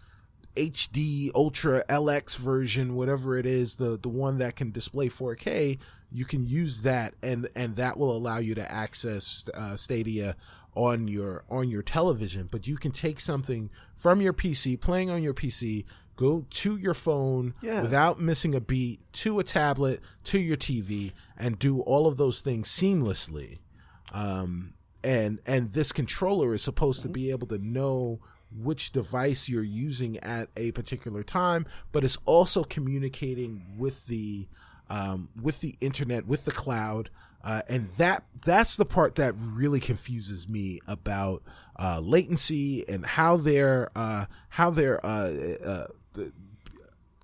HD 0.58 1.30
Ultra 1.34 1.84
LX 1.88 2.36
version, 2.36 2.94
whatever 2.94 3.36
it 3.36 3.46
is, 3.46 3.76
the 3.76 3.96
the 3.96 4.08
one 4.08 4.38
that 4.38 4.56
can 4.56 4.70
display 4.70 5.08
4K, 5.08 5.78
you 6.10 6.24
can 6.24 6.44
use 6.44 6.82
that, 6.82 7.14
and 7.22 7.48
and 7.54 7.76
that 7.76 7.96
will 7.96 8.14
allow 8.14 8.38
you 8.38 8.54
to 8.54 8.72
access 8.72 9.48
uh, 9.54 9.76
Stadia 9.76 10.36
on 10.74 11.08
your 11.08 11.44
on 11.48 11.68
your 11.68 11.82
television. 11.82 12.48
But 12.50 12.66
you 12.66 12.76
can 12.76 12.92
take 12.92 13.20
something 13.20 13.70
from 13.96 14.20
your 14.20 14.32
PC, 14.32 14.80
playing 14.80 15.10
on 15.10 15.22
your 15.22 15.34
PC, 15.34 15.84
go 16.16 16.44
to 16.50 16.76
your 16.76 16.94
phone 16.94 17.52
yeah. 17.62 17.80
without 17.80 18.20
missing 18.20 18.54
a 18.54 18.60
beat, 18.60 19.00
to 19.12 19.38
a 19.38 19.44
tablet, 19.44 20.00
to 20.24 20.38
your 20.38 20.56
TV, 20.56 21.12
and 21.36 21.58
do 21.58 21.80
all 21.80 22.06
of 22.06 22.16
those 22.16 22.40
things 22.40 22.68
seamlessly. 22.68 23.58
Um, 24.12 24.74
and 25.04 25.38
and 25.46 25.70
this 25.70 25.92
controller 25.92 26.54
is 26.54 26.62
supposed 26.62 27.02
to 27.02 27.08
be 27.08 27.30
able 27.30 27.46
to 27.48 27.58
know 27.58 28.20
which 28.50 28.92
device 28.92 29.48
you're 29.48 29.62
using 29.62 30.18
at 30.18 30.48
a 30.56 30.72
particular 30.72 31.22
time, 31.22 31.66
but 31.92 32.04
it's 32.04 32.18
also 32.24 32.64
communicating 32.64 33.64
with 33.76 34.06
the 34.06 34.48
um, 34.90 35.28
with 35.40 35.60
the 35.60 35.74
internet, 35.80 36.26
with 36.26 36.44
the 36.46 36.50
cloud, 36.50 37.10
uh, 37.44 37.62
and 37.68 37.90
that 37.98 38.24
that's 38.44 38.76
the 38.76 38.84
part 38.84 39.16
that 39.16 39.34
really 39.36 39.80
confuses 39.80 40.48
me 40.48 40.80
about 40.86 41.42
uh, 41.78 42.00
latency 42.00 42.88
and 42.88 43.04
how 43.04 43.36
they're 43.36 43.90
uh, 43.94 44.26
how 44.50 44.70
they're 44.70 45.04
uh, 45.04 45.32
uh, 45.64 45.84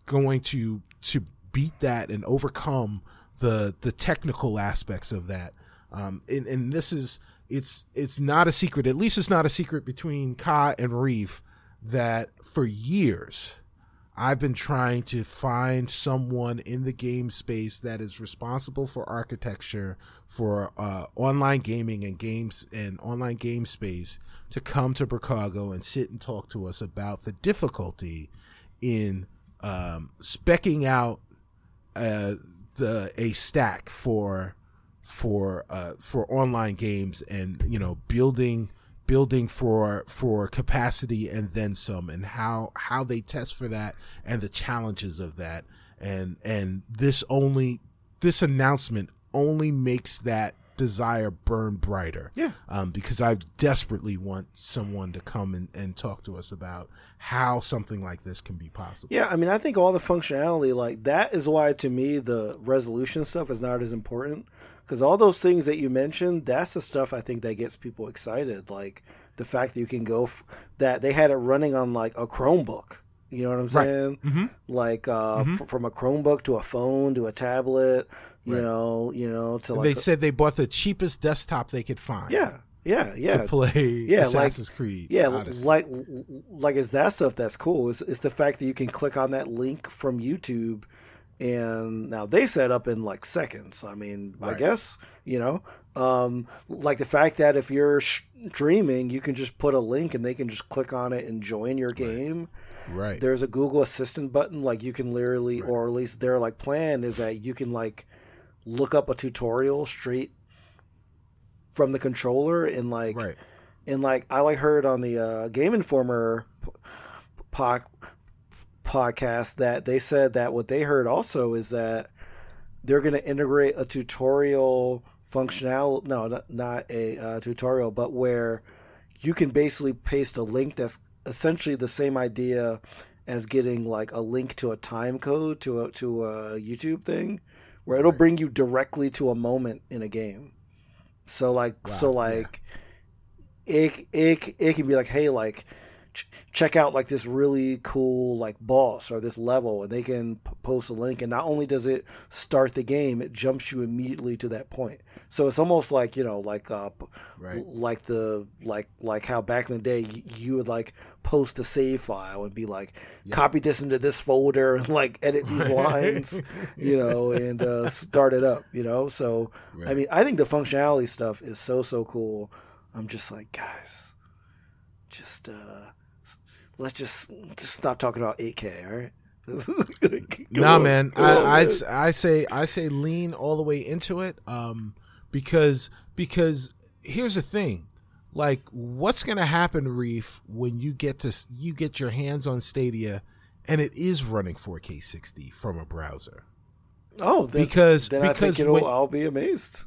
going 0.06 0.40
to 0.40 0.82
to 1.02 1.24
beat 1.52 1.78
that 1.80 2.10
and 2.10 2.24
overcome 2.24 3.02
the 3.38 3.74
the 3.80 3.92
technical 3.92 4.58
aspects 4.58 5.12
of 5.12 5.26
that. 5.26 5.54
Um, 5.92 6.22
and, 6.28 6.46
and 6.46 6.72
this 6.72 6.92
is 6.92 7.20
it's 7.54 7.84
it's 7.94 8.18
not 8.18 8.48
a 8.48 8.52
secret. 8.52 8.86
At 8.86 8.96
least 8.96 9.16
it's 9.16 9.30
not 9.30 9.46
a 9.46 9.48
secret 9.48 9.84
between 9.84 10.34
Ka 10.34 10.74
and 10.78 11.00
Reef 11.00 11.42
that 11.82 12.30
for 12.42 12.64
years 12.64 13.56
I've 14.16 14.38
been 14.38 14.54
trying 14.54 15.02
to 15.04 15.24
find 15.24 15.88
someone 15.90 16.60
in 16.60 16.84
the 16.84 16.92
game 16.92 17.30
space 17.30 17.78
that 17.80 18.00
is 18.00 18.20
responsible 18.20 18.86
for 18.86 19.08
architecture 19.08 19.96
for 20.26 20.72
uh, 20.76 21.06
online 21.14 21.60
gaming 21.60 22.04
and 22.04 22.18
games 22.18 22.66
and 22.72 22.98
online 23.00 23.36
game 23.36 23.66
space 23.66 24.18
to 24.50 24.60
come 24.60 24.94
to 24.94 25.06
Bricago 25.06 25.72
and 25.72 25.84
sit 25.84 26.10
and 26.10 26.20
talk 26.20 26.48
to 26.50 26.66
us 26.66 26.80
about 26.80 27.22
the 27.22 27.32
difficulty 27.32 28.30
in 28.80 29.26
um, 29.60 30.10
specking 30.20 30.84
out 30.84 31.20
uh, 31.96 32.34
the 32.74 33.12
a 33.16 33.32
stack 33.32 33.88
for 33.88 34.54
for 35.04 35.64
uh, 35.70 35.92
for 36.00 36.26
online 36.32 36.74
games 36.74 37.22
and 37.22 37.62
you 37.68 37.78
know 37.78 37.98
building 38.08 38.70
building 39.06 39.48
for 39.48 40.04
for 40.08 40.48
capacity 40.48 41.28
and 41.28 41.50
then 41.50 41.74
some 41.74 42.08
and 42.08 42.24
how 42.24 42.72
how 42.76 43.04
they 43.04 43.20
test 43.20 43.54
for 43.54 43.68
that 43.68 43.94
and 44.24 44.40
the 44.40 44.48
challenges 44.48 45.20
of 45.20 45.36
that. 45.36 45.64
And 46.00 46.36
and 46.44 46.82
this 46.88 47.22
only 47.28 47.80
this 48.20 48.42
announcement 48.42 49.10
only 49.32 49.70
makes 49.70 50.18
that 50.18 50.54
desire 50.76 51.30
burn 51.30 51.76
brighter. 51.76 52.32
Yeah. 52.34 52.50
Um, 52.68 52.90
because 52.90 53.20
i 53.20 53.36
desperately 53.58 54.16
want 54.16 54.48
someone 54.54 55.12
to 55.12 55.20
come 55.20 55.54
and, 55.54 55.68
and 55.72 55.94
talk 55.96 56.24
to 56.24 56.36
us 56.36 56.50
about 56.50 56.90
how 57.18 57.60
something 57.60 58.02
like 58.02 58.24
this 58.24 58.40
can 58.40 58.56
be 58.56 58.70
possible. 58.70 59.08
Yeah 59.14 59.28
i 59.28 59.36
mean 59.36 59.50
i 59.50 59.58
think 59.58 59.76
all 59.76 59.92
the 59.92 60.00
functionality 60.00 60.74
like 60.74 61.04
that 61.04 61.32
is 61.32 61.48
why 61.48 61.74
to 61.74 61.88
me 61.88 62.18
the 62.18 62.58
resolution 62.62 63.24
stuff 63.24 63.50
is 63.50 63.60
not 63.60 63.82
as 63.82 63.92
important 63.92 64.46
because 64.84 65.02
all 65.02 65.16
those 65.16 65.38
things 65.38 65.66
that 65.66 65.78
you 65.78 65.88
mentioned, 65.88 66.46
that's 66.46 66.74
the 66.74 66.80
stuff 66.80 67.12
I 67.12 67.20
think 67.20 67.42
that 67.42 67.54
gets 67.54 67.76
people 67.76 68.08
excited. 68.08 68.70
Like 68.70 69.02
the 69.36 69.44
fact 69.44 69.74
that 69.74 69.80
you 69.80 69.86
can 69.86 70.04
go 70.04 70.24
f- 70.24 70.44
that 70.78 71.02
they 71.02 71.12
had 71.12 71.30
it 71.30 71.36
running 71.36 71.74
on 71.74 71.92
like 71.92 72.16
a 72.16 72.26
Chromebook. 72.26 72.96
You 73.30 73.44
know 73.44 73.50
what 73.50 73.58
I'm 73.58 73.68
saying? 73.68 74.08
Right. 74.08 74.22
Mm-hmm. 74.24 74.46
Like 74.68 75.08
uh, 75.08 75.38
mm-hmm. 75.38 75.62
f- 75.62 75.68
from 75.68 75.84
a 75.84 75.90
Chromebook 75.90 76.42
to 76.42 76.56
a 76.56 76.62
phone 76.62 77.14
to 77.14 77.26
a 77.26 77.32
tablet. 77.32 78.08
You 78.44 78.54
right. 78.54 78.62
know, 78.62 79.10
you 79.12 79.30
know. 79.30 79.58
To 79.58 79.74
like 79.74 79.84
they 79.84 79.92
a- 79.92 79.96
said 79.96 80.20
they 80.20 80.30
bought 80.30 80.56
the 80.56 80.66
cheapest 80.66 81.20
desktop 81.22 81.70
they 81.70 81.82
could 81.82 81.98
find. 81.98 82.30
Yeah, 82.30 82.58
yeah, 82.84 83.14
yeah. 83.16 83.38
To 83.38 83.48
play 83.48 83.88
yeah, 84.06 84.20
Assassin's 84.20 84.68
like, 84.68 84.76
Creed. 84.76 85.06
Yeah, 85.10 85.28
Odyssey. 85.28 85.64
like 85.64 85.86
like 86.50 86.76
is 86.76 86.90
that 86.90 87.14
stuff 87.14 87.34
that's 87.34 87.56
cool. 87.56 87.88
It's, 87.88 88.02
it's 88.02 88.20
the 88.20 88.30
fact 88.30 88.58
that 88.58 88.66
you 88.66 88.74
can 88.74 88.88
click 88.88 89.16
on 89.16 89.30
that 89.30 89.48
link 89.48 89.88
from 89.88 90.20
YouTube 90.20 90.84
and 91.40 92.10
now 92.10 92.26
they 92.26 92.46
set 92.46 92.70
up 92.70 92.88
in 92.88 93.02
like 93.02 93.24
seconds. 93.24 93.84
I 93.84 93.94
mean, 93.94 94.34
right. 94.38 94.54
I 94.54 94.58
guess 94.58 94.98
you 95.24 95.38
know, 95.38 95.62
um, 95.96 96.46
like 96.68 96.98
the 96.98 97.04
fact 97.04 97.38
that 97.38 97.56
if 97.56 97.70
you're 97.70 98.00
streaming, 98.00 99.10
you 99.10 99.20
can 99.20 99.34
just 99.34 99.56
put 99.58 99.74
a 99.74 99.78
link 99.78 100.14
and 100.14 100.24
they 100.24 100.34
can 100.34 100.48
just 100.48 100.68
click 100.68 100.92
on 100.92 101.12
it 101.12 101.24
and 101.26 101.42
join 101.42 101.78
your 101.78 101.90
game. 101.90 102.48
Right. 102.88 103.08
right. 103.08 103.20
There's 103.20 103.42
a 103.42 103.46
Google 103.46 103.82
Assistant 103.82 104.32
button, 104.32 104.62
like 104.62 104.82
you 104.82 104.92
can 104.92 105.12
literally, 105.12 105.62
right. 105.62 105.70
or 105.70 105.86
at 105.86 105.94
least 105.94 106.20
their 106.20 106.38
like 106.38 106.58
plan 106.58 107.04
is 107.04 107.16
that 107.16 107.40
you 107.40 107.54
can 107.54 107.72
like 107.72 108.06
look 108.66 108.94
up 108.94 109.08
a 109.08 109.14
tutorial 109.14 109.86
straight 109.86 110.32
from 111.74 111.92
the 111.92 111.98
controller 111.98 112.64
and 112.66 112.90
like, 112.90 113.16
right. 113.16 113.36
and 113.86 114.02
like 114.02 114.26
I 114.30 114.40
like 114.40 114.58
heard 114.58 114.84
on 114.84 115.00
the 115.00 115.18
uh, 115.18 115.48
Game 115.48 115.74
Informer 115.74 116.44
po- 116.60 116.74
podcast 118.84 119.56
that 119.56 119.84
they 119.84 119.98
said 119.98 120.34
that 120.34 120.52
what 120.52 120.68
they 120.68 120.82
heard 120.82 121.06
also 121.06 121.54
is 121.54 121.70
that 121.70 122.08
they're 122.84 123.00
going 123.00 123.14
to 123.14 123.28
integrate 123.28 123.74
a 123.76 123.84
tutorial 123.84 125.02
functional 125.24 126.02
no 126.06 126.28
not, 126.28 126.50
not 126.50 126.84
a 126.90 127.18
uh, 127.18 127.40
tutorial 127.40 127.90
but 127.90 128.12
where 128.12 128.62
you 129.20 129.34
can 129.34 129.50
basically 129.50 129.92
paste 129.92 130.36
a 130.36 130.42
link 130.42 130.76
that's 130.76 131.00
essentially 131.26 131.74
the 131.74 131.88
same 131.88 132.16
idea 132.16 132.80
as 133.26 133.46
getting 133.46 133.86
like 133.86 134.12
a 134.12 134.20
link 134.20 134.54
to 134.56 134.72
a 134.72 134.76
time 134.76 135.18
code 135.18 135.60
to 135.60 135.84
a 135.84 135.90
to 135.92 136.24
a 136.24 136.60
YouTube 136.60 137.04
thing 137.04 137.40
where 137.84 137.98
it'll 137.98 138.10
right. 138.10 138.18
bring 138.18 138.38
you 138.38 138.48
directly 138.48 139.10
to 139.10 139.30
a 139.30 139.34
moment 139.34 139.82
in 139.90 140.02
a 140.02 140.08
game 140.08 140.52
so 141.26 141.52
like 141.52 141.74
wow, 141.86 141.94
so 141.94 142.10
like 142.10 142.62
yeah. 143.66 143.74
it, 143.76 144.06
it 144.12 144.54
it 144.58 144.72
can 144.74 144.86
be 144.86 144.94
like 144.94 145.06
hey 145.06 145.30
like 145.30 145.64
ch- 146.14 146.28
check 146.52 146.76
out 146.76 146.94
like 146.94 147.08
this 147.08 147.26
really 147.26 147.80
cool 147.82 148.38
like 148.38 148.56
boss 148.60 149.10
or 149.10 149.20
this 149.20 149.36
level 149.36 149.82
and 149.82 149.92
they 149.92 150.02
can 150.02 150.36
p- 150.36 150.52
post 150.62 150.88
a 150.88 150.92
link 150.92 151.20
and 151.20 151.30
not 151.30 151.44
only 151.44 151.66
does 151.66 151.86
it 151.86 152.04
start 152.30 152.72
the 152.72 152.82
game 152.82 153.20
it 153.20 153.32
jumps 153.32 153.70
you 153.70 153.82
immediately 153.82 154.36
to 154.36 154.48
that 154.48 154.70
point 154.70 155.00
so 155.28 155.46
it's 155.46 155.58
almost 155.58 155.92
like 155.92 156.16
you 156.16 156.24
know 156.24 156.40
like 156.40 156.70
uh 156.70 156.88
right. 157.38 157.66
like 157.66 158.02
the 158.02 158.46
like 158.62 158.88
like 159.00 159.26
how 159.26 159.42
back 159.42 159.68
in 159.68 159.76
the 159.76 159.82
day 159.82 160.00
you, 160.00 160.22
you 160.36 160.56
would 160.56 160.68
like 160.68 160.94
post 161.22 161.58
a 161.58 161.64
save 161.64 162.00
file 162.00 162.44
and 162.44 162.54
be 162.54 162.66
like 162.66 162.92
yep. 163.24 163.34
copy 163.34 163.58
this 163.58 163.82
into 163.82 163.98
this 163.98 164.20
folder 164.20 164.76
and 164.76 164.88
like 164.88 165.18
edit 165.22 165.46
these 165.46 165.68
lines 165.68 166.40
you 166.76 166.96
know 166.96 167.32
and 167.32 167.60
uh, 167.60 167.88
start 167.88 168.32
it 168.32 168.44
up 168.44 168.64
you 168.72 168.82
know 168.82 169.08
so 169.08 169.50
right. 169.74 169.88
i 169.88 169.94
mean 169.94 170.06
i 170.10 170.22
think 170.22 170.38
the 170.38 170.44
functionality 170.44 171.08
stuff 171.08 171.42
is 171.42 171.58
so 171.58 171.82
so 171.82 172.04
cool 172.04 172.50
i'm 172.94 173.08
just 173.08 173.32
like 173.32 173.50
guys 173.52 174.14
just 175.14 175.48
uh 175.48 175.90
let's 176.78 176.94
just 176.94 177.30
just 177.56 177.74
stop 177.74 177.98
talking 177.98 178.22
about 178.22 178.38
8K, 178.38 178.86
all 178.86 178.96
right? 178.96 179.12
nah, 180.50 180.76
on, 180.76 180.82
man. 180.82 181.12
I, 181.16 181.66
I, 181.90 182.06
I 182.06 182.10
say 182.10 182.46
I 182.50 182.64
say 182.64 182.88
lean 182.88 183.32
all 183.32 183.56
the 183.56 183.62
way 183.62 183.78
into 183.78 184.20
it, 184.20 184.38
um, 184.46 184.94
because 185.30 185.90
because 186.16 186.72
here's 187.02 187.34
the 187.34 187.42
thing, 187.42 187.86
like 188.32 188.62
what's 188.70 189.22
gonna 189.22 189.44
happen, 189.44 189.86
Reef, 189.88 190.40
when 190.46 190.78
you 190.78 190.94
get 190.94 191.18
to 191.20 191.32
you 191.58 191.74
get 191.74 192.00
your 192.00 192.10
hands 192.10 192.46
on 192.46 192.60
Stadia, 192.60 193.22
and 193.66 193.80
it 193.80 193.94
is 193.94 194.24
running 194.24 194.54
4K 194.54 195.02
60 195.02 195.50
from 195.50 195.78
a 195.78 195.84
browser. 195.84 196.44
Oh, 197.20 197.46
then, 197.46 197.64
because 197.64 198.08
then 198.08 198.22
because 198.22 198.36
I 198.36 198.40
think 198.40 198.60
it'll, 198.60 198.74
when, 198.74 198.84
I'll 198.84 199.06
be 199.06 199.26
amazed. 199.26 199.84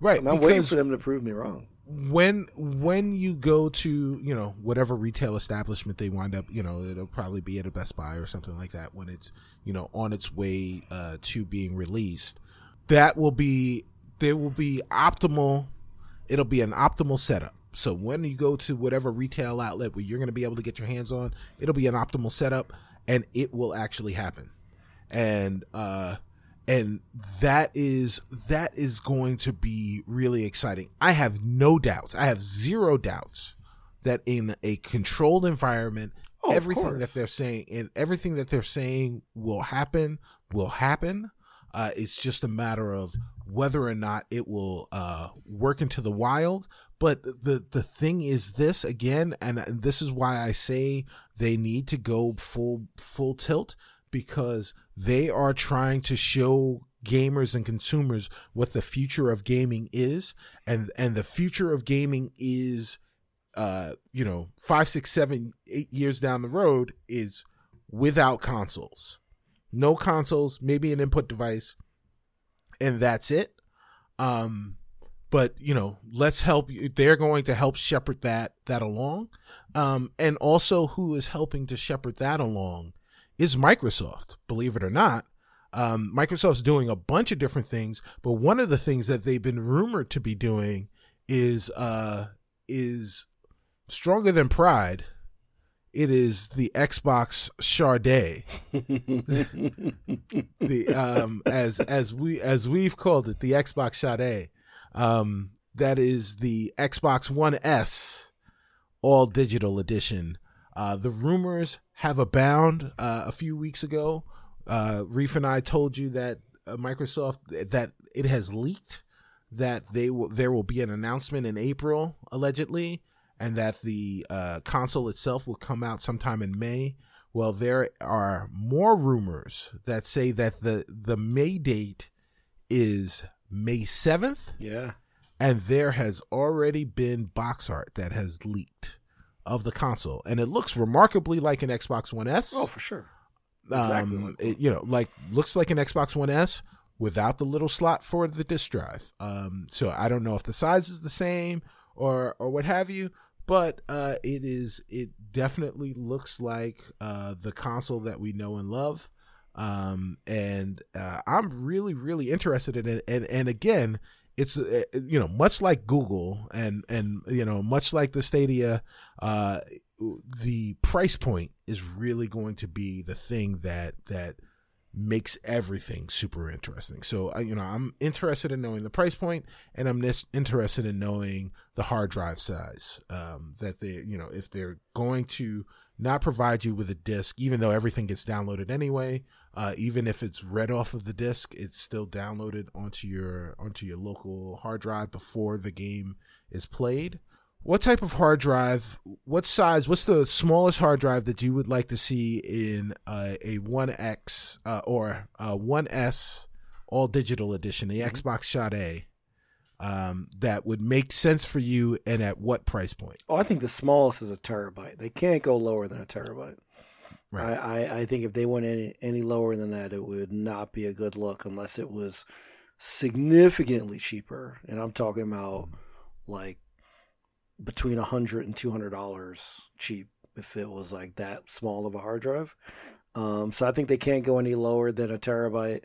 Right, 0.00 0.18
I'm 0.18 0.24
not 0.24 0.40
waiting 0.40 0.62
for 0.62 0.76
them 0.76 0.90
to 0.90 0.98
prove 0.98 1.22
me 1.22 1.32
wrong 1.32 1.66
when 1.88 2.46
when 2.54 3.14
you 3.14 3.34
go 3.34 3.70
to 3.70 4.20
you 4.22 4.34
know 4.34 4.54
whatever 4.60 4.94
retail 4.94 5.36
establishment 5.36 5.96
they 5.96 6.10
wind 6.10 6.34
up 6.34 6.44
you 6.50 6.62
know 6.62 6.84
it'll 6.84 7.06
probably 7.06 7.40
be 7.40 7.58
at 7.58 7.66
a 7.66 7.70
Best 7.70 7.96
Buy 7.96 8.16
or 8.16 8.26
something 8.26 8.56
like 8.58 8.72
that 8.72 8.94
when 8.94 9.08
it's 9.08 9.32
you 9.64 9.72
know 9.72 9.88
on 9.94 10.12
its 10.12 10.32
way 10.32 10.82
uh, 10.90 11.16
to 11.22 11.44
being 11.46 11.74
released. 11.74 12.38
That 12.88 13.16
will 13.16 13.30
be 13.30 13.84
there 14.18 14.36
will 14.36 14.50
be 14.50 14.82
optimal 14.90 15.66
it'll 16.28 16.44
be 16.44 16.60
an 16.60 16.72
optimal 16.72 17.18
setup. 17.18 17.54
So 17.72 17.94
when 17.94 18.22
you 18.22 18.36
go 18.36 18.56
to 18.56 18.76
whatever 18.76 19.10
retail 19.10 19.58
outlet 19.60 19.96
where 19.96 20.04
you're 20.04 20.18
going 20.18 20.28
to 20.28 20.32
be 20.32 20.44
able 20.44 20.56
to 20.56 20.62
get 20.62 20.78
your 20.78 20.88
hands 20.88 21.10
on 21.10 21.32
it'll 21.58 21.74
be 21.74 21.86
an 21.86 21.94
optimal 21.94 22.30
setup 22.30 22.74
and 23.06 23.24
it 23.32 23.54
will 23.54 23.74
actually 23.74 24.12
happen. 24.12 24.50
And 25.10 25.64
uh 25.72 26.16
and 26.68 27.00
that 27.40 27.70
is 27.74 28.20
that 28.48 28.76
is 28.76 29.00
going 29.00 29.38
to 29.38 29.52
be 29.52 30.02
really 30.06 30.44
exciting. 30.44 30.90
I 31.00 31.12
have 31.12 31.42
no 31.42 31.78
doubts. 31.78 32.14
I 32.14 32.26
have 32.26 32.42
zero 32.42 32.98
doubts 32.98 33.56
that 34.02 34.20
in 34.26 34.54
a 34.62 34.76
controlled 34.76 35.46
environment, 35.46 36.12
oh, 36.44 36.52
everything 36.52 36.98
that 36.98 37.14
they're 37.14 37.26
saying 37.26 37.66
and 37.72 37.90
everything 37.96 38.36
that 38.36 38.50
they're 38.50 38.62
saying 38.62 39.22
will 39.34 39.62
happen 39.62 40.18
will 40.52 40.68
happen. 40.68 41.30
Uh, 41.72 41.90
it's 41.96 42.16
just 42.16 42.44
a 42.44 42.48
matter 42.48 42.92
of 42.92 43.14
whether 43.46 43.82
or 43.82 43.94
not 43.94 44.26
it 44.30 44.46
will 44.46 44.88
uh, 44.92 45.28
work 45.46 45.80
into 45.80 46.02
the 46.02 46.12
wild. 46.12 46.68
But 46.98 47.22
the 47.22 47.64
the 47.70 47.82
thing 47.82 48.20
is 48.22 48.52
this 48.52 48.84
again, 48.84 49.34
and 49.40 49.58
this 49.82 50.02
is 50.02 50.12
why 50.12 50.42
I 50.42 50.52
say 50.52 51.06
they 51.36 51.56
need 51.56 51.86
to 51.88 51.96
go 51.96 52.34
full 52.36 52.88
full 52.98 53.34
tilt 53.34 53.74
because 54.10 54.74
they 54.96 55.28
are 55.28 55.52
trying 55.52 56.00
to 56.02 56.16
show 56.16 56.80
gamers 57.04 57.54
and 57.54 57.64
consumers 57.64 58.28
what 58.52 58.72
the 58.72 58.82
future 58.82 59.30
of 59.30 59.44
gaming 59.44 59.88
is 59.92 60.34
and 60.66 60.90
and 60.98 61.14
the 61.14 61.22
future 61.22 61.72
of 61.72 61.84
gaming 61.84 62.32
is 62.38 62.98
uh 63.54 63.92
you 64.12 64.24
know 64.24 64.48
five 64.60 64.88
six 64.88 65.10
seven 65.10 65.52
eight 65.70 65.92
years 65.92 66.18
down 66.18 66.42
the 66.42 66.48
road 66.48 66.92
is 67.08 67.44
without 67.90 68.40
consoles 68.40 69.20
no 69.70 69.94
consoles 69.94 70.58
maybe 70.60 70.92
an 70.92 70.98
input 70.98 71.28
device 71.28 71.76
and 72.80 72.98
that's 72.98 73.30
it 73.30 73.54
um 74.18 74.76
but 75.30 75.54
you 75.58 75.74
know, 75.74 75.98
let's 76.10 76.42
help 76.42 76.70
you. 76.70 76.88
They're 76.88 77.16
going 77.16 77.44
to 77.44 77.54
help 77.54 77.76
shepherd 77.76 78.22
that 78.22 78.52
that 78.66 78.82
along, 78.82 79.28
um, 79.74 80.12
and 80.18 80.36
also 80.38 80.88
who 80.88 81.14
is 81.14 81.28
helping 81.28 81.66
to 81.66 81.76
shepherd 81.76 82.16
that 82.16 82.40
along 82.40 82.92
is 83.38 83.56
Microsoft. 83.56 84.36
Believe 84.46 84.76
it 84.76 84.84
or 84.84 84.90
not, 84.90 85.26
um, 85.72 86.12
Microsoft's 86.16 86.62
doing 86.62 86.88
a 86.88 86.96
bunch 86.96 87.30
of 87.32 87.38
different 87.38 87.68
things, 87.68 88.02
but 88.22 88.32
one 88.32 88.58
of 88.58 88.68
the 88.68 88.78
things 88.78 89.06
that 89.06 89.24
they've 89.24 89.42
been 89.42 89.60
rumored 89.60 90.10
to 90.10 90.20
be 90.20 90.34
doing 90.34 90.88
is 91.28 91.70
uh, 91.70 92.28
is 92.66 93.26
stronger 93.88 94.32
than 94.32 94.48
Pride. 94.48 95.04
It 95.92 96.10
is 96.10 96.50
the 96.50 96.70
Xbox 96.74 97.50
Sade, 97.60 98.44
the 100.60 100.94
um, 100.94 101.42
as 101.46 101.80
as 101.80 102.14
we 102.14 102.40
as 102.40 102.68
we've 102.68 102.96
called 102.96 103.28
it, 103.28 103.40
the 103.40 103.52
Xbox 103.52 103.96
Sade. 103.96 104.50
Um, 104.94 105.50
that 105.74 105.98
is 105.98 106.36
the 106.36 106.72
Xbox 106.78 107.30
One 107.30 107.58
S 107.62 108.28
all 109.02 109.26
digital 109.26 109.78
edition. 109.78 110.38
Uh, 110.76 110.96
the 110.96 111.10
rumors 111.10 111.78
have 111.98 112.18
abound. 112.18 112.92
Uh, 112.98 113.24
a 113.26 113.32
few 113.32 113.56
weeks 113.56 113.82
ago, 113.82 114.24
uh, 114.66 115.04
Reef 115.08 115.34
and 115.36 115.46
I 115.46 115.60
told 115.60 115.98
you 115.98 116.10
that 116.10 116.38
uh, 116.66 116.76
Microsoft 116.76 117.38
that 117.48 117.92
it 118.14 118.26
has 118.26 118.52
leaked 118.52 119.02
that 119.50 119.92
they 119.92 120.10
will 120.10 120.28
there 120.28 120.52
will 120.52 120.62
be 120.62 120.80
an 120.80 120.90
announcement 120.90 121.46
in 121.46 121.56
April 121.56 122.16
allegedly, 122.30 123.02
and 123.40 123.56
that 123.56 123.80
the 123.82 124.26
uh, 124.30 124.60
console 124.64 125.08
itself 125.08 125.46
will 125.46 125.56
come 125.56 125.82
out 125.82 126.02
sometime 126.02 126.42
in 126.42 126.58
May. 126.58 126.96
Well, 127.32 127.52
there 127.52 127.90
are 128.00 128.48
more 128.52 128.96
rumors 128.96 129.70
that 129.84 130.06
say 130.06 130.30
that 130.32 130.62
the 130.62 130.84
the 130.88 131.16
May 131.16 131.58
date 131.58 132.10
is 132.70 133.24
May 133.50 133.84
seventh. 133.84 134.54
Yeah, 134.58 134.92
and 135.40 135.62
there 135.62 135.92
has 135.92 136.20
already 136.30 136.84
been 136.84 137.24
box 137.24 137.68
art 137.70 137.92
that 137.94 138.12
has 138.12 138.44
leaked 138.44 138.97
of 139.48 139.64
the 139.64 139.72
console, 139.72 140.22
and 140.26 140.38
it 140.38 140.46
looks 140.46 140.76
remarkably 140.76 141.40
like 141.40 141.62
an 141.62 141.70
Xbox 141.70 142.12
One 142.12 142.28
S. 142.28 142.52
Oh, 142.54 142.66
for 142.66 142.78
sure. 142.78 143.06
Exactly. 143.66 144.16
Um, 144.16 144.36
it, 144.38 144.58
you 144.58 144.70
know, 144.70 144.84
like 144.86 145.08
looks 145.30 145.56
like 145.56 145.70
an 145.70 145.78
Xbox 145.78 146.14
One 146.14 146.30
S 146.30 146.62
without 146.98 147.38
the 147.38 147.44
little 147.44 147.68
slot 147.68 148.04
for 148.04 148.28
the 148.28 148.44
disk 148.44 148.70
drive. 148.70 149.12
Um, 149.20 149.66
so 149.70 149.90
I 149.90 150.08
don't 150.08 150.22
know 150.22 150.34
if 150.34 150.42
the 150.42 150.52
size 150.52 150.88
is 150.88 151.00
the 151.00 151.10
same 151.10 151.62
or 151.96 152.36
or 152.38 152.50
what 152.50 152.64
have 152.64 152.90
you, 152.90 153.10
but 153.46 153.80
uh, 153.88 154.16
it 154.22 154.44
is. 154.44 154.82
It 154.88 155.10
definitely 155.32 155.94
looks 155.94 156.40
like 156.40 156.80
uh, 157.00 157.34
the 157.40 157.52
console 157.52 158.00
that 158.00 158.20
we 158.20 158.32
know 158.32 158.56
and 158.56 158.70
love. 158.70 159.08
Um, 159.54 160.18
and 160.26 160.80
uh, 160.94 161.20
I'm 161.26 161.64
really, 161.64 161.92
really 161.94 162.30
interested 162.30 162.76
in 162.76 162.86
it. 162.86 163.04
And 163.08 163.24
and 163.26 163.48
again, 163.48 163.98
it's 164.38 164.56
uh, 164.56 164.82
you 164.92 165.18
know 165.18 165.28
much 165.28 165.60
like 165.60 165.86
Google 165.86 166.48
and 166.52 166.84
and 166.88 167.22
you 167.26 167.44
know 167.44 167.60
much 167.60 167.92
like 167.92 168.12
the 168.12 168.22
Stadia, 168.22 168.82
uh, 169.20 169.58
the 170.40 170.74
price 170.80 171.16
point 171.16 171.50
is 171.66 171.82
really 171.82 172.28
going 172.28 172.54
to 172.56 172.68
be 172.68 173.02
the 173.02 173.16
thing 173.16 173.58
that 173.58 173.94
that 174.06 174.36
makes 174.94 175.36
everything 175.44 176.08
super 176.08 176.48
interesting. 176.48 177.02
So 177.02 177.36
you 177.40 177.56
know 177.56 177.62
I'm 177.62 177.94
interested 177.98 178.52
in 178.52 178.60
knowing 178.60 178.84
the 178.84 178.90
price 178.90 179.16
point, 179.16 179.44
and 179.74 179.88
I'm 179.88 180.00
this 180.00 180.24
interested 180.32 180.86
in 180.86 181.00
knowing 181.00 181.50
the 181.74 181.82
hard 181.84 182.10
drive 182.10 182.38
size 182.38 183.00
um, 183.10 183.56
that 183.58 183.80
they 183.80 184.04
you 184.06 184.16
know 184.16 184.28
if 184.32 184.48
they're 184.48 184.78
going 184.94 185.24
to 185.24 185.66
not 185.98 186.20
provide 186.20 186.64
you 186.64 186.76
with 186.76 186.88
a 186.90 186.94
disk, 186.94 187.40
even 187.40 187.58
though 187.58 187.72
everything 187.72 188.06
gets 188.06 188.24
downloaded 188.24 188.70
anyway. 188.70 189.24
Uh, 189.54 189.74
even 189.76 190.06
if 190.06 190.22
it's 190.22 190.44
read 190.44 190.70
off 190.70 190.94
of 190.94 191.04
the 191.04 191.12
disk, 191.12 191.54
it's 191.56 191.78
still 191.78 192.06
downloaded 192.06 192.68
onto 192.74 193.08
your 193.08 193.54
onto 193.58 193.86
your 193.86 193.96
local 193.96 194.56
hard 194.56 194.80
drive 194.80 195.10
before 195.10 195.58
the 195.58 195.72
game 195.72 196.16
is 196.50 196.66
played. 196.66 197.18
What 197.62 197.82
type 197.82 198.02
of 198.02 198.14
hard 198.14 198.40
drive? 198.40 198.98
What 199.24 199.44
size? 199.44 199.88
What's 199.88 200.04
the 200.04 200.24
smallest 200.26 200.78
hard 200.78 201.00
drive 201.00 201.24
that 201.24 201.42
you 201.42 201.52
would 201.54 201.66
like 201.66 201.88
to 201.88 201.96
see 201.96 202.38
in 202.38 202.94
uh, 203.06 203.34
a 203.44 203.58
One 203.58 203.90
X 203.90 204.58
uh, 204.64 204.80
or 204.86 205.28
One 205.38 205.88
S 205.90 206.46
all 206.86 207.08
digital 207.08 207.52
edition, 207.52 207.88
the 207.88 208.00
mm-hmm. 208.00 208.14
Xbox 208.14 208.44
Sade? 208.44 209.06
Um, 209.80 210.28
that 210.38 210.66
would 210.66 210.80
make 210.80 211.12
sense 211.12 211.44
for 211.44 211.60
you, 211.60 211.98
and 212.04 212.20
at 212.20 212.40
what 212.40 212.66
price 212.66 212.94
point? 212.94 213.22
Oh, 213.28 213.36
I 213.36 213.44
think 213.44 213.60
the 213.60 213.68
smallest 213.68 214.22
is 214.22 214.32
a 214.32 214.36
terabyte. 214.36 214.98
They 214.98 215.08
can't 215.08 215.42
go 215.42 215.56
lower 215.56 215.86
than 215.86 216.00
a 216.00 216.06
terabyte. 216.06 216.56
Right. 217.30 217.58
I, 217.58 218.00
I, 218.00 218.06
think 218.06 218.24
if 218.24 218.32
they 218.32 218.46
went 218.46 218.64
any 218.64 218.94
any 219.02 219.20
lower 219.22 219.54
than 219.54 219.72
that, 219.72 219.92
it 219.92 220.02
would 220.02 220.32
not 220.32 220.72
be 220.72 220.86
a 220.86 220.94
good 220.94 221.14
look 221.14 221.44
unless 221.44 221.78
it 221.78 221.90
was 221.90 222.24
significantly 222.78 223.98
cheaper. 223.98 224.58
And 224.66 224.80
I'm 224.80 224.92
talking 224.92 225.24
about 225.24 225.68
like 226.26 226.56
between 227.62 227.98
a 227.98 228.04
hundred 228.04 228.46
and 228.46 228.56
two 228.56 228.70
hundred 228.70 228.90
dollars 228.90 229.60
cheap 229.78 230.08
if 230.36 230.56
it 230.56 230.70
was 230.70 230.92
like 230.92 231.16
that 231.16 231.50
small 231.50 231.86
of 231.86 231.94
a 231.94 231.98
hard 231.98 232.22
drive. 232.22 232.54
Um, 233.14 233.52
so 233.52 233.66
I 233.66 233.72
think 233.72 233.88
they 233.88 233.96
can't 233.96 234.24
go 234.24 234.38
any 234.38 234.54
lower 234.54 234.92
than 234.92 235.10
a 235.10 235.18
terabyte. 235.18 235.82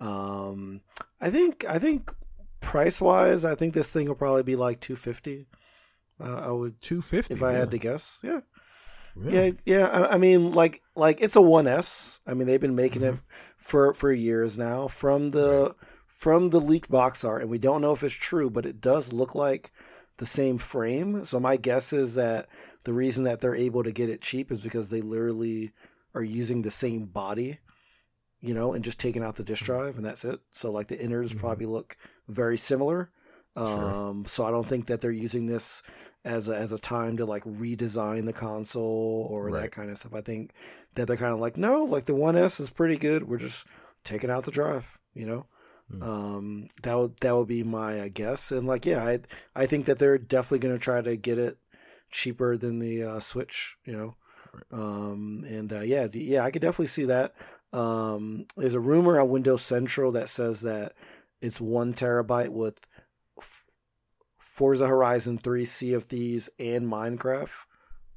Um, 0.00 0.80
I 1.20 1.30
think 1.30 1.64
I 1.68 1.78
think 1.78 2.12
price 2.60 3.00
wise, 3.00 3.44
I 3.44 3.54
think 3.54 3.74
this 3.74 3.90
thing 3.90 4.08
will 4.08 4.14
probably 4.14 4.42
be 4.42 4.56
like 4.56 4.80
two 4.80 4.96
fifty. 4.96 5.46
Uh, 6.18 6.40
I 6.48 6.50
would 6.50 6.80
two 6.80 7.02
fifty 7.02 7.34
if 7.34 7.42
I 7.42 7.52
had 7.52 7.70
to 7.70 7.78
guess. 7.78 8.18
Yeah, 8.22 8.40
Really? 9.14 9.56
Yeah, 9.64 9.78
yeah. 9.78 9.86
I, 9.86 10.14
I, 10.14 10.18
mean, 10.18 10.52
like, 10.52 10.82
like 10.94 11.20
it's 11.20 11.36
a 11.36 11.40
one 11.40 11.66
S. 11.66 12.20
I 12.26 12.34
mean, 12.34 12.46
they've 12.46 12.60
been 12.60 12.76
making 12.76 13.02
mm-hmm. 13.02 13.14
it 13.14 13.20
for 13.56 13.94
for 13.94 14.12
years 14.12 14.56
now. 14.56 14.88
From 14.88 15.30
the 15.30 15.62
right. 15.62 15.74
from 16.06 16.50
the 16.50 16.60
leaked 16.60 16.90
box 16.90 17.24
art, 17.24 17.42
and 17.42 17.50
we 17.50 17.58
don't 17.58 17.80
know 17.80 17.92
if 17.92 18.02
it's 18.02 18.14
true, 18.14 18.50
but 18.50 18.66
it 18.66 18.80
does 18.80 19.12
look 19.12 19.34
like 19.34 19.72
the 20.18 20.26
same 20.26 20.58
frame. 20.58 21.24
So 21.24 21.40
my 21.40 21.56
guess 21.56 21.92
is 21.92 22.14
that 22.14 22.48
the 22.84 22.92
reason 22.92 23.24
that 23.24 23.40
they're 23.40 23.54
able 23.54 23.82
to 23.82 23.92
get 23.92 24.08
it 24.08 24.20
cheap 24.20 24.50
is 24.50 24.60
because 24.60 24.90
they 24.90 25.00
literally 25.00 25.72
are 26.14 26.22
using 26.22 26.62
the 26.62 26.70
same 26.70 27.06
body, 27.06 27.58
you 28.40 28.54
know, 28.54 28.72
and 28.72 28.84
just 28.84 28.98
taking 28.98 29.22
out 29.22 29.36
the 29.36 29.44
disk 29.44 29.64
mm-hmm. 29.64 29.72
drive, 29.72 29.96
and 29.96 30.04
that's 30.04 30.24
it. 30.24 30.40
So 30.52 30.70
like 30.70 30.88
the 30.88 31.00
innards 31.00 31.32
mm-hmm. 31.32 31.40
probably 31.40 31.66
look 31.66 31.96
very 32.28 32.56
similar. 32.56 33.10
Um, 33.56 34.24
sure. 34.24 34.28
So 34.28 34.44
I 34.44 34.50
don't 34.50 34.66
think 34.66 34.86
that 34.86 35.00
they're 35.00 35.10
using 35.10 35.46
this 35.46 35.82
as 36.24 36.48
a, 36.48 36.56
as 36.56 36.72
a 36.72 36.78
time 36.78 37.16
to 37.16 37.24
like 37.24 37.44
redesign 37.44 38.26
the 38.26 38.32
console 38.32 39.26
or 39.30 39.46
right. 39.46 39.62
that 39.62 39.72
kind 39.72 39.90
of 39.90 39.98
stuff. 39.98 40.14
I 40.14 40.20
think 40.20 40.52
that 40.94 41.06
they're 41.06 41.16
kind 41.16 41.32
of 41.32 41.40
like, 41.40 41.56
no, 41.56 41.84
like 41.84 42.04
the 42.04 42.14
One 42.14 42.36
S 42.36 42.60
is 42.60 42.70
pretty 42.70 42.96
good. 42.96 43.28
We're 43.28 43.38
just 43.38 43.66
taking 44.04 44.30
out 44.30 44.44
the 44.44 44.50
drive, 44.50 44.98
you 45.14 45.26
know. 45.26 45.46
Mm. 45.92 46.02
Um, 46.02 46.66
that 46.82 46.96
would 46.96 47.16
that 47.18 47.36
would 47.36 47.48
be 47.48 47.62
my 47.64 48.00
uh, 48.00 48.08
guess. 48.12 48.52
And 48.52 48.66
like, 48.66 48.86
yeah, 48.86 49.04
I 49.04 49.20
I 49.56 49.66
think 49.66 49.86
that 49.86 49.98
they're 49.98 50.18
definitely 50.18 50.60
going 50.60 50.74
to 50.74 50.84
try 50.84 51.00
to 51.00 51.16
get 51.16 51.38
it 51.38 51.58
cheaper 52.10 52.56
than 52.56 52.78
the 52.78 53.04
uh, 53.04 53.20
Switch, 53.20 53.76
you 53.84 53.92
know. 53.92 54.16
Right. 54.52 54.80
Um, 54.80 55.44
and 55.46 55.72
uh, 55.72 55.80
yeah, 55.80 56.06
yeah, 56.12 56.44
I 56.44 56.50
could 56.50 56.62
definitely 56.62 56.88
see 56.88 57.04
that. 57.06 57.34
Um, 57.72 58.46
there's 58.56 58.74
a 58.74 58.80
rumor 58.80 59.20
on 59.20 59.30
Windows 59.30 59.62
Central 59.62 60.12
that 60.12 60.28
says 60.28 60.60
that 60.62 60.94
it's 61.40 61.60
one 61.60 61.94
terabyte 61.94 62.50
with 62.50 62.80
Forza 64.60 64.86
Horizon 64.86 65.38
3, 65.38 65.64
Sea 65.64 65.94
of 65.94 66.04
Thieves, 66.04 66.50
and 66.58 66.86
Minecraft 66.86 67.64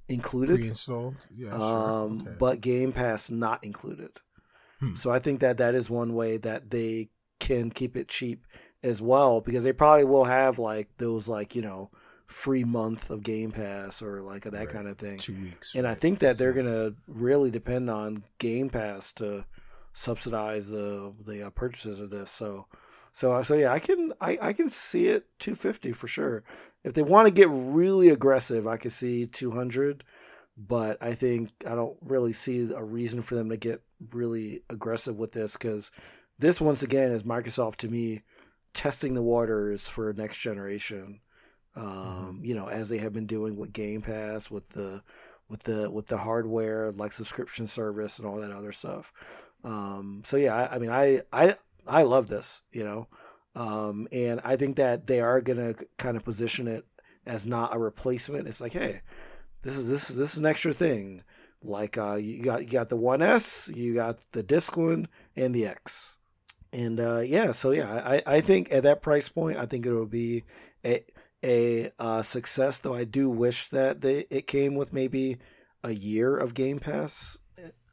included. 0.09 0.57
Pre-installed, 0.57 1.15
yeah. 1.33 1.53
Um, 1.53 2.19
sure. 2.19 2.27
okay. 2.27 2.37
But 2.37 2.59
Game 2.59 2.91
Pass 2.91 3.31
not 3.31 3.63
included. 3.63 4.11
Hmm. 4.81 4.95
So 4.95 5.09
I 5.09 5.19
think 5.19 5.39
that 5.39 5.59
that 5.59 5.73
is 5.73 5.89
one 5.89 6.15
way 6.15 6.35
that 6.35 6.69
they 6.69 7.11
can 7.39 7.71
keep 7.71 7.95
it 7.95 8.09
cheap 8.09 8.45
as 8.83 9.01
well 9.01 9.39
because 9.39 9.63
they 9.63 9.71
probably 9.71 10.03
will 10.03 10.25
have 10.25 10.59
like 10.59 10.89
those 10.97 11.29
like 11.29 11.55
you 11.55 11.61
know 11.61 11.89
free 12.27 12.65
month 12.65 13.09
of 13.09 13.23
Game 13.23 13.53
Pass 13.53 14.01
or 14.01 14.21
like 14.21 14.43
that 14.43 14.53
right. 14.53 14.67
kind 14.67 14.89
of 14.89 14.97
thing. 14.97 15.19
Two 15.19 15.39
weeks. 15.39 15.73
And 15.75 15.85
right. 15.85 15.91
I 15.91 15.95
think 15.95 16.19
that 16.19 16.37
they're 16.37 16.51
gonna 16.51 16.91
really 17.07 17.51
depend 17.51 17.89
on 17.89 18.25
Game 18.39 18.69
Pass 18.69 19.13
to 19.13 19.45
subsidize 19.93 20.67
the 20.67 21.13
the 21.23 21.47
uh, 21.47 21.51
purchases 21.51 22.01
of 22.01 22.09
this. 22.09 22.29
So 22.29 22.65
so 23.13 23.41
so 23.43 23.53
yeah, 23.53 23.71
I 23.71 23.79
can 23.79 24.11
I, 24.19 24.37
I 24.41 24.53
can 24.53 24.67
see 24.67 25.07
it 25.07 25.27
250 25.39 25.93
for 25.93 26.07
sure. 26.07 26.43
If 26.83 26.93
they 26.93 27.03
want 27.03 27.27
to 27.27 27.31
get 27.31 27.47
really 27.49 28.09
aggressive, 28.09 28.67
I 28.67 28.77
could 28.77 28.91
see 28.91 29.27
200, 29.27 30.03
but 30.57 30.97
I 30.99 31.13
think 31.13 31.51
I 31.65 31.75
don't 31.75 31.95
really 32.01 32.33
see 32.33 32.73
a 32.73 32.83
reason 32.83 33.21
for 33.21 33.35
them 33.35 33.49
to 33.49 33.57
get 33.57 33.83
really 34.11 34.63
aggressive 34.69 35.17
with 35.17 35.31
this 35.31 35.55
cuz 35.55 35.91
this 36.39 36.59
once 36.59 36.81
again 36.81 37.11
is 37.11 37.21
Microsoft 37.21 37.75
to 37.77 37.87
me 37.87 38.23
testing 38.73 39.13
the 39.13 39.21
waters 39.21 39.87
for 39.87 40.11
next 40.13 40.39
generation. 40.39 41.21
Um, 41.75 41.85
mm-hmm. 41.85 42.45
you 42.45 42.55
know, 42.55 42.67
as 42.67 42.89
they 42.89 42.97
have 42.97 43.13
been 43.13 43.27
doing 43.27 43.57
with 43.57 43.73
Game 43.73 44.01
Pass 44.01 44.49
with 44.49 44.69
the 44.69 45.03
with 45.49 45.61
the 45.63 45.87
with 45.89 46.07
the 46.07 46.17
hardware 46.17 46.91
like 46.93 47.11
subscription 47.11 47.67
service 47.67 48.17
and 48.17 48.27
all 48.27 48.37
that 48.37 48.51
other 48.51 48.71
stuff. 48.71 49.13
Um, 49.63 50.23
so 50.25 50.35
yeah, 50.37 50.55
I, 50.55 50.75
I 50.75 50.79
mean, 50.79 50.89
I 50.89 51.21
I 51.31 51.55
I 51.87 52.03
love 52.03 52.27
this, 52.27 52.61
you 52.71 52.83
know, 52.83 53.07
um, 53.55 54.07
and 54.11 54.41
I 54.43 54.55
think 54.55 54.77
that 54.77 55.07
they 55.07 55.21
are 55.21 55.41
going 55.41 55.57
to 55.57 55.85
kind 55.97 56.17
of 56.17 56.23
position 56.23 56.67
it 56.67 56.85
as 57.25 57.45
not 57.45 57.75
a 57.75 57.79
replacement. 57.79 58.47
It's 58.47 58.61
like, 58.61 58.73
hey, 58.73 59.01
this 59.61 59.77
is 59.77 59.89
this 59.89 60.09
is 60.09 60.17
this 60.17 60.33
is 60.33 60.39
an 60.39 60.45
extra 60.45 60.73
thing. 60.73 61.23
Like 61.61 61.97
uh, 61.97 62.15
you 62.15 62.41
got 62.43 62.63
you 62.63 62.69
got 62.69 62.89
the 62.89 62.97
One 62.97 63.21
S, 63.21 63.69
you 63.73 63.93
got 63.95 64.21
the 64.31 64.43
disc 64.43 64.75
one, 64.75 65.07
and 65.35 65.53
the 65.55 65.67
X. 65.67 66.17
and 66.73 66.99
uh, 66.99 67.19
yeah, 67.19 67.51
so 67.51 67.71
yeah, 67.71 67.93
I, 67.93 68.21
I 68.25 68.41
think 68.41 68.71
at 68.73 68.83
that 68.83 69.01
price 69.01 69.29
point, 69.29 69.57
I 69.57 69.65
think 69.65 69.85
it'll 69.85 70.05
be 70.05 70.43
a 70.83 71.05
a 71.43 71.91
uh, 71.99 72.21
success. 72.21 72.79
Though 72.79 72.95
I 72.95 73.05
do 73.05 73.29
wish 73.29 73.69
that 73.69 74.01
they 74.01 74.25
it 74.29 74.47
came 74.47 74.75
with 74.75 74.91
maybe 74.91 75.37
a 75.83 75.91
year 75.91 76.35
of 76.35 76.53
Game 76.53 76.79
Pass. 76.79 77.37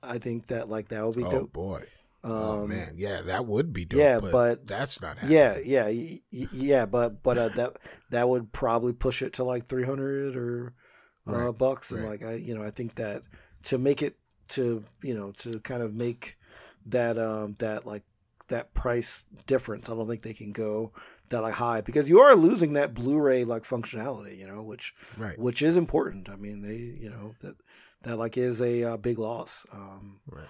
I 0.03 0.19
think 0.19 0.47
that 0.47 0.69
like 0.69 0.89
that 0.89 1.07
would 1.07 1.17
be 1.17 1.25
oh 1.25 1.31
dope. 1.31 1.53
boy. 1.53 1.85
Um, 2.23 2.33
oh 2.33 2.67
man, 2.67 2.93
yeah, 2.97 3.23
that 3.23 3.47
would 3.47 3.73
be 3.73 3.85
dope. 3.87 3.99
yeah, 3.99 4.19
but, 4.21 4.33
but- 4.33 4.67
that's 4.67 5.01
not 5.01 5.17
happening. 5.19 5.33
Yeah, 5.33 5.59
yeah, 5.59 5.85
y- 5.87 6.21
yeah, 6.31 6.87
but 6.87 7.23
but 7.23 7.39
uh, 7.39 7.49
that 7.51 7.79
that 8.11 8.29
would 8.29 8.53
probably 8.53 8.93
push 8.93 9.23
it 9.23 9.33
to 9.35 9.45
like 9.45 9.67
three 9.69 9.85
hundred 9.85 10.37
or 10.37 10.75
uh, 11.27 11.33
Right, 11.33 11.59
bucks, 11.59 11.93
and 11.93 12.03
right. 12.03 12.21
like 12.21 12.23
I, 12.31 12.35
you 12.35 12.55
know, 12.55 12.63
I 12.63 12.71
think 12.71 12.95
that 12.97 13.23
to 13.65 13.79
make 13.79 14.03
it 14.03 14.17
to 14.49 14.85
you 15.03 15.15
know 15.15 15.33
to 15.39 15.53
kind 15.61 15.83
of 15.83 15.95
make 15.95 16.37
that 16.87 17.19
um 17.19 17.57
that 17.59 17.87
like 17.87 18.03
that 18.49 18.75
price 18.75 19.25
difference, 19.47 19.89
I 19.89 19.95
don't 19.95 20.09
think 20.09 20.23
they 20.23 20.35
can 20.35 20.53
go 20.53 20.93
that 21.31 21.41
like 21.43 21.55
high 21.55 21.81
because 21.81 22.09
you 22.11 22.21
are 22.21 22.35
losing 22.35 22.73
that 22.73 22.93
Blu-ray 22.95 23.45
like 23.45 23.63
functionality, 23.63 24.37
you 24.37 24.47
know, 24.47 24.61
which 24.63 24.93
right, 25.17 25.39
which 25.39 25.63
is 25.63 25.77
important. 25.77 26.29
I 26.29 26.37
mean, 26.37 26.61
they 26.61 26.77
you 27.03 27.09
know 27.09 27.35
that 27.41 27.55
that 28.03 28.17
like 28.19 28.37
is 28.37 28.61
a 28.61 28.83
uh, 28.85 28.97
big 28.99 29.19
loss. 29.19 29.65
Um, 29.73 30.21
right. 30.29 30.49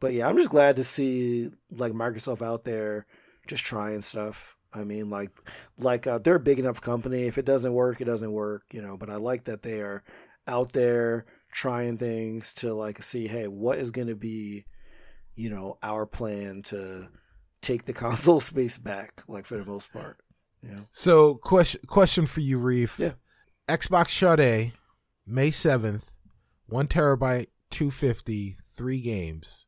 But 0.00 0.12
yeah, 0.12 0.28
I'm 0.28 0.36
just 0.36 0.50
glad 0.50 0.76
to 0.76 0.84
see 0.84 1.50
like 1.70 1.92
Microsoft 1.92 2.42
out 2.42 2.64
there 2.64 3.06
just 3.46 3.64
trying 3.64 4.00
stuff. 4.00 4.56
I 4.72 4.84
mean, 4.84 5.08
like, 5.10 5.30
like 5.78 6.06
uh, 6.06 6.18
they're 6.18 6.36
a 6.36 6.40
big 6.40 6.58
enough 6.58 6.80
company. 6.80 7.22
If 7.22 7.38
it 7.38 7.44
doesn't 7.44 7.72
work, 7.72 8.00
it 8.00 8.04
doesn't 8.04 8.32
work, 8.32 8.64
you 8.72 8.82
know. 8.82 8.96
But 8.96 9.10
I 9.10 9.16
like 9.16 9.44
that 9.44 9.62
they 9.62 9.80
are 9.80 10.04
out 10.46 10.72
there 10.72 11.24
trying 11.52 11.96
things 11.96 12.52
to 12.54 12.74
like 12.74 13.02
see, 13.02 13.26
hey, 13.26 13.48
what 13.48 13.78
is 13.78 13.90
going 13.90 14.08
to 14.08 14.14
be, 14.14 14.66
you 15.34 15.50
know, 15.50 15.78
our 15.82 16.06
plan 16.06 16.62
to 16.64 17.08
take 17.62 17.84
the 17.84 17.92
console 17.94 18.40
space 18.40 18.78
back, 18.78 19.22
like 19.26 19.46
for 19.46 19.56
the 19.56 19.64
most 19.64 19.92
part. 19.92 20.18
You 20.62 20.70
know, 20.70 20.84
So 20.90 21.36
question 21.36 21.80
question 21.86 22.26
for 22.26 22.40
you, 22.40 22.58
Reef. 22.58 22.98
Yeah. 22.98 23.12
Xbox 23.68 24.08
Sade, 24.10 24.72
May 25.26 25.50
seventh, 25.50 26.14
one 26.66 26.88
terabyte, 26.88 27.46
two 27.70 27.90
fifty, 27.90 28.56
three 28.70 29.00
games. 29.00 29.67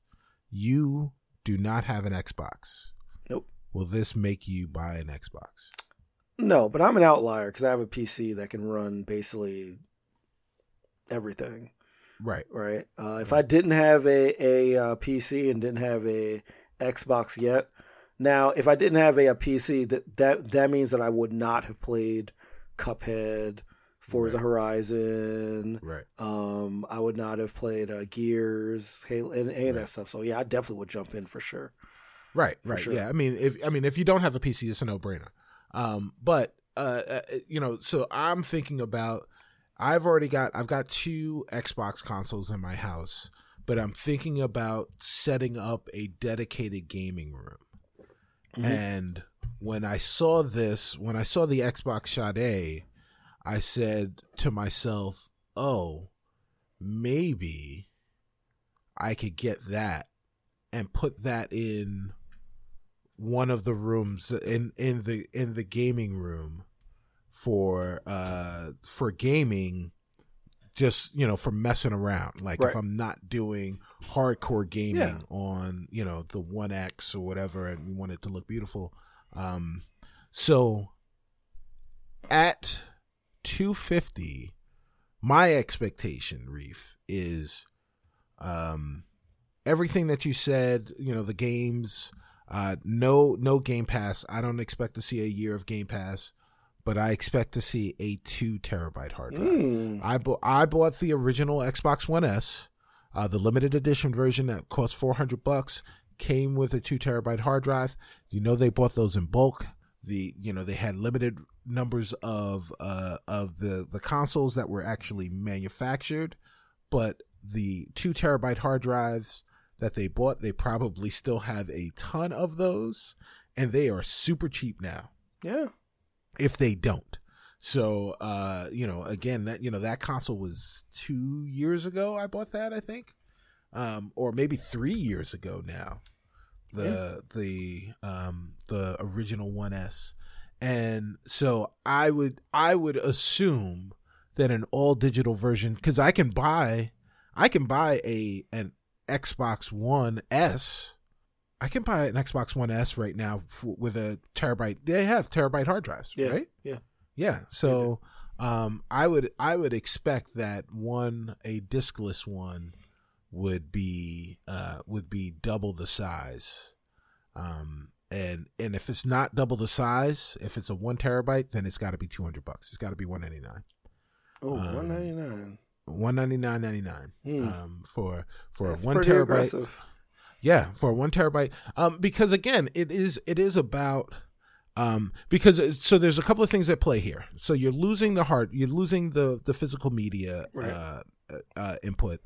You 0.51 1.13
do 1.45 1.57
not 1.57 1.85
have 1.85 2.05
an 2.05 2.13
Xbox. 2.13 2.91
Nope. 3.29 3.47
Will 3.73 3.87
this 3.87 4.17
make 4.17 4.49
you 4.49 4.69
buy 4.69 4.95
an 4.97 5.07
Xbox? 5.07 5.71
no, 6.43 6.69
but 6.69 6.81
I'm 6.81 6.97
an 6.97 7.03
outlier 7.03 7.47
because 7.49 7.65
I 7.65 7.71
have 7.71 7.81
a 7.81 7.87
PC 7.87 8.37
that 8.37 8.51
can 8.51 8.65
run 8.65 9.03
basically 9.03 9.79
everything. 11.11 11.71
Right. 12.23 12.45
right? 12.51 12.87
Uh, 12.99 13.19
if 13.23 13.33
I 13.33 13.43
didn't 13.43 13.71
have 13.71 14.07
a 14.07 14.45
a 14.45 14.77
uh, 14.77 14.97
PC 14.97 15.51
and 15.51 15.61
didn't 15.61 15.79
have 15.79 16.07
a 16.07 16.43
Xbox 16.81 17.41
yet, 17.41 17.69
now 18.19 18.51
if 18.51 18.69
I 18.69 18.75
didn't 18.75 18.99
have 18.99 19.19
a, 19.19 19.27
a 19.27 19.35
PC, 19.35 19.89
that 19.89 20.17
that 20.17 20.51
that 20.53 20.71
means 20.71 20.91
that 20.91 21.01
I 21.01 21.09
would 21.09 21.33
not 21.33 21.65
have 21.65 21.81
played 21.81 22.33
Cuphead, 22.77 23.61
Forza 24.11 24.37
Right. 24.37 24.43
Horizon. 24.43 25.81
Right. 25.83 26.05
Um, 26.19 26.85
I 26.91 26.99
would 26.99 27.17
not 27.17 27.39
have 27.39 27.55
played 27.55 27.91
uh, 27.91 28.05
Gears, 28.11 28.99
Halo, 29.07 29.33
and 29.33 29.51
any 29.51 29.69
of 29.69 29.75
that 29.77 29.89
stuff. 29.89 30.09
So 30.09 30.23
yeah, 30.23 30.39
I 30.39 30.43
definitely 30.43 30.81
would 30.81 30.89
jump 30.89 31.15
in 31.15 31.27
for 31.27 31.41
sure. 31.41 31.73
Right, 32.35 32.57
right. 32.65 32.79
sure. 32.79 32.93
Yeah, 32.93 33.09
I 33.09 33.13
mean, 33.13 33.37
if 33.39 33.57
I 33.65 33.71
mean, 33.71 33.85
if 33.85 33.97
you 33.99 34.05
don't 34.05 34.21
have 34.21 34.35
a 34.35 34.41
PC, 34.41 34.69
it's 34.71 34.83
a 34.83 34.85
no-brainer. 34.85 35.29
Um, 35.73 36.13
but 36.23 36.55
uh, 36.77 37.03
uh, 37.09 37.21
you 37.49 37.61
know, 37.61 37.79
so 37.81 38.07
I'm 38.11 38.43
thinking 38.43 38.81
about. 38.81 39.27
I've 39.83 40.05
already 40.05 40.29
got. 40.29 40.51
I've 40.55 40.67
got 40.67 40.89
two 40.89 41.47
Xbox 41.53 42.05
consoles 42.05 42.51
in 42.51 42.61
my 42.61 42.75
house, 42.75 43.31
but 43.67 43.79
I'm 43.79 43.93
thinking 43.93 44.41
about 44.41 44.89
setting 45.01 45.57
up 45.57 45.89
a 45.95 46.09
dedicated 46.09 46.87
gaming 46.87 47.33
room. 47.33 47.57
Mhm. 48.57 48.65
And 48.67 49.23
when 49.59 49.85
I 49.85 49.97
saw 49.97 50.43
this, 50.43 50.99
when 50.99 51.17
I 51.17 51.23
saw 51.23 51.47
the 51.47 51.61
Xbox 51.61 52.09
Sade, 52.09 52.85
I 53.51 53.61
said 53.61 54.23
to 54.39 54.51
myself, 54.51 55.29
"Oh, 55.57 56.11
maybe 56.81 57.89
I 58.97 59.15
could 59.15 59.37
get 59.37 59.63
that 59.67 60.09
and 60.73 60.93
put 60.93 61.23
that 61.25 61.53
in 61.53 62.13
one 63.17 63.51
of 63.51 63.65
the 63.65 63.75
rooms 63.75 64.31
in 64.31 64.73
in 64.77 65.03
the 65.03 65.27
in 65.33 65.55
the 65.55 65.65
gaming 65.65 66.17
room 66.17 66.65
for 67.33 68.01
uh 68.07 68.71
for 68.83 69.11
gaming 69.11 69.93
just 70.75 71.15
you 71.15 71.27
know 71.27 71.37
for 71.37 71.51
messing 71.51 71.93
around 71.93 72.41
like 72.41 72.61
Right. 72.61 72.71
if 72.71 72.77
i'm 72.77 72.97
not 72.97 73.29
doing 73.29 73.79
hardcore 74.05 74.69
gaming 74.69 75.01
Yeah. 75.03 75.19
on 75.29 75.89
you 75.91 76.05
know 76.05 76.25
the 76.29 76.41
1x 76.43 77.15
or 77.15 77.21
whatever 77.21 77.67
and 77.67 77.87
we 77.87 77.93
want 77.95 78.13
it 78.13 78.23
to 78.23 78.29
look 78.31 78.47
beautiful 78.47 78.93
um 79.35 79.83
so 80.31 80.93
at 82.31 82.83
250 83.45 84.55
my 85.23 85.55
expectation 85.55 86.47
reef 86.49 86.97
is 87.09 87.67
um 88.39 89.05
everything 89.67 90.07
that 90.07 90.25
you 90.25 90.33
said 90.33 90.91
you 90.99 91.15
know 91.15 91.23
the 91.23 91.35
games 91.35 92.11
uh 92.49 92.77
no 92.85 93.37
no 93.39 93.59
game 93.59 93.85
pass 93.87 94.25
i 94.29 94.41
don't 94.41 94.61
expect 94.61 94.95
to 94.95 95.03
see 95.03 95.21
a 95.21 95.27
year 95.27 95.55
of 95.55 95.67
game 95.67 95.87
pass 95.87 96.33
but 96.85 96.97
i 96.97 97.11
expect 97.11 97.53
to 97.53 97.61
see 97.61 97.95
a 98.01 98.17
two 98.25 98.59
terabyte 98.59 99.13
hard 99.13 99.35
drive 99.35 99.49
Mm. 99.49 100.01
I 100.03 100.19
bought 100.19 100.39
I 100.43 100.65
bought 100.65 100.99
the 100.99 101.13
original 101.13 101.59
Xbox 101.59 102.09
One 102.09 102.25
S, 102.25 102.69
uh, 103.15 103.29
the 103.29 103.39
limited 103.39 103.75
edition 103.75 104.15
version 104.15 104.47
that 104.47 104.69
cost 104.69 104.95
four 104.97 105.15
hundred 105.15 105.45
bucks. 105.45 105.83
Came 106.19 106.55
with 106.55 106.73
a 106.75 106.81
two 106.81 106.99
terabyte 106.99 107.41
hard 107.41 107.63
drive. 107.65 107.97
You 108.31 108.41
know 108.41 108.55
they 108.57 108.71
bought 108.71 108.95
those 108.95 109.17
in 109.17 109.27
bulk. 109.27 109.67
The 110.03 110.33
you 110.41 110.53
know 110.55 110.65
they 110.65 110.75
had 110.75 110.97
limited 110.97 111.39
numbers 111.71 112.13
of 112.23 112.73
uh, 112.81 113.17
of 113.29 113.59
the 113.59 113.87
the 113.91 114.01
consoles 114.01 114.55
that 114.57 114.69
were 114.69 114.85
actually 114.85 115.29
manufactured, 115.29 116.37
but 116.91 117.23
the 117.43 117.89
two 117.95 118.13
terabyte 118.13 118.59
hard 118.59 118.83
drives 118.83 119.45
that 119.79 119.95
they 119.95 120.09
bought, 120.09 120.41
they 120.41 120.53
probably 120.53 121.09
still 121.09 121.41
have 121.41 121.71
a 121.71 121.91
ton 121.97 122.33
of 122.33 122.57
those, 122.59 123.15
and 123.57 123.73
they 123.73 123.89
are 123.89 124.03
super 124.03 124.49
cheap 124.49 124.81
now 124.83 125.11
Yeah. 125.43 125.69
if 126.39 126.57
they 126.59 126.75
don't. 126.75 127.19
So, 127.59 128.17
uh, 128.21 128.69
you 128.73 128.87
know, 128.87 129.03
again, 129.03 129.45
that 129.45 129.63
you 129.63 129.71
know 129.71 129.79
that 129.81 130.01
console 130.01 130.39
was 130.39 130.85
two 130.93 131.45
years 131.47 131.87
ago. 131.87 132.17
I 132.17 132.27
bought 132.27 132.53
that, 132.53 132.73
I 132.73 132.81
think, 132.81 133.15
um, 133.73 134.13
or 134.17 134.33
maybe 134.33 134.57
three 134.57 134.93
years 134.95 135.33
ago 135.35 135.63
now. 135.65 136.01
The 136.73 137.23
the 137.35 137.89
um 138.03 138.55
the 138.69 138.97
original 139.01 139.51
One 139.51 139.73
S, 139.73 140.15
and 140.61 141.17
so 141.27 141.73
I 141.87 142.11
would 142.11 142.41
I 142.53 142.75
would 142.75 142.97
assume 142.97 143.93
that 144.37 144.51
an 144.51 144.65
all 144.71 144.95
digital 144.95 145.35
version 145.35 145.75
because 145.75 145.99
I 145.99 146.11
can 146.13 146.31
buy 146.31 146.93
I 147.35 147.49
can 147.49 147.65
buy 147.65 148.01
a 148.05 148.45
an 148.53 148.73
Xbox 149.09 149.73
One 149.73 150.21
S. 150.31 150.95
I 151.61 151.69
can 151.69 151.83
buy 151.83 152.07
an 152.07 152.15
Xbox 152.15 152.55
One 152.57 152.71
S 152.71 152.97
right 152.97 153.15
now 153.17 153.43
f 153.47 153.65
with 153.65 153.97
a 153.97 154.19
terabyte. 154.35 154.79
They 154.85 155.05
have 155.05 155.29
terabyte 155.31 155.67
hard 155.67 155.85
drives, 155.85 156.15
Yeah. 156.17 156.29
right? 156.29 156.49
Yeah. 156.63 156.79
Yeah. 157.15 157.41
So 157.51 158.01
um 158.39 158.83
I 158.91 159.07
would 159.07 159.31
I 159.39 159.57
would 159.57 159.73
expect 159.75 160.35
that 160.35 160.67
one 160.73 161.37
a 161.45 161.61
diskless 161.61 162.27
one 162.27 162.75
would 163.31 163.71
be 163.71 164.39
uh 164.49 164.79
would 164.87 165.11
be 165.11 165.31
double 165.43 165.73
the 165.73 165.87
size. 165.87 166.73
Um 167.37 167.89
and 168.11 168.47
and 168.59 168.75
if 168.75 168.89
it's 168.91 169.07
not 169.07 169.35
double 169.35 169.57
the 169.57 169.69
size, 169.69 170.37
if 170.41 170.57
it's 170.57 170.69
a 170.71 170.75
1 170.75 170.97
terabyte, 170.97 171.51
then 171.51 171.65
it's 171.67 171.79
got 171.79 171.93
to 171.93 171.99
be 171.99 172.07
200 172.09 172.45
bucks. 172.45 172.69
It's 172.69 172.79
got 172.79 172.91
to 172.91 172.97
be 172.97 173.05
199. 173.05 173.63
Oh, 174.43 174.57
Um, 174.57 174.75
one 174.75 174.89
ninety 174.89 175.13
nine. 175.13 175.59
199.99 175.89 177.11
Hmm. 177.25 177.49
um 177.49 177.83
for 177.87 178.27
for 178.53 178.69
That's 178.71 178.83
a 178.85 178.87
1 178.87 178.97
terabyte. 178.99 179.23
aggressive. 179.23 179.81
Yeah, 180.41 180.73
for 180.75 180.93
one 180.95 181.11
terabyte. 181.11 181.51
Um, 181.77 181.99
because 181.99 182.33
again, 182.33 182.69
it 182.75 182.91
is 182.91 183.21
it 183.27 183.39
is 183.39 183.57
about 183.57 184.15
um 184.77 185.13
because 185.29 185.83
so 185.85 185.99
there's 185.99 186.19
a 186.19 186.23
couple 186.23 186.43
of 186.43 186.49
things 186.51 186.71
at 186.71 186.81
play 186.81 187.01
here. 187.01 187.27
So 187.37 187.53
you're 187.53 187.73
losing 187.73 188.15
the 188.15 188.25
hard, 188.25 188.51
you're 188.53 188.69
losing 188.69 189.11
the 189.11 189.41
the 189.45 189.53
physical 189.53 189.91
media 189.91 190.47
Right. 190.55 190.71
uh, 190.71 191.03
uh 191.57 191.77
input, 191.83 192.21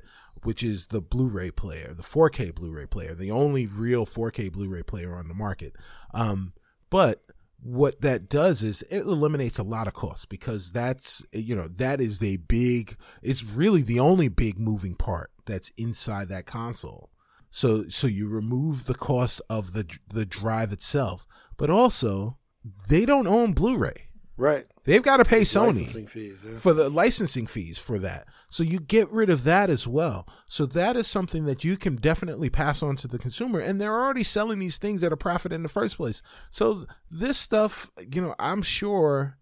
which 0.45 0.63
is 0.63 0.87
the 0.87 1.01
Blu-ray 1.01 1.51
player, 1.51 1.93
the 1.93 2.03
4K 2.03 2.53
Blu-ray 2.53 2.85
player, 2.85 3.15
the 3.15 3.31
only 3.31 3.65
real 3.65 4.05
4K 4.05 4.51
Blu-ray 4.51 4.83
player 4.83 5.15
on 5.15 5.27
the 5.27 5.33
market. 5.33 5.75
Um, 6.13 6.53
but 6.89 7.23
what 7.61 7.99
that 8.01 8.29
does 8.29 8.61
is 8.61 8.83
it 8.83 8.99
eliminates 9.01 9.57
a 9.57 9.63
lot 9.63 9.87
of 9.87 9.93
costs 9.93 10.25
because 10.25 10.71
that's 10.71 11.25
you 11.33 11.55
know 11.55 11.67
that 11.67 11.99
is 11.99 12.21
a 12.21 12.37
big 12.37 12.95
it's 13.23 13.43
really 13.43 13.81
the 13.81 13.99
only 13.99 14.27
big 14.27 14.59
moving 14.59 14.93
part 14.93 15.31
that's 15.45 15.69
inside 15.69 16.29
that 16.29 16.45
console 16.45 17.09
so 17.49 17.81
so 17.83 18.05
you 18.05 18.29
remove 18.29 18.85
the 18.85 18.93
cost 18.93 19.41
of 19.49 19.73
the 19.73 19.97
the 20.13 20.27
drive 20.27 20.71
itself 20.71 21.25
but 21.57 21.71
also 21.71 22.37
they 22.87 23.03
don't 23.03 23.25
own 23.25 23.51
blu-ray 23.51 24.09
Right. 24.37 24.65
They've 24.83 25.01
got 25.01 25.17
to 25.17 25.25
pay 25.25 25.41
Sony 25.41 26.07
fees. 26.09 26.45
Yeah. 26.47 26.55
for 26.55 26.73
the 26.73 26.89
licensing 26.89 27.47
fees 27.47 27.77
for 27.77 27.97
that. 27.99 28.27
So 28.49 28.63
you 28.63 28.79
get 28.79 29.09
rid 29.09 29.29
of 29.29 29.43
that 29.45 29.69
as 29.69 29.87
well. 29.87 30.27
So 30.47 30.65
that 30.65 30.95
is 30.95 31.07
something 31.07 31.45
that 31.45 31.63
you 31.63 31.77
can 31.77 31.95
definitely 31.95 32.49
pass 32.49 32.83
on 32.83 32.97
to 32.97 33.07
the 33.07 33.17
consumer. 33.17 33.59
And 33.59 33.79
they're 33.79 33.97
already 33.97 34.23
selling 34.23 34.59
these 34.59 34.77
things 34.77 35.03
at 35.03 35.13
a 35.13 35.17
profit 35.17 35.53
in 35.53 35.63
the 35.63 35.69
first 35.69 35.95
place. 35.97 36.21
So 36.51 36.85
this 37.09 37.37
stuff, 37.37 37.89
you 38.11 38.21
know, 38.21 38.35
I'm 38.37 38.61
sure 38.61 39.37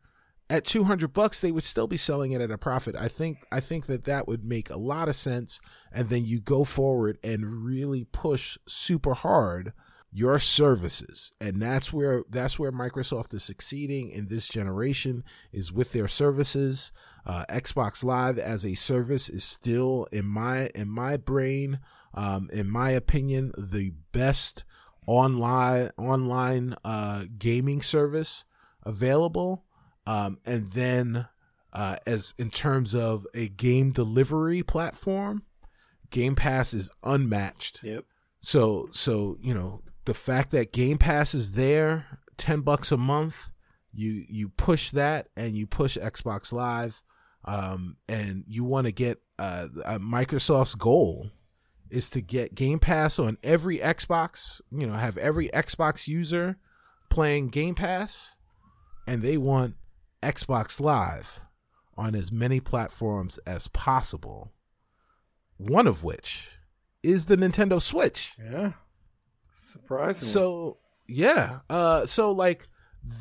at 0.50 0.66
200 0.66 1.12
bucks 1.14 1.42
they 1.42 1.52
would 1.52 1.64
still 1.64 1.88
be 1.88 1.98
selling 1.98 2.32
it 2.32 2.42
at 2.42 2.52
a 2.52 2.58
profit. 2.58 2.96
I 2.96 3.08
think 3.08 3.40
I 3.52 3.60
think 3.60 3.88
that 3.88 4.04
that 4.06 4.28
would 4.28 4.44
make 4.44 4.70
a 4.70 4.78
lot 4.78 5.10
of 5.10 5.16
sense 5.16 5.60
and 5.92 6.10
then 6.10 6.26
you 6.26 6.42
go 6.42 6.64
forward 6.64 7.18
and 7.24 7.66
really 7.66 8.04
push 8.12 8.58
super 8.68 9.16
hard 9.16 9.74
your 10.14 10.40
services. 10.40 11.32
And 11.42 11.62
that's 11.62 11.92
where 11.92 12.24
that's 12.30 12.60
where 12.60 12.72
microsoft 12.72 13.34
is 13.34 13.44
succeeding 13.44 14.10
in 14.10 14.28
this 14.28 14.48
generation 14.48 15.24
is 15.52 15.74
with 15.74 15.92
their 15.92 16.08
services. 16.08 16.92
Uh, 17.26 17.46
xbox 17.50 18.04
live 18.04 18.38
as 18.38 18.66
a 18.66 18.76
service 18.76 19.30
is 19.30 19.44
still 19.44 20.08
in 20.12 20.26
my 20.26 20.70
in 20.76 20.90
my 20.90 21.16
brain 21.18 21.80
um, 22.14 22.50
in 22.52 22.70
my 22.70 22.90
opinion 22.90 23.54
the 23.58 23.94
best 24.12 24.66
online 25.08 25.90
online 25.98 26.76
uh, 26.86 27.24
gaming 27.38 27.82
service 27.82 28.46
available. 28.84 29.66
Um, 30.06 30.38
and 30.46 30.72
then 30.74 31.28
uh, 31.72 31.96
as 32.06 32.36
in 32.38 32.52
terms 32.52 32.94
of 32.94 33.26
a 33.34 33.48
game 33.48 33.92
delivery 33.92 34.62
platform 34.62 35.44
game 36.12 36.36
pass 36.36 36.72
is 36.74 36.92
unmatched. 37.04 37.84
Yep. 37.84 38.06
so 38.40 38.90
so 38.92 39.38
you 39.42 39.56
know 39.56 39.82
the 40.06 40.14
fact 40.14 40.52
that 40.52 40.74
Game 40.74 40.98
Pass 40.98 41.34
is 41.34 41.54
there, 41.54 42.20
ten 42.38 42.62
bucks 42.62 42.92
a 42.92 42.98
month, 42.98 43.52
you 43.94 44.24
you 44.28 44.50
push 44.50 44.92
that 44.92 45.30
and 45.38 45.56
you 45.56 45.68
push 45.68 45.98
Xbox 45.98 46.52
Live, 46.52 47.02
um, 47.46 47.98
and 48.08 48.44
you 48.48 48.64
want 48.64 48.88
to 48.88 48.94
get 48.94 49.20
uh, 49.40 49.68
uh, 49.86 50.00
Microsoft's 50.00 50.76
goal 50.76 51.32
is 51.90 52.10
to 52.10 52.22
get 52.22 52.56
Game 52.56 52.80
Pass 52.80 53.20
on 53.20 53.38
every 53.44 53.78
Xbox. 53.78 54.62
You 54.72 54.88
know, 54.88 54.94
have 54.94 55.18
every 55.18 55.50
Xbox 55.50 56.08
user 56.08 56.58
playing 57.10 57.50
Game 57.50 57.76
Pass, 57.76 58.36
and 59.08 59.22
they 59.22 59.38
want 59.38 59.76
Xbox 60.22 60.80
Live 60.80 61.42
on 61.96 62.16
as 62.16 62.32
many 62.32 62.60
platforms 62.60 63.38
as 63.46 63.68
possible. 63.68 64.52
One 65.58 65.86
of 65.86 66.04
which 66.04 66.50
is 67.04 67.28
the 67.28 67.38
Nintendo 67.38 67.80
Switch. 67.82 68.34
Yeah. 68.44 68.74
Surprisingly. 69.74 70.32
So 70.32 70.78
yeah, 71.08 71.60
uh, 71.70 72.06
so 72.06 72.32
like 72.32 72.68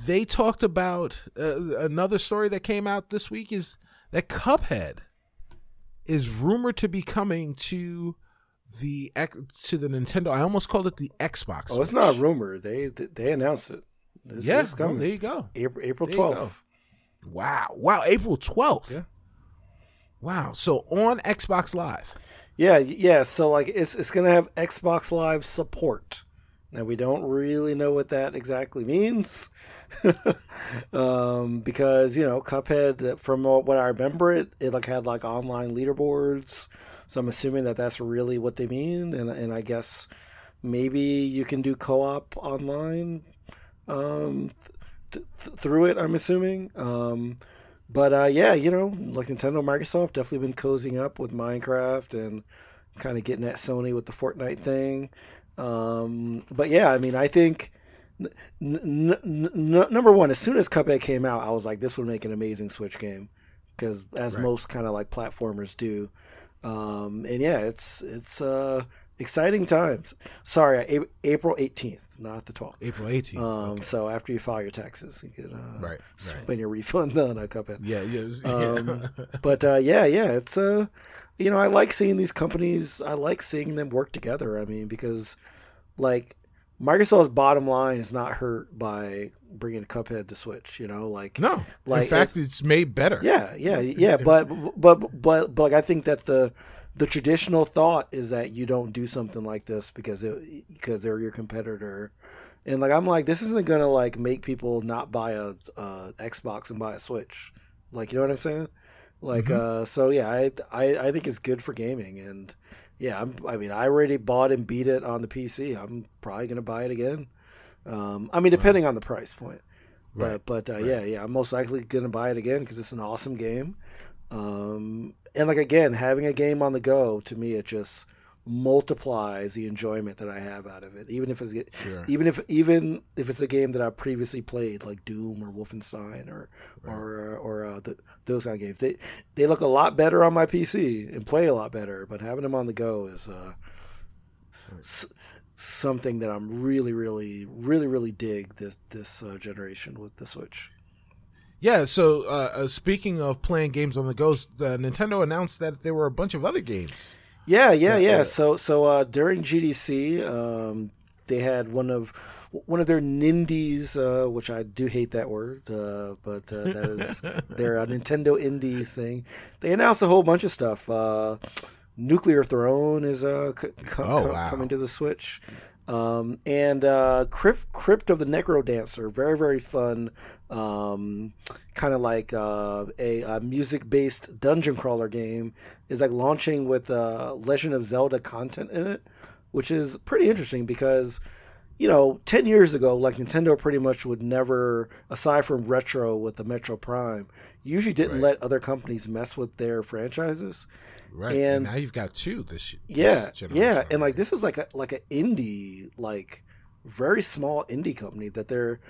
they 0.07 0.25
talked 0.25 0.63
about 0.63 1.23
uh, 1.39 1.79
another 1.79 2.19
story 2.19 2.49
that 2.51 2.61
came 2.63 2.87
out 2.87 3.11
this 3.11 3.31
week 3.31 3.51
is 3.53 3.79
that 4.11 4.29
Cuphead 4.29 4.99
is 6.05 6.37
rumored 6.37 6.77
to 6.77 6.89
be 6.89 7.01
coming 7.03 7.55
to 7.55 8.17
the 8.81 9.11
X- 9.17 9.39
to 9.69 9.79
the 9.79 9.89
Nintendo. 9.89 10.29
I 10.31 10.41
almost 10.43 10.69
called 10.69 10.87
it 10.87 10.97
the 10.97 11.11
Xbox. 11.19 11.69
oh, 11.71 11.81
it's 11.81 11.93
not 11.93 12.17
a 12.17 12.19
rumor. 12.19 12.59
They 12.59 12.89
they 12.89 13.33
announced 13.33 13.71
it. 13.71 13.83
It's, 14.29 14.47
Yeah, 14.47 14.61
it's 14.61 14.79
well, 14.79 14.95
there 14.95 15.09
you 15.09 15.19
go. 15.19 15.49
April 15.55 15.87
April 15.87 16.07
There 16.07 16.17
you 16.17 16.23
go. 16.23 16.33
twelfth. 16.35 16.63
Wow, 17.31 17.67
wow, 17.71 18.03
April 18.07 18.37
twelfth. 18.37 18.91
Yeah. 18.91 19.03
Wow. 20.21 20.53
So 20.53 20.85
on 20.91 21.19
Xbox 21.21 21.75
Live. 21.75 22.15
Yeah, 22.57 22.79
yeah. 22.79 23.23
So 23.23 23.51
like, 23.51 23.69
it's 23.69 23.95
it's 23.95 24.11
gonna 24.11 24.31
have 24.31 24.55
Xbox 24.55 25.11
Live 25.11 25.45
support. 25.45 26.25
Now 26.73 26.85
we 26.85 26.97
don't 26.97 27.23
really 27.25 27.75
know 27.75 27.93
what 27.93 28.09
that 28.09 28.35
exactly 28.35 28.85
means, 28.85 29.51
um, 30.93 31.61
because 31.61 32.17
you 32.17 32.25
know 32.25 32.41
Cuphead, 32.41 33.19
from 33.19 33.45
what 33.45 33.77
I 33.77 33.89
remember, 33.89 34.33
it 34.33 34.53
it 34.59 34.71
like 34.71 34.87
had 34.87 35.07
like 35.07 35.25
online 35.25 35.77
leaderboards. 35.77 36.69
So 37.09 37.21
I'm 37.21 37.29
assuming 37.29 37.65
that 37.65 37.77
that's 37.77 38.01
really 38.01 38.39
what 38.39 38.57
they 38.57 38.67
mean, 38.67 39.13
and 39.15 39.29
and 39.29 39.53
I 39.53 39.61
guess 39.61 40.09
maybe 40.63 41.01
you 41.01 41.45
can 41.45 41.61
do 41.61 41.77
co-op 41.77 42.37
online 42.39 43.23
um, 43.89 44.51
th- 45.11 45.25
th- 45.45 45.57
through 45.57 45.87
it. 45.87 45.99
I'm 45.99 46.15
assuming. 46.15 46.71
Um, 46.75 47.39
but 47.91 48.13
uh, 48.15 48.25
yeah, 48.25 48.55
you 48.55 48.71
know, 48.71 48.87
like 48.87 49.29
Nintendo, 49.29 49.63
Microsoft 49.63 50.15
definitely 50.15 50.47
been 50.47 50.55
cozying 50.55 50.99
up 50.99 51.19
with 51.19 51.33
Minecraft 51.33 52.15
and 52.15 52.43
kind 52.99 53.19
of 53.19 53.25
getting 53.25 53.45
at 53.45 53.57
Sony 53.57 53.95
with 53.95 54.07
the 54.07 54.13
Fortnite 54.13 54.61
thing. 54.61 55.11
Um, 55.59 56.45
but 56.51 56.71
yeah, 56.71 56.91
I 56.91 56.99
mean, 56.99 57.15
I 57.15 57.29
think 57.29 57.73
n- 58.21 58.31
n- 58.61 59.17
n- 59.55 59.87
number 59.91 60.13
one, 60.13 60.31
as 60.31 60.39
soon 60.39 60.57
as 60.57 60.69
Cuphead 60.69 61.01
came 61.01 61.25
out, 61.25 61.43
I 61.43 61.51
was 61.51 61.65
like, 61.67 61.81
this 61.81 61.99
would 61.99 62.07
make 62.07 62.25
an 62.25 62.33
amazing 62.33 62.71
Switch 62.71 62.99
game 62.99 63.29
because 63.77 64.05
as 64.17 64.35
Right. 64.35 64.43
most 64.43 64.69
kind 64.69 64.87
of 64.87 64.93
like 64.93 65.11
platformers 65.11 65.77
do. 65.77 66.09
Um, 66.65 67.25
and 67.29 67.41
yeah, 67.43 67.59
it's 67.59 68.03
it's 68.03 68.41
uh, 68.41 68.85
exciting 69.23 69.65
times. 69.65 70.15
Sorry, 70.43 70.79
A- 70.81 71.07
April 71.25 71.55
eighteenth, 71.59 72.05
not 72.19 72.45
the 72.47 72.53
twelfth. 72.53 72.79
April 72.83 73.09
18th. 73.09 73.37
Um, 73.39 73.71
okay. 73.71 73.83
So 73.83 74.09
after 74.09 74.33
you 74.33 74.39
file 74.39 74.61
your 74.61 74.71
taxes, 74.71 75.23
you 75.25 75.31
can 75.31 75.55
uh, 75.55 75.79
Right, 75.81 75.91
right. 75.93 76.01
spend 76.17 76.59
your 76.61 76.69
refund 76.69 77.17
on 77.27 77.39
a 77.39 77.49
Cuphead. 77.49 77.79
Yeah, 77.83 78.03
yeah. 78.03 78.29
Um, 78.53 79.09
but 79.43 79.65
uh, 79.65 79.77
yeah, 79.77 80.05
yeah, 80.05 80.33
it's 80.33 80.59
uh, 80.59 80.87
you 81.39 81.51
know, 81.51 81.57
I 81.57 81.69
like 81.69 81.93
seeing 81.93 82.17
these 82.19 82.33
companies. 82.33 83.01
I 83.01 83.15
like 83.15 83.41
seeing 83.43 83.75
them 83.77 83.89
work 83.89 84.13
together. 84.13 84.59
I 84.59 84.65
mean, 84.67 84.87
because 84.89 85.37
like 85.97 86.37
Microsoft's 86.81 87.29
bottom 87.29 87.67
line 87.69 87.99
is 87.99 88.13
not 88.13 88.33
hurt 88.35 88.77
by 88.79 89.31
bringing 89.53 89.85
Cuphead 89.85 90.29
to 90.29 90.35
Switch. 90.35 90.79
You 90.81 90.89
know, 90.89 91.09
like 91.09 91.39
no. 91.39 91.65
like, 91.87 92.03
in 92.05 92.09
fact, 92.09 92.37
it's 92.37 92.63
made 92.63 92.95
better. 92.95 93.21
yeah, 93.23 93.55
yeah, 93.57 93.79
yeah. 93.81 94.17
But 94.17 94.45
but 94.81 94.97
but 95.23 95.55
but 95.55 95.59
like 95.59 95.73
I 95.73 95.81
think 95.81 96.05
that 96.05 96.25
the 96.27 96.53
the 96.95 97.07
traditional 97.07 97.65
thought 97.65 98.09
is 98.13 98.31
that 98.31 98.53
you 98.53 98.67
don't 98.67 98.93
do 98.93 99.07
something 99.07 99.45
like 99.45 99.65
this 99.65 99.91
because 99.91 100.25
it 100.25 100.65
because 100.69 101.03
they're 101.03 101.19
your 101.21 101.31
competitor. 101.31 102.13
And 102.67 102.81
like 102.81 102.93
I'm 102.93 103.07
like 103.07 103.27
this 103.27 103.43
isn't 103.43 103.67
gonna 103.67 103.89
like 103.89 104.19
make 104.19 104.43
people 104.43 104.83
not 104.83 105.11
buy 105.13 105.33
a, 105.33 105.55
a 105.77 106.15
Xbox 106.19 106.71
and 106.71 106.79
buy 106.79 106.95
a 106.95 106.99
Switch, 107.01 107.53
like 107.93 108.13
you 108.13 108.19
know 108.19 108.23
what 108.25 108.31
I'm 108.31 108.37
saying? 108.37 108.69
Like 109.23 109.47
Mhm. 109.47 109.51
uh, 109.51 109.85
so 109.85 110.11
yeah, 110.11 110.29
I, 110.31 110.51
I 110.73 111.09
I 111.09 111.13
think 111.13 111.27
it's 111.27 111.39
good 111.39 111.63
for 111.63 111.73
gaming 111.73 112.21
and 112.21 112.55
yeah, 112.99 113.21
I'm, 113.21 113.37
I 113.47 113.57
mean 113.57 113.73
I 113.73 113.85
already 113.85 114.17
bought 114.19 114.53
and 114.53 114.67
beat 114.67 114.89
it 114.89 115.05
on 115.05 115.23
the 115.23 115.29
PC. 115.29 115.75
I'm 115.75 116.07
probably 116.21 116.47
gonna 116.49 116.63
buy 116.63 116.85
it 116.85 116.91
again. 116.93 117.29
Um, 117.87 118.31
I 118.33 118.41
mean 118.41 118.51
depending 118.53 118.85
on 118.87 118.95
the 118.95 119.01
price 119.01 119.35
point. 119.35 119.63
Right. 120.15 120.39
But 120.39 120.47
but 120.47 120.71
uh, 120.71 120.79
right. 120.79 120.85
yeah, 120.87 121.03
yeah, 121.03 121.25
I'm 121.25 121.33
most 121.33 121.53
likely 121.53 121.85
gonna 121.85 122.09
buy 122.09 122.31
it 122.31 122.37
again 122.37 122.61
because 122.61 122.79
it's 122.79 122.93
an 122.93 123.01
awesome 123.01 123.37
game. 123.37 123.77
Um, 124.31 125.15
and 125.35 125.49
like 125.49 125.59
again, 125.59 125.93
having 125.93 126.27
a 126.27 126.33
game 126.33 126.63
on 126.63 126.73
the 126.73 126.81
go 126.81 127.21
to 127.21 127.37
me, 127.37 127.55
it 127.55 127.65
just 127.67 128.07
multiplies 128.45 129.55
the 129.55 129.69
enjoyment 129.69 130.17
that 130.17 130.29
I 130.29 130.41
have 130.41 130.67
out 130.67 130.83
of 130.83 130.97
it. 130.97 131.09
Even 131.09 131.31
if 131.31 131.41
it's 131.41 131.55
Sure. 131.77 132.05
even 132.09 132.27
if 132.27 132.41
even 132.49 133.03
if 133.17 133.31
it's 133.31 133.41
a 133.41 133.47
game 133.47 133.73
that 133.73 133.83
I 133.83 133.91
previously 133.91 134.43
played, 134.43 134.85
like 134.85 135.05
Doom 135.05 135.43
or 135.45 135.53
Wolfenstein 135.53 136.29
or 136.29 136.49
Right. 136.83 136.93
or 136.93 137.37
or 137.39 137.65
uh, 137.67 137.81
th 137.81 137.97
those 138.25 138.45
kind 138.45 138.55
of 138.55 138.61
games, 138.61 138.79
they 138.79 138.97
they 139.37 139.47
look 139.47 139.61
a 139.61 139.67
lot 139.67 139.97
better 139.97 140.25
on 140.25 140.33
my 140.35 140.47
PC 140.47 141.07
and 141.15 141.27
play 141.27 141.47
a 141.47 141.55
lot 141.55 141.73
better. 141.73 142.05
But 142.07 142.21
having 142.21 142.43
them 142.43 142.55
on 142.55 142.67
the 142.67 142.73
go 142.73 143.07
is 143.07 143.29
uh, 143.29 143.55
s- 144.79 145.07
something 145.55 146.19
that 146.21 146.31
I'm 146.31 146.63
really, 146.63 146.93
really, 146.93 147.45
really, 147.47 147.87
really 147.87 148.13
dig 148.13 148.57
this 148.57 148.79
this 148.91 149.23
uh, 149.23 149.37
generation 149.39 149.95
with 150.01 150.17
the 150.17 150.27
Switch. 150.27 150.71
Yeah, 151.63 151.85
so 151.85 152.25
uh, 152.29 152.51
uh, 152.55 152.67
speaking 152.67 153.21
of 153.21 153.41
playing 153.41 153.71
games 153.71 153.97
on 153.97 154.07
the 154.09 154.15
go, 154.15 154.33
uh, 154.33 154.77
Nintendo 154.77 155.23
announced 155.23 155.61
that 155.61 155.83
there 155.83 155.95
were 155.95 156.07
a 156.07 156.11
bunch 156.11 156.35
of 156.35 156.45
other 156.45 156.61
games. 156.61 157.17
Yeah, 157.47 157.71
yeah, 157.71 157.97
Yeah. 157.99 158.25
So, 158.25 158.57
so 158.57 158.85
uh, 158.85 159.05
during 159.05 159.43
GDC, 159.43 160.29
um, 160.29 160.91
they 161.29 161.39
had 161.39 161.73
one 161.73 161.89
of 161.89 162.11
one 162.67 162.81
of 162.81 162.87
their 162.89 163.01
Nindies, 163.01 163.97
uh, 163.97 164.29
which 164.29 164.51
I 164.51 164.65
do 164.65 164.87
hate 164.87 165.13
that 165.13 165.31
word, 165.31 165.63
uh, 165.71 166.17
but 166.23 166.53
uh, 166.53 166.65
that 166.65 166.97
is 167.01 167.21
their 167.49 167.79
uh, 167.79 167.87
Nintendo 167.87 168.39
Indies 168.39 168.93
thing. 168.93 169.25
They 169.61 169.73
announced 169.73 170.03
a 170.03 170.07
whole 170.09 170.23
bunch 170.25 170.43
of 170.45 170.51
stuff. 170.53 170.91
Uh, 170.91 171.37
Nuclear 171.97 172.43
Throne 172.45 173.05
is 173.05 173.23
uh, 173.25 173.53
c- 173.59 173.69
co- 173.87 174.03
Oh, 174.05 174.33
wow. 174.33 174.51
coming 174.51 174.69
to 174.69 174.77
the 174.77 174.89
Switch. 174.89 175.41
Um, 175.89 176.39
and 176.47 176.85
uh, 176.85 177.27
Crypt, 177.31 177.73
Crypt 177.73 178.09
of 178.11 178.19
the 178.19 178.25
NecroDancer, 178.25 179.13
very 179.13 179.37
very 179.37 179.59
fun, 179.59 180.11
um, 180.51 181.33
kind 181.75 181.93
of 181.93 182.01
like 182.01 182.33
uh, 182.33 182.87
a, 182.99 183.23
a 183.23 183.41
music 183.41 183.89
based 183.91 184.39
dungeon 184.41 184.77
crawler 184.77 185.09
game, 185.09 185.55
is 185.89 186.01
like 186.01 186.11
launching 186.13 186.69
with 186.69 186.91
uh, 186.91 187.35
Legend 187.35 187.75
of 187.75 187.85
Zelda 187.85 188.21
content 188.21 188.71
in 188.71 188.87
it, 188.87 189.03
which 189.51 189.71
is 189.71 189.97
pretty 189.99 190.29
interesting 190.31 190.67
because 190.67 191.21
you 191.79 191.89
know, 191.89 192.21
10 192.27 192.47
years 192.47 192.75
ago, 192.75 192.95
like 192.97 193.17
Nintendo 193.17 193.59
pretty 193.59 193.79
much 193.79 194.07
would 194.07 194.23
never, 194.23 194.89
aside 195.11 195.45
from 195.45 195.65
Retro 195.65 196.15
with 196.17 196.37
the 196.37 196.45
Metroid 196.45 196.81
Prime, 196.81 197.27
usually 197.65 197.95
didn't 197.95 198.21
Right. 198.21 198.35
let 198.35 198.43
other 198.43 198.61
companies 198.61 199.09
mess 199.09 199.37
with 199.37 199.57
their 199.57 199.83
franchises. 199.83 200.69
Right, 201.15 201.35
and, 201.35 201.43
And- 201.43 201.65
now 201.65 201.77
you've 201.77 201.93
got 201.93 202.15
two 202.15 202.43
this, 202.43 202.75
Yeah, 202.89 203.31
this 203.31 203.43
yeah, 203.51 203.85
and 203.91 204.01
like 204.01 204.17
this 204.17 204.33
is 204.33 204.43
like 204.43 204.59
a 204.59 204.67
like 204.75 204.93
an 204.93 205.01
indie, 205.11 205.91
like 205.99 206.43
very 206.85 207.23
small 207.23 207.65
indie 207.65 207.97
company 207.97 208.29
that 208.31 208.49
they're 208.49 208.81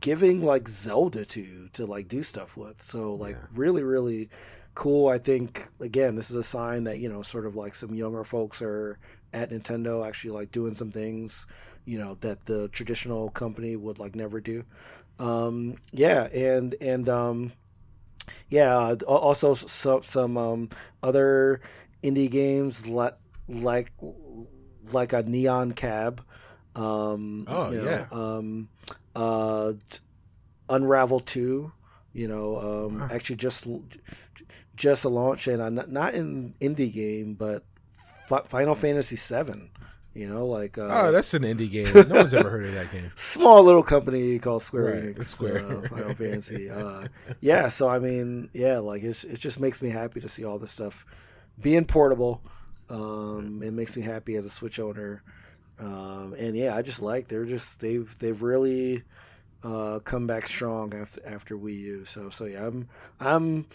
giving 0.00 0.44
like 0.44 0.68
Zelda 0.68 1.24
to 1.24 1.68
to 1.72 1.86
like 1.86 2.08
do 2.08 2.22
stuff 2.22 2.56
with. 2.56 2.82
So 2.82 3.14
like 3.14 3.36
yeah. 3.36 3.46
really 3.54 3.82
really 3.84 4.28
cool. 4.74 5.08
I 5.08 5.18
think 5.18 5.68
again 5.80 6.16
this 6.16 6.30
is 6.30 6.36
a 6.36 6.44
sign 6.44 6.84
that 6.84 6.98
you 6.98 7.08
know 7.08 7.22
sort 7.22 7.46
of 7.46 7.56
like 7.56 7.74
some 7.74 7.94
younger 7.94 8.24
folks 8.24 8.60
are 8.62 8.98
at 9.32 9.50
Nintendo 9.50 10.06
actually 10.06 10.30
like 10.32 10.50
doing 10.50 10.74
some 10.74 10.90
things 10.90 11.46
you 11.84 11.98
know 11.98 12.16
that 12.20 12.44
the 12.44 12.68
traditional 12.68 13.30
company 13.30 13.76
would 13.76 13.98
like 13.98 14.14
never 14.14 14.40
do. 14.40 14.64
Um, 15.18 15.76
yeah, 15.92 16.24
and 16.24 16.74
and 16.80 17.08
um, 17.08 17.52
yeah, 18.48 18.94
also 19.06 19.54
some 19.54 20.02
some 20.02 20.36
um, 20.36 20.68
other 21.02 21.60
indie 22.02 22.30
games 22.30 22.86
like 22.86 23.16
like 23.48 23.92
like 24.92 25.12
a 25.12 25.22
Neo 25.22 25.70
Cab. 25.72 26.22
Um, 26.76 27.44
oh 27.48 27.70
you 27.70 27.78
know, 27.78 27.84
yeah. 27.84 28.06
Um, 28.12 28.68
uh, 29.14 29.72
Unravel 30.68 31.20
Two. 31.20 31.72
You 32.12 32.26
know, 32.26 32.88
um, 32.88 33.08
actually 33.12 33.36
just 33.36 33.66
just 34.74 35.04
a 35.04 35.08
launch 35.08 35.46
and 35.46 35.74
not 35.74 35.90
not 35.90 36.14
an 36.14 36.54
indie 36.60 36.92
game, 36.92 37.34
but 37.34 37.64
Final 38.48 38.74
Fantasy 38.74 39.16
Seven. 39.16 39.70
You 40.14 40.28
know, 40.28 40.46
like 40.46 40.78
uh, 40.78 40.88
oh, 40.90 41.12
that's 41.12 41.32
an 41.34 41.42
indie 41.42 41.70
game. 41.70 42.08
No 42.08 42.16
one's 42.16 42.34
ever 42.34 42.50
heard 42.50 42.66
of 42.66 42.74
that 42.74 42.90
game. 42.90 43.12
Small 43.16 43.62
little 43.62 43.82
company 43.82 44.38
called 44.38 44.62
Square 44.62 44.84
right, 44.84 45.16
Enix. 45.16 45.24
Square 45.24 45.66
uh, 45.66 45.88
Final 45.88 46.14
Fantasy. 46.16 46.70
Uh, 46.70 47.06
yeah, 47.40 47.68
so 47.68 47.88
I 47.88 47.98
mean, 47.98 48.50
yeah, 48.52 48.78
like 48.78 49.02
it, 49.02 49.22
it 49.24 49.38
just 49.38 49.60
makes 49.60 49.80
me 49.80 49.90
happy 49.90 50.20
to 50.20 50.28
see 50.28 50.44
all 50.44 50.58
this 50.58 50.72
stuff 50.72 51.06
being 51.60 51.84
portable. 51.84 52.42
Um, 52.90 53.62
it 53.62 53.72
makes 53.72 53.96
me 53.96 54.02
happy 54.02 54.36
as 54.36 54.44
a 54.44 54.50
Switch 54.50 54.80
owner. 54.80 55.22
Um, 55.78 56.34
and 56.36 56.56
yeah, 56.56 56.74
I 56.74 56.82
just 56.82 57.02
like 57.02 57.28
they're 57.28 57.44
just 57.44 57.80
they've 57.80 58.12
they've 58.18 58.42
really 58.42 59.04
uh, 59.62 60.00
come 60.00 60.26
back 60.26 60.48
strong 60.48 60.94
after 60.94 61.20
after 61.26 61.56
Wii 61.56 61.78
U. 61.78 62.04
So 62.04 62.30
so 62.30 62.46
yeah, 62.46 62.66
I'm 62.66 62.88
I'm 63.20 63.66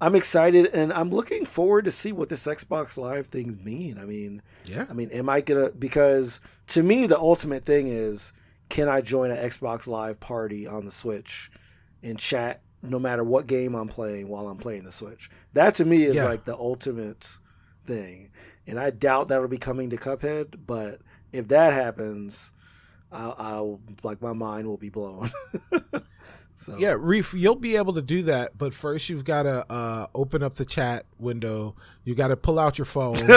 I'm 0.00 0.14
excited 0.14 0.66
and 0.66 0.92
I'm 0.92 1.10
looking 1.10 1.44
forward 1.44 1.84
to 1.86 1.92
see 1.92 2.12
what 2.12 2.28
this 2.28 2.46
Xbox 2.46 2.96
Live 2.96 3.26
things 3.26 3.58
mean. 3.64 3.98
I 3.98 4.04
mean, 4.04 4.42
yeah. 4.64 4.86
I 4.88 4.92
mean, 4.92 5.10
am 5.10 5.28
I 5.28 5.40
gonna 5.40 5.70
because 5.70 6.40
to 6.68 6.82
me 6.82 7.06
the 7.06 7.18
ultimate 7.18 7.64
thing 7.64 7.88
is 7.88 8.32
can 8.68 8.88
I 8.88 9.00
join 9.00 9.30
an 9.30 9.38
Xbox 9.38 9.86
Live 9.86 10.20
party 10.20 10.66
on 10.66 10.84
the 10.84 10.90
Switch 10.90 11.50
and 12.02 12.18
chat 12.18 12.60
no 12.82 12.98
matter 12.98 13.24
what 13.24 13.46
game 13.46 13.74
I'm 13.74 13.88
playing 13.88 14.28
while 14.28 14.46
I'm 14.46 14.58
playing 14.58 14.84
the 14.84 14.92
Switch? 14.92 15.30
That 15.54 15.74
to 15.76 15.84
me 15.84 16.04
is 16.04 16.16
yeah. 16.16 16.24
like 16.24 16.44
the 16.44 16.56
ultimate 16.56 17.28
thing. 17.86 18.30
And 18.66 18.78
I 18.78 18.90
doubt 18.90 19.28
that'll 19.28 19.48
be 19.48 19.58
coming 19.58 19.90
to 19.90 19.96
Cuphead, 19.96 20.54
but 20.66 21.00
if 21.32 21.48
that 21.48 21.72
happens, 21.72 22.52
I'll, 23.10 23.34
I'll 23.38 23.80
like 24.02 24.20
my 24.20 24.34
mind 24.34 24.68
will 24.68 24.76
be 24.76 24.90
blown. 24.90 25.30
So. 26.58 26.74
Yeah, 26.76 26.96
Reef, 26.98 27.34
you'll 27.34 27.54
be 27.54 27.76
able 27.76 27.92
to 27.94 28.02
do 28.02 28.24
that, 28.24 28.58
but 28.58 28.74
first 28.74 29.08
you've 29.08 29.24
got 29.24 29.44
to 29.44 29.64
uh, 29.72 30.08
open 30.12 30.42
up 30.42 30.56
the 30.56 30.64
chat 30.64 31.04
window. 31.16 31.76
You 32.02 32.16
got 32.16 32.28
to 32.28 32.36
pull 32.36 32.58
out 32.58 32.78
your 32.78 32.84
phone. 32.84 33.16
yeah. 33.28 33.36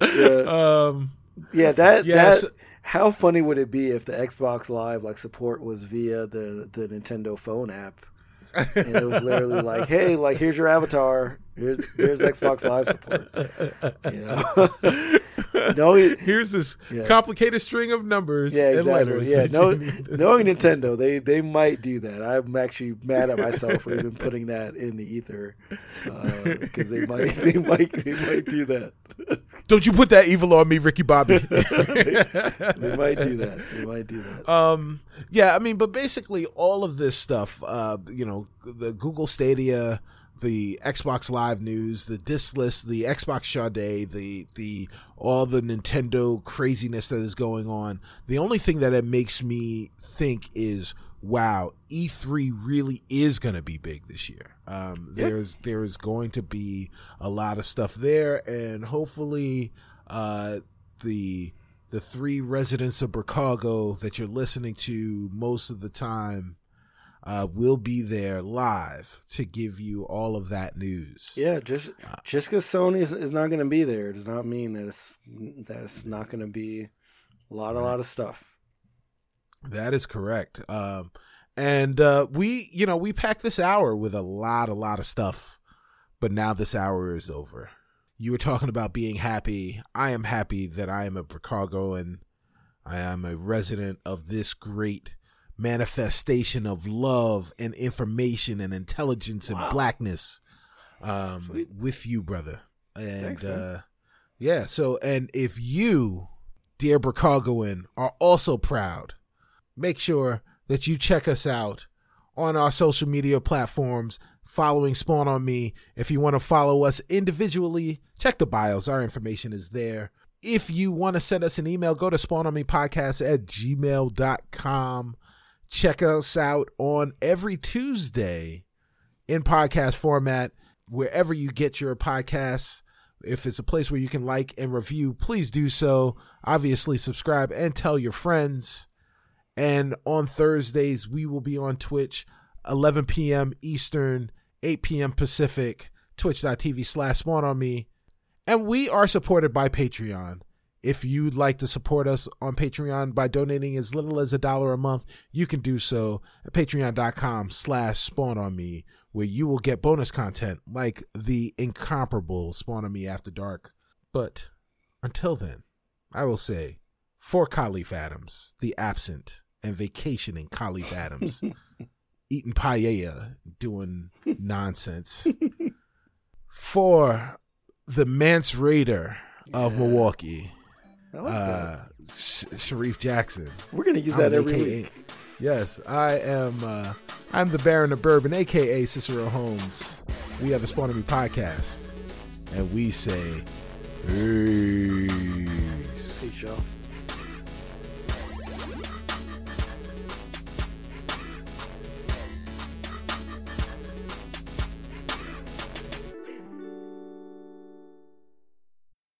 Um, 0.00 1.12
yeah, 1.52 1.72
that 1.72 2.06
yes. 2.06 2.40
that. 2.40 2.52
How 2.80 3.10
funny 3.10 3.42
would 3.42 3.58
it 3.58 3.70
be 3.70 3.90
if 3.90 4.06
the 4.06 4.12
Xbox 4.12 4.70
Live 4.70 5.04
like 5.04 5.18
support 5.18 5.62
was 5.62 5.84
via 5.84 6.26
the 6.26 6.70
the 6.72 6.88
Nintendo 6.88 7.38
phone 7.38 7.70
app, 7.70 8.06
and 8.54 8.96
it 8.96 9.04
was 9.04 9.22
literally 9.22 9.60
like, 9.60 9.88
"Hey, 9.88 10.16
like 10.16 10.38
here's 10.38 10.56
your 10.56 10.68
avatar. 10.68 11.38
Here's 11.58 11.84
here's 11.96 12.20
Xbox 12.20 12.68
Live 12.68 12.86
support." 12.86 13.28
You 14.12 14.24
know. 14.24 15.18
knowing 15.76 16.16
here's 16.18 16.50
this 16.50 16.76
yeah. 16.90 17.04
complicated 17.04 17.60
string 17.62 17.92
of 17.92 18.04
numbers 18.04 18.56
yeah, 18.56 18.70
exactly. 18.70 18.92
and 18.92 19.10
letters. 19.10 19.30
Yeah, 19.30 19.46
know, 19.46 19.70
knowing 20.16 20.46
Nintendo, 20.46 20.96
they 20.96 21.18
they 21.18 21.40
might 21.40 21.82
do 21.82 22.00
that. 22.00 22.22
I'm 22.22 22.54
actually 22.56 22.96
mad 23.02 23.30
at 23.30 23.38
myself 23.38 23.82
for 23.82 23.94
even 23.94 24.12
putting 24.12 24.46
that 24.46 24.76
in 24.76 24.96
the 24.96 25.04
ether 25.04 25.56
because 26.04 26.92
uh, 26.92 26.94
they 26.94 27.06
might 27.06 27.28
they 27.36 27.54
might 27.54 27.92
they 27.92 28.12
might 28.12 28.44
do 28.46 28.64
that. 28.66 28.92
Don't 29.66 29.86
you 29.86 29.92
put 29.92 30.10
that 30.10 30.26
evil 30.26 30.54
on 30.54 30.68
me, 30.68 30.78
Ricky 30.78 31.02
Bobby? 31.02 31.38
they, 31.38 31.62
they, 31.62 32.96
might 32.96 33.18
do 33.18 33.36
that. 33.36 33.62
They 33.72 33.84
might 33.84 34.06
do 34.06 34.22
that. 34.22 34.48
Um, 34.48 35.00
yeah, 35.30 35.54
I 35.54 35.58
mean, 35.58 35.76
but 35.76 35.92
basically 35.92 36.46
all 36.46 36.84
of 36.84 36.96
this 36.96 37.16
stuff, 37.16 37.62
uh, 37.66 37.98
you 38.08 38.24
know, 38.24 38.48
the 38.64 38.92
Google 38.92 39.26
Stadia 39.26 40.00
the 40.40 40.78
Xbox 40.84 41.30
Live 41.30 41.60
news, 41.60 42.06
the 42.06 42.18
disc 42.18 42.56
list, 42.56 42.88
the 42.88 43.02
Xbox 43.02 43.44
Sade, 43.46 44.10
the 44.10 44.46
the 44.54 44.88
all 45.16 45.46
the 45.46 45.60
Nintendo 45.60 46.42
craziness 46.42 47.08
that 47.08 47.16
is 47.16 47.34
going 47.34 47.68
on. 47.68 48.00
The 48.26 48.38
only 48.38 48.58
thing 48.58 48.80
that 48.80 48.92
it 48.92 49.04
makes 49.04 49.42
me 49.42 49.90
think 50.00 50.48
is, 50.54 50.94
wow, 51.22 51.72
E3 51.90 52.52
really 52.62 53.02
is 53.08 53.38
going 53.38 53.54
to 53.54 53.62
be 53.62 53.78
big 53.78 54.06
this 54.06 54.28
year. 54.28 54.56
Um, 54.66 55.14
yep. 55.16 55.28
There's 55.28 55.56
there 55.62 55.84
is 55.84 55.96
going 55.96 56.30
to 56.32 56.42
be 56.42 56.90
a 57.20 57.28
lot 57.28 57.58
of 57.58 57.66
stuff 57.66 57.94
there, 57.94 58.42
and 58.48 58.84
hopefully, 58.84 59.72
uh, 60.06 60.58
the 61.00 61.52
the 61.90 62.00
three 62.00 62.40
residents 62.40 63.00
of 63.00 63.12
Chicago 63.14 63.94
that 63.94 64.18
you're 64.18 64.28
listening 64.28 64.74
to 64.74 65.30
most 65.32 65.70
of 65.70 65.80
the 65.80 65.88
time 65.88 66.57
uh, 67.28 67.46
will 67.46 67.76
be 67.76 68.00
there 68.00 68.40
live 68.40 69.20
to 69.30 69.44
give 69.44 69.78
you 69.78 70.04
all 70.04 70.34
of 70.34 70.48
that 70.48 70.78
news. 70.78 71.32
Yeah, 71.36 71.60
just 71.60 71.90
just 72.24 72.48
because 72.48 72.64
Sony 72.64 73.00
is, 73.00 73.12
is 73.12 73.30
not 73.30 73.48
going 73.48 73.58
to 73.58 73.66
be 73.66 73.84
there 73.84 74.14
does 74.14 74.26
not 74.26 74.46
mean 74.46 74.72
that 74.72 74.86
it's 74.86 75.18
that 75.66 75.82
it's 75.82 76.06
not 76.06 76.30
going 76.30 76.40
to 76.40 76.50
be 76.50 76.88
a 77.50 77.54
lot 77.54 77.76
a 77.76 77.80
lot 77.80 78.00
of 78.00 78.06
stuff. 78.06 78.56
That 79.62 79.92
is 79.92 80.06
correct. 80.06 80.62
Um, 80.70 81.10
and 81.54 82.00
uh, 82.00 82.28
we, 82.30 82.70
you 82.72 82.86
know, 82.86 82.96
we 82.96 83.12
packed 83.12 83.42
this 83.42 83.58
hour 83.58 83.94
with 83.94 84.14
a 84.14 84.22
lot, 84.22 84.70
a 84.70 84.74
lot 84.74 84.98
of 84.98 85.04
stuff, 85.06 85.58
but 86.20 86.32
now 86.32 86.54
this 86.54 86.74
hour 86.74 87.14
is 87.14 87.28
over. 87.28 87.68
You 88.16 88.32
were 88.32 88.38
talking 88.38 88.70
about 88.70 88.94
being 88.94 89.16
happy. 89.16 89.82
I 89.94 90.12
am 90.12 90.24
happy 90.24 90.66
that 90.66 90.88
I 90.88 91.04
am 91.04 91.18
a 91.18 91.26
Chicago 91.30 91.92
and 91.92 92.20
I 92.86 93.00
am 93.00 93.26
a 93.26 93.36
resident 93.36 93.98
of 94.06 94.28
this 94.28 94.54
great 94.54 95.10
manifestation 95.58 96.66
of 96.66 96.86
love 96.86 97.52
and 97.58 97.74
information 97.74 98.60
and 98.60 98.72
intelligence 98.72 99.50
wow. 99.50 99.62
and 99.62 99.72
blackness 99.72 100.40
um, 101.02 101.66
with 101.78 102.06
you, 102.06 102.22
brother. 102.22 102.60
And 102.96 103.22
Thanks, 103.22 103.44
uh, 103.44 103.82
yeah, 104.38 104.66
so 104.66 104.98
and 105.02 105.30
if 105.34 105.58
you, 105.60 106.28
dear 106.78 106.98
Chicagoan, 107.02 107.86
are 107.96 108.14
also 108.18 108.56
proud, 108.56 109.14
make 109.76 109.98
sure 109.98 110.42
that 110.68 110.86
you 110.86 110.96
check 110.96 111.26
us 111.26 111.46
out 111.46 111.86
on 112.36 112.56
our 112.56 112.70
social 112.70 113.08
media 113.08 113.40
platforms 113.40 114.18
following 114.44 114.94
Spawn 114.94 115.28
on 115.28 115.44
Me. 115.44 115.74
If 115.96 116.10
you 116.10 116.20
want 116.20 116.34
to 116.34 116.40
follow 116.40 116.84
us 116.84 117.00
individually, 117.08 118.00
check 118.18 118.38
the 118.38 118.46
bios. 118.46 118.88
Our 118.88 119.02
information 119.02 119.52
is 119.52 119.70
there. 119.70 120.12
If 120.40 120.70
you 120.70 120.92
want 120.92 121.14
to 121.14 121.20
send 121.20 121.42
us 121.42 121.58
an 121.58 121.66
email, 121.66 121.96
go 121.96 122.10
to 122.10 122.16
spawnonmepodcast 122.16 123.34
at 123.34 123.46
gmail.com. 123.46 125.16
Check 125.68 126.02
us 126.02 126.36
out 126.36 126.68
on 126.78 127.12
every 127.20 127.56
Tuesday 127.56 128.64
in 129.26 129.42
podcast 129.42 129.94
format, 129.94 130.52
wherever 130.88 131.34
you 131.34 131.50
get 131.50 131.80
your 131.80 131.94
podcasts. 131.94 132.82
If 133.22 133.46
it's 133.46 133.58
a 133.58 133.64
place 133.64 133.90
where 133.90 134.00
you 134.00 134.08
can 134.08 134.24
like 134.24 134.54
and 134.56 134.72
review, 134.72 135.12
please 135.12 135.50
do 135.50 135.68
so. 135.68 136.16
Obviously, 136.44 136.96
subscribe 136.96 137.52
and 137.52 137.74
tell 137.74 137.98
your 137.98 138.12
friends. 138.12 138.86
And 139.56 139.94
on 140.04 140.26
Thursdays, 140.26 141.08
we 141.08 141.26
will 141.26 141.40
be 141.40 141.58
on 141.58 141.76
Twitch, 141.76 142.24
11 142.68 143.06
p.m. 143.06 143.52
Eastern, 143.60 144.30
8 144.62 144.82
p.m. 144.82 145.12
Pacific, 145.12 145.90
twitch.tv 146.16 146.86
slash 146.86 147.18
spawn 147.18 147.44
on 147.44 147.58
me. 147.58 147.88
And 148.46 148.66
we 148.66 148.88
are 148.88 149.06
supported 149.06 149.52
by 149.52 149.68
Patreon. 149.68 150.40
If 150.82 151.04
you'd 151.04 151.34
like 151.34 151.58
to 151.58 151.66
support 151.66 152.06
us 152.06 152.28
on 152.40 152.54
Patreon 152.54 153.14
by 153.14 153.28
donating 153.28 153.76
as 153.76 153.94
little 153.94 154.20
as 154.20 154.32
a 154.32 154.38
dollar 154.38 154.72
a 154.72 154.78
month, 154.78 155.04
you 155.32 155.46
can 155.46 155.60
do 155.60 155.78
so 155.78 156.22
at 156.46 156.52
patreon.com 156.52 157.50
slash 157.50 157.98
spawn 157.98 158.38
on 158.38 158.54
me, 158.54 158.84
where 159.12 159.26
you 159.26 159.46
will 159.46 159.58
get 159.58 159.82
bonus 159.82 160.10
content 160.10 160.60
like 160.70 161.02
the 161.16 161.54
incomparable 161.58 162.52
Spawn 162.52 162.84
on 162.84 162.92
Me 162.92 163.06
After 163.06 163.30
Dark. 163.30 163.72
But 164.12 164.46
until 165.02 165.34
then, 165.34 165.64
I 166.12 166.24
will 166.24 166.36
say, 166.36 166.78
for 167.18 167.46
Kahlief 167.46 167.92
Adams, 167.92 168.54
the 168.60 168.74
absent 168.78 169.42
and 169.62 169.76
vacationing 169.76 170.48
Kahlief 170.48 170.92
Adams, 170.92 171.42
eating 172.30 172.52
paella, 172.52 173.36
doing 173.58 174.10
nonsense, 174.24 175.26
for 176.48 177.38
the 177.86 178.06
Mance 178.06 178.54
Rayder 178.54 179.16
of 179.52 179.72
yeah. 179.72 179.78
Milwaukee, 179.78 180.52
like 181.12 181.34
uh, 181.34 181.76
Sh- 182.10 182.44
Sharif 182.56 182.98
Jackson. 182.98 183.50
We're 183.72 183.84
gonna 183.84 183.98
use 183.98 184.14
I'm 184.14 184.20
that 184.20 184.32
every 184.34 184.54
AKA, 184.54 184.76
week. 184.82 184.92
Yes, 185.40 185.80
I 185.86 186.18
am. 186.18 186.62
Uh, 186.62 186.92
I'm 187.32 187.48
the 187.50 187.58
Baron 187.58 187.92
of 187.92 188.02
Bourbon, 188.02 188.32
aka 188.34 188.84
Cicero 188.86 189.28
Holmes. 189.28 189.98
We 190.42 190.50
have 190.50 190.62
a 190.62 190.66
Spawn 190.66 190.94
Me 190.94 191.02
podcast, 191.02 191.90
and 192.56 192.72
we 192.72 192.90
say, 192.90 193.42
hey. 194.08 195.08